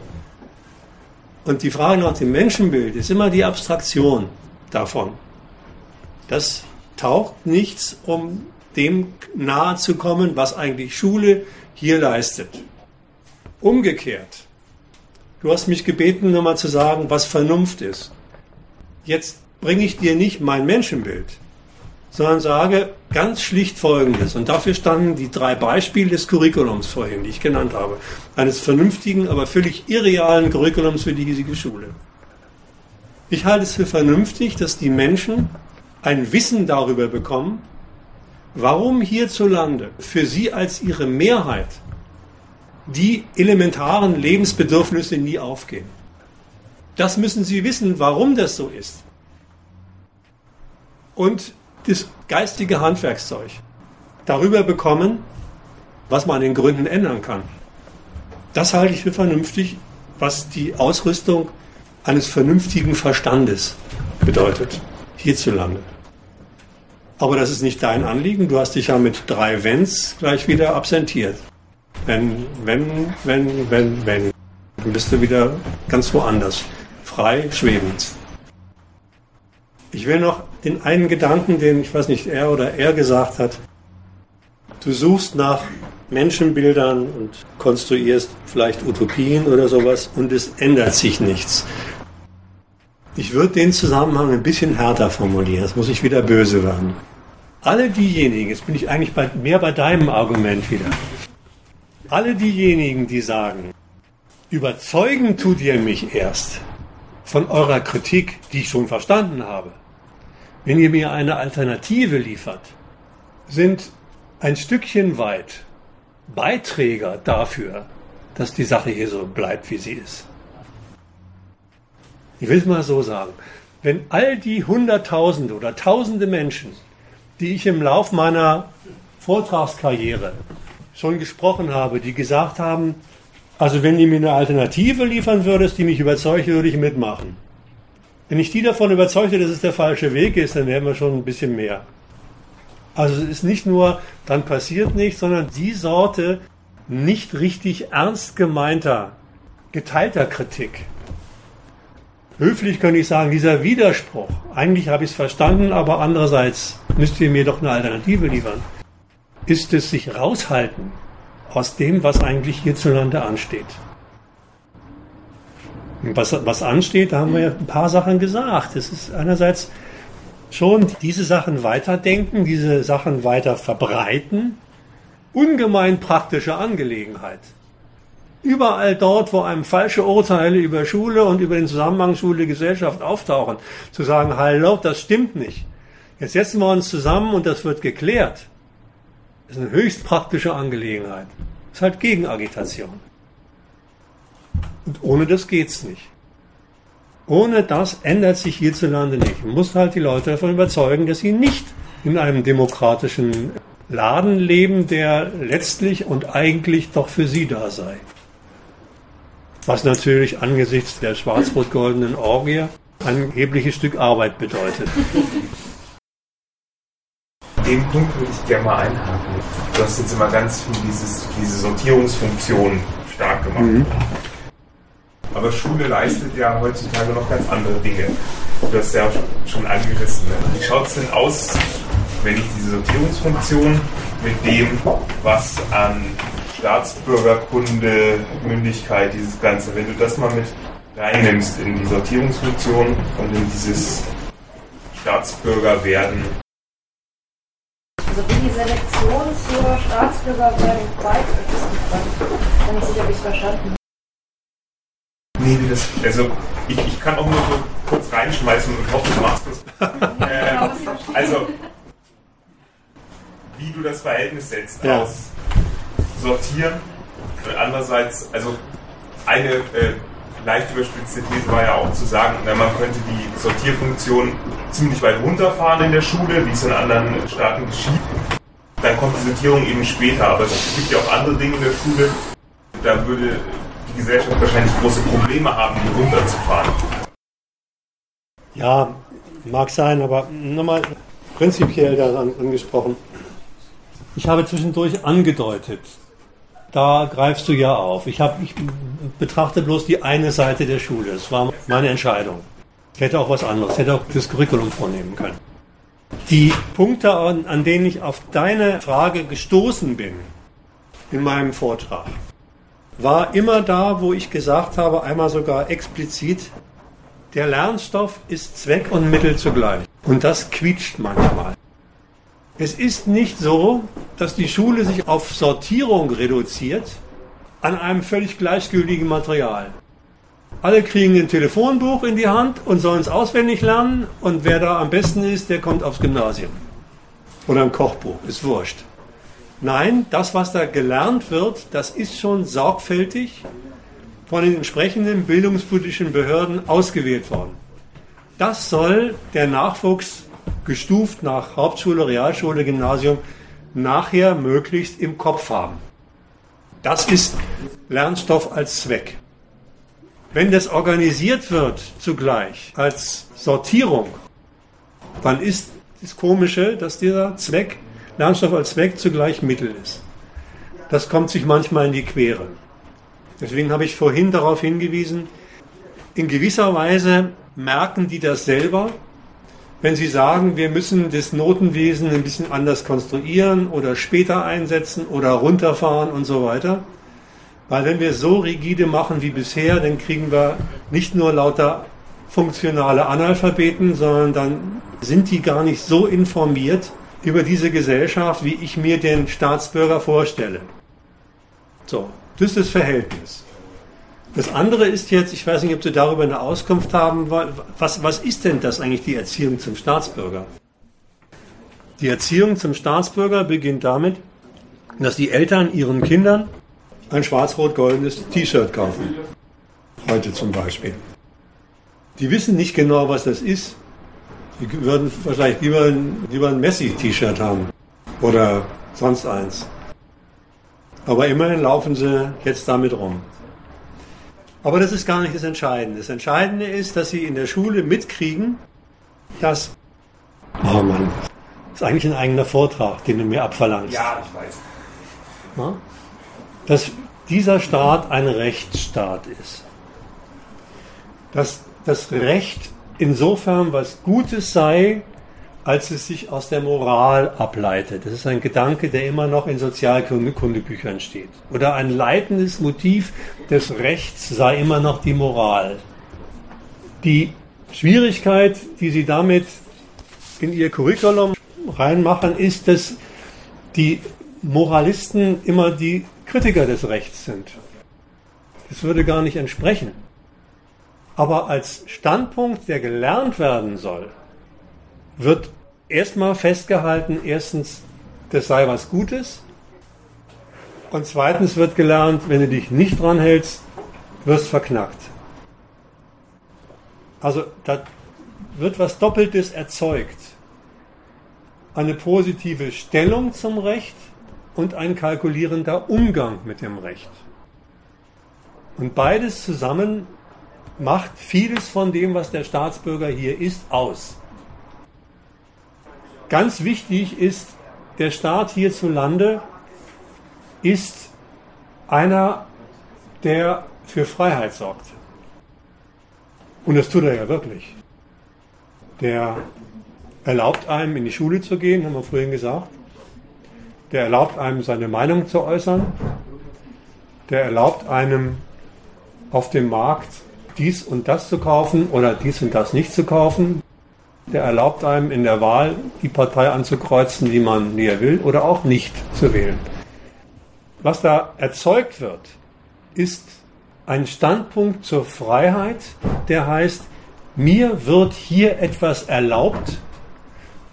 [1.46, 4.28] Und die Frage nach dem Menschenbild ist immer die Abstraktion
[4.70, 5.12] davon.
[6.28, 6.64] Das
[6.98, 8.44] taucht nichts, um
[8.76, 12.50] dem nahe zu kommen, was eigentlich Schule hier leistet.
[13.62, 14.44] Umgekehrt.
[15.40, 18.12] Du hast mich gebeten, nochmal zu sagen, was Vernunft ist.
[19.06, 21.38] Jetzt bringe ich dir nicht mein Menschenbild,
[22.16, 24.36] sondern sage ganz schlicht Folgendes.
[24.36, 27.98] Und dafür standen die drei Beispiele des Curriculums vorhin, die ich genannt habe.
[28.36, 31.88] Eines vernünftigen, aber völlig irrealen Curriculums für die hiesige Schule.
[33.28, 35.50] Ich halte es für vernünftig, dass die Menschen
[36.00, 37.60] ein Wissen darüber bekommen,
[38.54, 41.68] warum hierzulande für sie als ihre Mehrheit
[42.86, 45.84] die elementaren Lebensbedürfnisse nie aufgehen.
[46.96, 49.02] Das müssen sie wissen, warum das so ist.
[51.14, 51.52] Und
[51.86, 53.50] das geistige Handwerkszeug
[54.24, 55.18] darüber bekommen,
[56.08, 57.42] was man an den Gründen ändern kann.
[58.52, 59.76] Das halte ich für vernünftig,
[60.18, 61.48] was die Ausrüstung
[62.04, 63.74] eines vernünftigen Verstandes
[64.20, 64.80] bedeutet,
[65.16, 65.80] hierzulande.
[67.18, 68.48] Aber das ist nicht dein Anliegen.
[68.48, 71.36] Du hast dich ja mit drei Wenns gleich wieder absentiert.
[72.04, 74.32] Wenn, wenn, wenn, wenn, wenn.
[74.76, 75.54] Dann bist du wieder
[75.88, 76.64] ganz woanders.
[77.04, 78.08] Frei schwebend.
[79.92, 83.56] Ich will noch den einen Gedanken, den ich weiß nicht, er oder er gesagt hat.
[84.82, 85.62] Du suchst nach
[86.10, 91.64] Menschenbildern und konstruierst vielleicht Utopien oder sowas und es ändert sich nichts.
[93.14, 96.94] Ich würde den Zusammenhang ein bisschen härter formulieren, das muss ich wieder böse werden.
[97.62, 100.90] Alle diejenigen, jetzt bin ich eigentlich bei, mehr bei deinem Argument wieder,
[102.08, 103.70] alle diejenigen, die sagen,
[104.50, 106.60] überzeugen tut ihr mich erst
[107.24, 109.70] von eurer Kritik, die ich schon verstanden habe,
[110.66, 112.60] wenn ihr mir eine Alternative liefert,
[113.48, 113.90] sind
[114.40, 115.62] ein Stückchen weit
[116.34, 117.86] Beiträger dafür,
[118.34, 120.26] dass die Sache hier so bleibt, wie sie ist.
[122.40, 123.30] Ich will es mal so sagen.
[123.82, 126.72] Wenn all die Hunderttausende oder Tausende Menschen,
[127.38, 128.70] die ich im Lauf meiner
[129.20, 130.32] Vortragskarriere
[130.94, 132.96] schon gesprochen habe, die gesagt haben,
[133.58, 137.36] also wenn du mir eine Alternative liefern würdest, die mich überzeugt, würde ich mitmachen.
[138.28, 141.16] Wenn ich die davon überzeugte, dass es der falsche Weg ist, dann wären wir schon
[141.16, 141.82] ein bisschen mehr.
[142.96, 146.40] Also es ist nicht nur, dann passiert nichts, sondern die Sorte
[146.88, 149.12] nicht richtig ernst gemeinter,
[149.70, 150.86] geteilter Kritik.
[152.38, 157.30] Höflich könnte ich sagen, dieser Widerspruch, eigentlich habe ich es verstanden, aber andererseits müsst ihr
[157.30, 158.60] mir doch eine Alternative liefern,
[159.46, 160.92] ist es sich raushalten
[161.52, 163.66] aus dem, was eigentlich hierzulande ansteht.
[166.14, 168.76] Was, was ansteht, da haben wir ja ein paar Sachen gesagt.
[168.76, 169.70] Es ist einerseits
[170.50, 174.58] schon diese Sachen weiterdenken, diese Sachen weiter verbreiten.
[175.32, 177.40] Ungemein praktische Angelegenheit.
[178.42, 183.56] Überall dort, wo einem falsche Urteile über Schule und über den Zusammenhang Schule-Gesellschaft auftauchen,
[183.90, 185.66] zu sagen, hallo, das stimmt nicht.
[186.20, 188.46] Jetzt setzen wir uns zusammen und das wird geklärt.
[189.48, 191.26] Das ist eine höchst praktische Angelegenheit.
[191.70, 193.00] Das ist halt Gegenagitation.
[194.86, 196.02] Und ohne das geht's nicht.
[197.26, 199.44] Ohne das ändert sich hierzulande nicht.
[199.44, 201.66] Man muss halt die Leute davon überzeugen, dass sie nicht
[202.04, 203.50] in einem demokratischen
[203.88, 207.96] Laden leben, der letztlich und eigentlich doch für sie da sei.
[209.66, 212.64] Was natürlich angesichts der schwarz-rot-goldenen Orgie
[213.04, 214.88] ein erhebliches Stück Arbeit bedeutet.
[217.66, 219.34] Den Punkt würde ich gerne mal einhaken.
[219.74, 222.80] Du hast jetzt immer ganz viel dieses, diese Sortierungsfunktion
[223.12, 223.60] stark gemacht.
[223.60, 223.86] Mhm.
[225.36, 228.06] Aber Schule leistet ja heutzutage noch ganz andere Dinge.
[228.62, 229.10] Du hast ja
[229.44, 230.26] schon angerissen.
[230.28, 230.34] Ne?
[230.58, 231.50] Wie schaut es denn aus,
[232.22, 233.78] wenn ich diese Sortierungsfunktion
[234.24, 234.78] mit dem,
[235.22, 236.02] was an
[236.58, 240.46] Staatsbürgerkunde, Mündigkeit, dieses Ganze, wenn du das mal mit
[240.96, 244.04] reinnimmst in die Sortierungsfunktion und in dieses
[245.02, 246.24] Staatsbürgerwerden.
[248.08, 252.06] Also wie die Selektion zur Staatsbürgerwerdung beiträgt, ist gefragt.
[252.58, 253.75] Ich bin nicht sicher, ob ich verstanden.
[255.46, 255.86] Nee, das.
[256.02, 256.28] Also,
[256.66, 259.88] ich, ich kann auch nur so kurz reinschmeißen und hoffe, du machst das.
[260.28, 261.46] äh, also,
[263.56, 265.02] wie du das Verhältnis setzt ja.
[265.02, 265.30] aus
[266.20, 266.74] Sortieren
[267.44, 268.56] und andererseits, also
[269.24, 269.94] eine äh,
[270.44, 274.32] leicht überspitzte These war ja auch zu sagen, na, man könnte die Sortierfunktion
[274.72, 278.00] ziemlich weit runterfahren in der Schule, wie es in anderen Staaten geschieht.
[278.82, 281.72] Dann kommt die Sortierung eben später, aber es gibt ja auch andere Dinge in der
[281.72, 282.10] Schule.
[282.82, 283.38] Da würde
[283.96, 286.72] die Gesellschaft wahrscheinlich große Probleme haben, die runterzufahren.
[288.54, 288.94] Ja,
[289.44, 290.82] mag sein, aber nochmal
[291.36, 292.96] prinzipiell daran angesprochen.
[294.16, 295.80] Ich habe zwischendurch angedeutet,
[296.72, 298.06] da greifst du ja auf.
[298.06, 298.54] Ich, hab, ich
[299.18, 301.12] betrachte bloß die eine Seite der Schule.
[301.12, 302.40] Es war meine Entscheidung.
[302.94, 305.38] Ich hätte auch was anderes, hätte auch das Curriculum vornehmen können.
[306.30, 310.14] Die Punkte, an denen ich auf deine Frage gestoßen bin
[311.12, 312.06] in meinem Vortrag,
[312.98, 316.50] war immer da, wo ich gesagt habe, einmal sogar explizit,
[317.34, 319.82] der Lernstoff ist Zweck und Mittel zugleich.
[320.04, 321.54] Und das quietscht manchmal.
[322.58, 323.84] Es ist nicht so,
[324.16, 326.90] dass die Schule sich auf Sortierung reduziert
[327.60, 329.72] an einem völlig gleichgültigen Material.
[330.62, 334.80] Alle kriegen ein Telefonbuch in die Hand und sollen es auswendig lernen und wer da
[334.80, 336.50] am besten ist, der kommt aufs Gymnasium.
[337.46, 338.78] Oder ein Kochbuch, ist wurscht.
[339.60, 343.42] Nein, das, was da gelernt wird, das ist schon sorgfältig
[344.26, 347.52] von den entsprechenden bildungspolitischen Behörden ausgewählt worden.
[348.38, 350.24] Das soll der Nachwuchs
[350.66, 353.18] gestuft nach Hauptschule, Realschule, Gymnasium
[353.72, 355.78] nachher möglichst im Kopf haben.
[356.82, 357.36] Das ist
[357.88, 359.16] Lernstoff als Zweck.
[360.34, 364.08] Wenn das organisiert wird zugleich als Sortierung,
[365.22, 365.70] dann ist
[366.02, 367.78] das Komische, dass dieser Zweck
[368.18, 370.02] Lernstoff als Zweck zugleich Mittel ist.
[370.88, 372.46] Das kommt sich manchmal in die Quere.
[373.40, 375.28] Deswegen habe ich vorhin darauf hingewiesen,
[376.14, 378.90] in gewisser Weise merken die das selber,
[379.82, 385.32] wenn Sie sagen, wir müssen das Notenwesen ein bisschen anders konstruieren oder später einsetzen oder
[385.32, 386.84] runterfahren und so weiter.
[387.68, 390.56] Weil wenn wir so rigide machen wie bisher, dann kriegen wir
[390.90, 391.84] nicht nur lauter
[392.30, 396.90] funktionale Analphabeten, sondern dann sind die gar nicht so informiert
[397.22, 400.60] über diese Gesellschaft, wie ich mir den Staatsbürger vorstelle.
[401.86, 403.44] So, das ist das Verhältnis.
[404.34, 408.18] Das andere ist jetzt, ich weiß nicht, ob Sie darüber eine Auskunft haben, was, was
[408.18, 410.44] ist denn das eigentlich, die Erziehung zum Staatsbürger?
[412.00, 414.16] Die Erziehung zum Staatsbürger beginnt damit,
[414.98, 416.48] dass die Eltern ihren Kindern
[417.10, 419.14] ein schwarz-rot-goldenes T-Shirt kaufen.
[420.10, 420.94] Heute zum Beispiel.
[422.18, 423.76] Die wissen nicht genau, was das ist.
[424.60, 427.68] Die würden wahrscheinlich lieber ein, lieber ein Messi-T-Shirt haben.
[428.22, 429.66] Oder sonst eins.
[431.06, 433.20] Aber immerhin laufen sie jetzt damit rum.
[434.64, 435.98] Aber das ist gar nicht das Entscheidende.
[435.98, 438.58] Das Entscheidende ist, dass sie in der Schule mitkriegen,
[439.40, 439.70] dass.
[440.64, 441.12] Oh Mann,
[441.70, 443.94] das ist eigentlich ein eigener Vortrag, den du mir abverlangst.
[443.94, 444.58] Ja, ich weiß.
[445.58, 445.74] Ja?
[446.66, 446.90] Dass
[447.28, 449.62] dieser Staat ein Rechtsstaat ist.
[451.32, 455.02] Dass das Recht insofern was Gutes sei,
[455.64, 458.06] als es sich aus der Moral ableitet.
[458.06, 461.28] Das ist ein Gedanke, der immer noch in Sozialkundebüchern steht.
[461.50, 463.12] Oder ein leitendes Motiv
[463.50, 465.78] des Rechts sei immer noch die Moral.
[467.02, 467.32] Die
[467.72, 469.46] Schwierigkeit, die Sie damit
[470.40, 471.34] in Ihr Curriculum
[471.68, 472.94] reinmachen, ist, dass
[473.74, 474.00] die
[474.42, 477.50] Moralisten immer die Kritiker des Rechts sind.
[478.68, 480.05] Das würde gar nicht entsprechen.
[481.16, 484.10] Aber als Standpunkt, der gelernt werden soll,
[485.16, 485.48] wird
[485.88, 487.82] erstmal festgehalten, erstens,
[488.30, 489.42] das sei was Gutes.
[490.90, 493.62] Und zweitens wird gelernt, wenn du dich nicht dran hältst,
[494.24, 495.00] wirst verknackt.
[497.20, 497.82] Also da
[498.58, 500.18] wird was Doppeltes erzeugt.
[501.74, 503.96] Eine positive Stellung zum Recht
[504.54, 507.10] und ein kalkulierender Umgang mit dem Recht.
[508.76, 510.06] Und beides zusammen
[510.78, 514.16] macht vieles von dem, was der Staatsbürger hier ist, aus.
[516.28, 517.48] Ganz wichtig ist,
[517.98, 519.40] der Staat hierzulande
[520.62, 521.10] ist
[521.88, 522.46] einer,
[523.22, 524.86] der für Freiheit sorgt.
[526.66, 527.74] Und das tut er ja wirklich.
[529.00, 529.36] Der
[530.24, 532.68] erlaubt einem, in die Schule zu gehen, haben wir vorhin gesagt.
[533.92, 535.86] Der erlaubt einem, seine Meinung zu äußern.
[537.30, 538.38] Der erlaubt einem,
[539.30, 540.22] auf dem Markt
[540.58, 543.62] dies und das zu kaufen oder dies und das nicht zu kaufen.
[544.26, 548.64] Der erlaubt einem in der Wahl die Partei anzukreuzen, die man näher will oder auch
[548.64, 549.58] nicht zu wählen.
[550.82, 552.28] Was da erzeugt wird,
[552.94, 553.24] ist
[553.86, 555.84] ein Standpunkt zur Freiheit,
[556.28, 556.82] der heißt,
[557.36, 559.78] mir wird hier etwas erlaubt,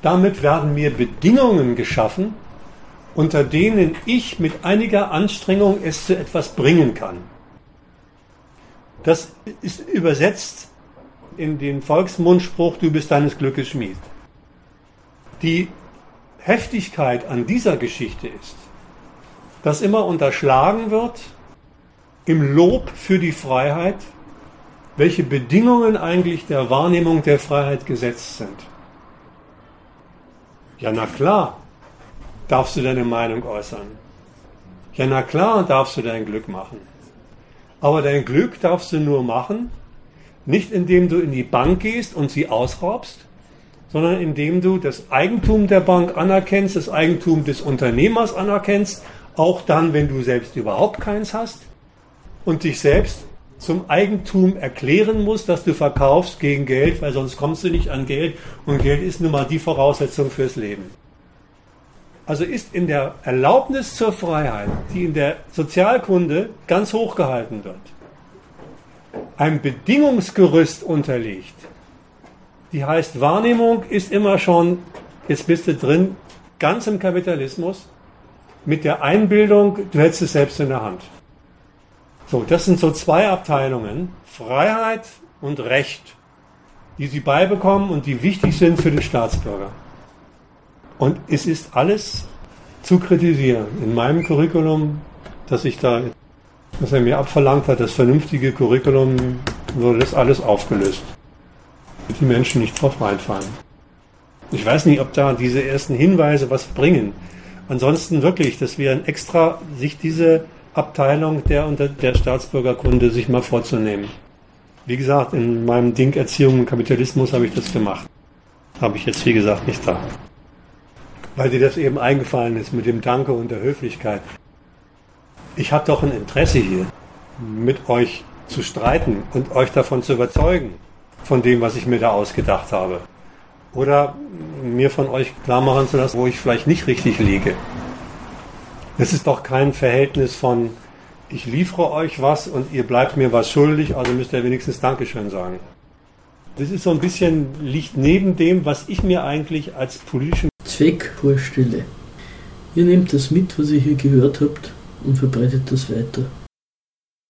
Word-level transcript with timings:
damit 0.02 0.42
werden 0.42 0.74
mir 0.74 0.92
Bedingungen 0.92 1.76
geschaffen, 1.76 2.34
unter 3.16 3.44
denen 3.44 3.96
ich 4.06 4.40
mit 4.40 4.54
einiger 4.64 5.12
Anstrengung 5.12 5.80
es 5.84 6.08
zu 6.08 6.18
etwas 6.18 6.50
bringen 6.50 6.94
kann. 6.94 7.18
Das 9.04 9.34
ist 9.62 9.88
übersetzt 9.88 10.70
in 11.38 11.58
den 11.60 11.82
Volksmundspruch, 11.82 12.78
du 12.78 12.92
bist 12.92 13.12
deines 13.12 13.38
Glückes 13.38 13.70
Schmied. 13.70 13.98
Die 15.42 15.68
Heftigkeit 16.38 17.28
an 17.28 17.46
dieser 17.46 17.78
Geschichte 17.78 18.28
ist, 18.28 18.56
dass 19.64 19.82
immer 19.82 20.06
unterschlagen 20.06 20.92
wird 20.92 21.22
im 22.26 22.56
Lob 22.56 22.90
für 22.90 23.20
die 23.20 23.32
Freiheit, 23.32 23.98
welche 24.96 25.24
Bedingungen 25.24 25.98
eigentlich 25.98 26.46
der 26.46 26.70
Wahrnehmung 26.70 27.24
der 27.24 27.40
Freiheit 27.40 27.86
gesetzt 27.86 28.38
sind. 28.38 28.58
Ja, 30.80 30.92
na 30.92 31.06
klar, 31.08 31.58
darfst 32.48 32.76
du 32.76 32.82
deine 32.82 33.04
Meinung 33.04 33.44
äußern. 33.44 33.88
Ja, 34.94 35.08
na 35.08 35.24
klar, 35.24 35.64
darfst 35.64 35.98
du 35.98 36.02
dein 36.02 36.26
Glück 36.26 36.48
machen. 36.48 36.93
Aber 37.84 38.02
dein 38.02 38.24
Glück 38.24 38.62
darfst 38.62 38.94
du 38.94 38.98
nur 39.02 39.24
machen, 39.24 39.70
nicht 40.46 40.72
indem 40.72 41.10
du 41.10 41.20
in 41.20 41.34
die 41.34 41.44
Bank 41.44 41.82
gehst 41.82 42.16
und 42.16 42.32
sie 42.32 42.48
ausraubst, 42.48 43.26
sondern 43.92 44.22
indem 44.22 44.62
du 44.62 44.78
das 44.78 45.12
Eigentum 45.12 45.68
der 45.68 45.82
Bank 45.82 46.16
anerkennst, 46.16 46.78
das 46.78 46.88
Eigentum 46.88 47.44
des 47.44 47.60
Unternehmers 47.60 48.34
anerkennst, 48.34 49.04
auch 49.36 49.64
dann, 49.64 49.92
wenn 49.92 50.08
du 50.08 50.22
selbst 50.22 50.56
überhaupt 50.56 51.02
keins 51.02 51.34
hast 51.34 51.64
und 52.46 52.64
dich 52.64 52.80
selbst 52.80 53.26
zum 53.58 53.90
Eigentum 53.90 54.56
erklären 54.56 55.22
musst, 55.22 55.50
dass 55.50 55.66
du 55.66 55.74
verkaufst 55.74 56.40
gegen 56.40 56.66
Geld, 56.66 57.02
weil 57.02 57.12
sonst 57.12 57.36
kommst 57.36 57.66
du 57.66 57.70
nicht 57.70 57.90
an 57.90 58.06
Geld 58.06 58.38
und 58.66 58.82
Geld 58.82 59.04
ist 59.04 59.20
nun 59.20 59.32
mal 59.32 59.44
die 59.44 59.60
Voraussetzung 59.60 60.32
fürs 60.32 60.56
Leben. 60.56 60.86
Also 62.26 62.46
ist 62.46 62.74
in 62.74 62.88
der 62.88 63.16
Erlaubnis 63.24 63.96
zur 63.96 64.14
Freiheit, 64.14 64.70
die 64.94 65.04
in 65.04 65.14
der 65.14 65.38
Sozialkunde 65.52 66.52
ganz 66.68 66.94
hoch 66.94 67.16
gehalten 67.16 67.64
wird, 67.66 67.76
ein 69.38 69.62
Bedingungsgerüst 69.62 70.84
unterliegt. 70.84 71.56
Die 72.72 72.86
heißt, 72.86 73.20
Wahrnehmung 73.20 73.84
ist 73.90 74.12
immer 74.12 74.40
schon, 74.40 74.80
jetzt 75.28 75.48
bist 75.48 75.68
du 75.68 75.76
drin, 75.76 76.16
ganz 76.60 76.88
im 76.88 76.98
Kapitalismus, 76.98 77.90
mit 78.66 78.86
der 78.86 79.04
Einbildung, 79.04 79.80
du 79.92 80.00
hältst 80.00 80.22
es 80.22 80.32
selbst 80.32 80.60
in 80.62 80.70
der 80.70 80.82
Hand. 80.82 81.02
So, 82.28 82.46
das 82.48 82.64
sind 82.66 82.80
so 82.80 82.92
zwei 82.92 83.28
Abteilungen, 83.28 84.14
Freiheit 84.26 85.04
und 85.42 85.60
Recht, 85.60 86.16
die 86.98 87.08
sie 87.08 87.20
beibekommen 87.20 87.90
und 87.90 88.06
die 88.06 88.24
wichtig 88.24 88.58
sind 88.58 88.82
für 88.82 88.92
den 88.92 89.02
Staatsbürger. 89.02 89.72
Und 90.98 91.18
es 91.28 91.46
ist 91.46 91.76
alles 91.76 92.26
zu 92.82 93.00
kritisieren. 93.00 93.68
In 93.84 93.94
meinem 93.94 94.24
Curriculum, 94.24 95.02
das 95.48 95.66
ich 95.66 95.80
da 95.80 96.02
was 96.80 96.92
er 96.92 97.02
mir 97.02 97.18
abverlangt 97.18 97.68
hat, 97.68 97.80
das 97.80 97.94
vernünftige 97.94 98.52
Curriculum, 98.52 99.40
wurde 99.76 100.00
das 100.00 100.14
alles 100.14 100.42
aufgelöst. 100.42 101.04
Die 102.20 102.26
Menschen 102.26 102.62
nicht 102.62 102.80
drauf 102.82 103.00
reinfallen. 103.00 103.46
Ich 104.52 104.66
weiß 104.66 104.86
nicht, 104.86 105.00
ob 105.00 105.14
da 105.14 105.34
diese 105.34 105.64
ersten 105.64 105.96
Hinweise 105.96 106.50
was 106.50 106.66
bringen. 106.66 107.14
Ansonsten 107.70 108.22
wirklich, 108.22 108.60
das 108.60 108.78
wäre 108.78 108.96
ein 108.96 109.06
extra, 109.06 109.60
sich 109.78 109.98
diese 109.98 110.46
Abteilung 110.74 111.44
der 111.46 111.70
der 111.70 112.16
Staatsbürgerkunde 112.16 113.12
sich 113.12 113.30
mal 113.30 113.42
vorzunehmen. 113.42 114.10
Wie 114.86 114.98
gesagt, 114.98 115.34
in 115.34 115.66
meinem 115.66 115.94
Ding 115.94 116.14
Erziehung 116.14 116.60
und 116.60 116.66
Kapitalismus 116.66 117.32
habe 117.32 117.46
ich 117.46 117.54
das 117.54 117.72
gemacht. 117.72 118.08
habe 118.82 118.98
ich 118.98 119.06
jetzt 119.06 119.26
wie 119.26 119.34
gesagt 119.34 119.68
nicht 119.68 119.88
da. 119.88 119.98
Weil 121.36 121.50
dir 121.50 121.60
das 121.60 121.78
eben 121.78 121.98
eingefallen 121.98 122.58
ist 122.58 122.74
mit 122.74 122.86
dem 122.86 123.02
Danke 123.02 123.34
und 123.34 123.50
der 123.50 123.62
Höflichkeit. 123.62 124.22
Ich 125.56 125.72
habe 125.72 125.86
doch 125.86 126.04
ein 126.04 126.12
Interesse 126.12 126.60
hier, 126.60 126.86
mit 127.40 127.90
euch 127.90 128.24
zu 128.48 128.62
streiten 128.62 129.24
und 129.34 129.56
euch 129.56 129.72
davon 129.72 130.04
zu 130.04 130.14
überzeugen, 130.14 130.76
von 131.24 131.42
dem, 131.42 131.62
was 131.62 131.76
ich 131.76 131.88
mir 131.88 132.00
da 132.00 132.12
ausgedacht 132.12 132.72
habe. 132.72 133.00
Oder 133.74 134.16
mir 134.62 134.92
von 134.92 135.08
euch 135.10 135.34
klar 135.46 135.62
machen 135.62 135.88
zu 135.88 135.98
lassen, 135.98 136.18
wo 136.18 136.28
ich 136.28 136.40
vielleicht 136.40 136.68
nicht 136.68 136.86
richtig 136.86 137.20
liege. 137.20 137.56
Es 138.98 139.14
ist 139.14 139.26
doch 139.26 139.42
kein 139.42 139.74
Verhältnis 139.74 140.36
von, 140.36 140.70
ich 141.30 141.48
liefere 141.48 141.92
euch 141.92 142.22
was 142.22 142.48
und 142.48 142.72
ihr 142.72 142.86
bleibt 142.86 143.18
mir 143.18 143.32
was 143.32 143.50
schuldig, 143.50 143.96
also 143.96 144.12
müsst 144.12 144.34
ihr 144.34 144.44
wenigstens 144.44 144.80
Dankeschön 144.80 145.32
sagen. 145.32 145.60
Das 146.58 146.70
ist 146.70 146.84
so 146.84 146.92
ein 146.92 147.00
bisschen, 147.00 147.48
liegt 147.62 147.98
neben 147.98 148.36
dem, 148.36 148.66
was 148.66 148.88
ich 148.88 149.02
mir 149.02 149.24
eigentlich 149.24 149.76
als 149.76 149.98
politischen 149.98 150.50
Zweck 150.76 151.12
vorstelle. 151.22 151.86
Ihr 152.74 152.86
nehmt 152.86 153.14
das 153.14 153.30
mit, 153.30 153.60
was 153.60 153.70
ihr 153.70 153.80
hier 153.80 153.94
gehört 153.94 154.42
habt 154.42 154.72
und 155.04 155.16
verbreitet 155.16 155.72
das 155.72 155.88
weiter. 155.92 156.24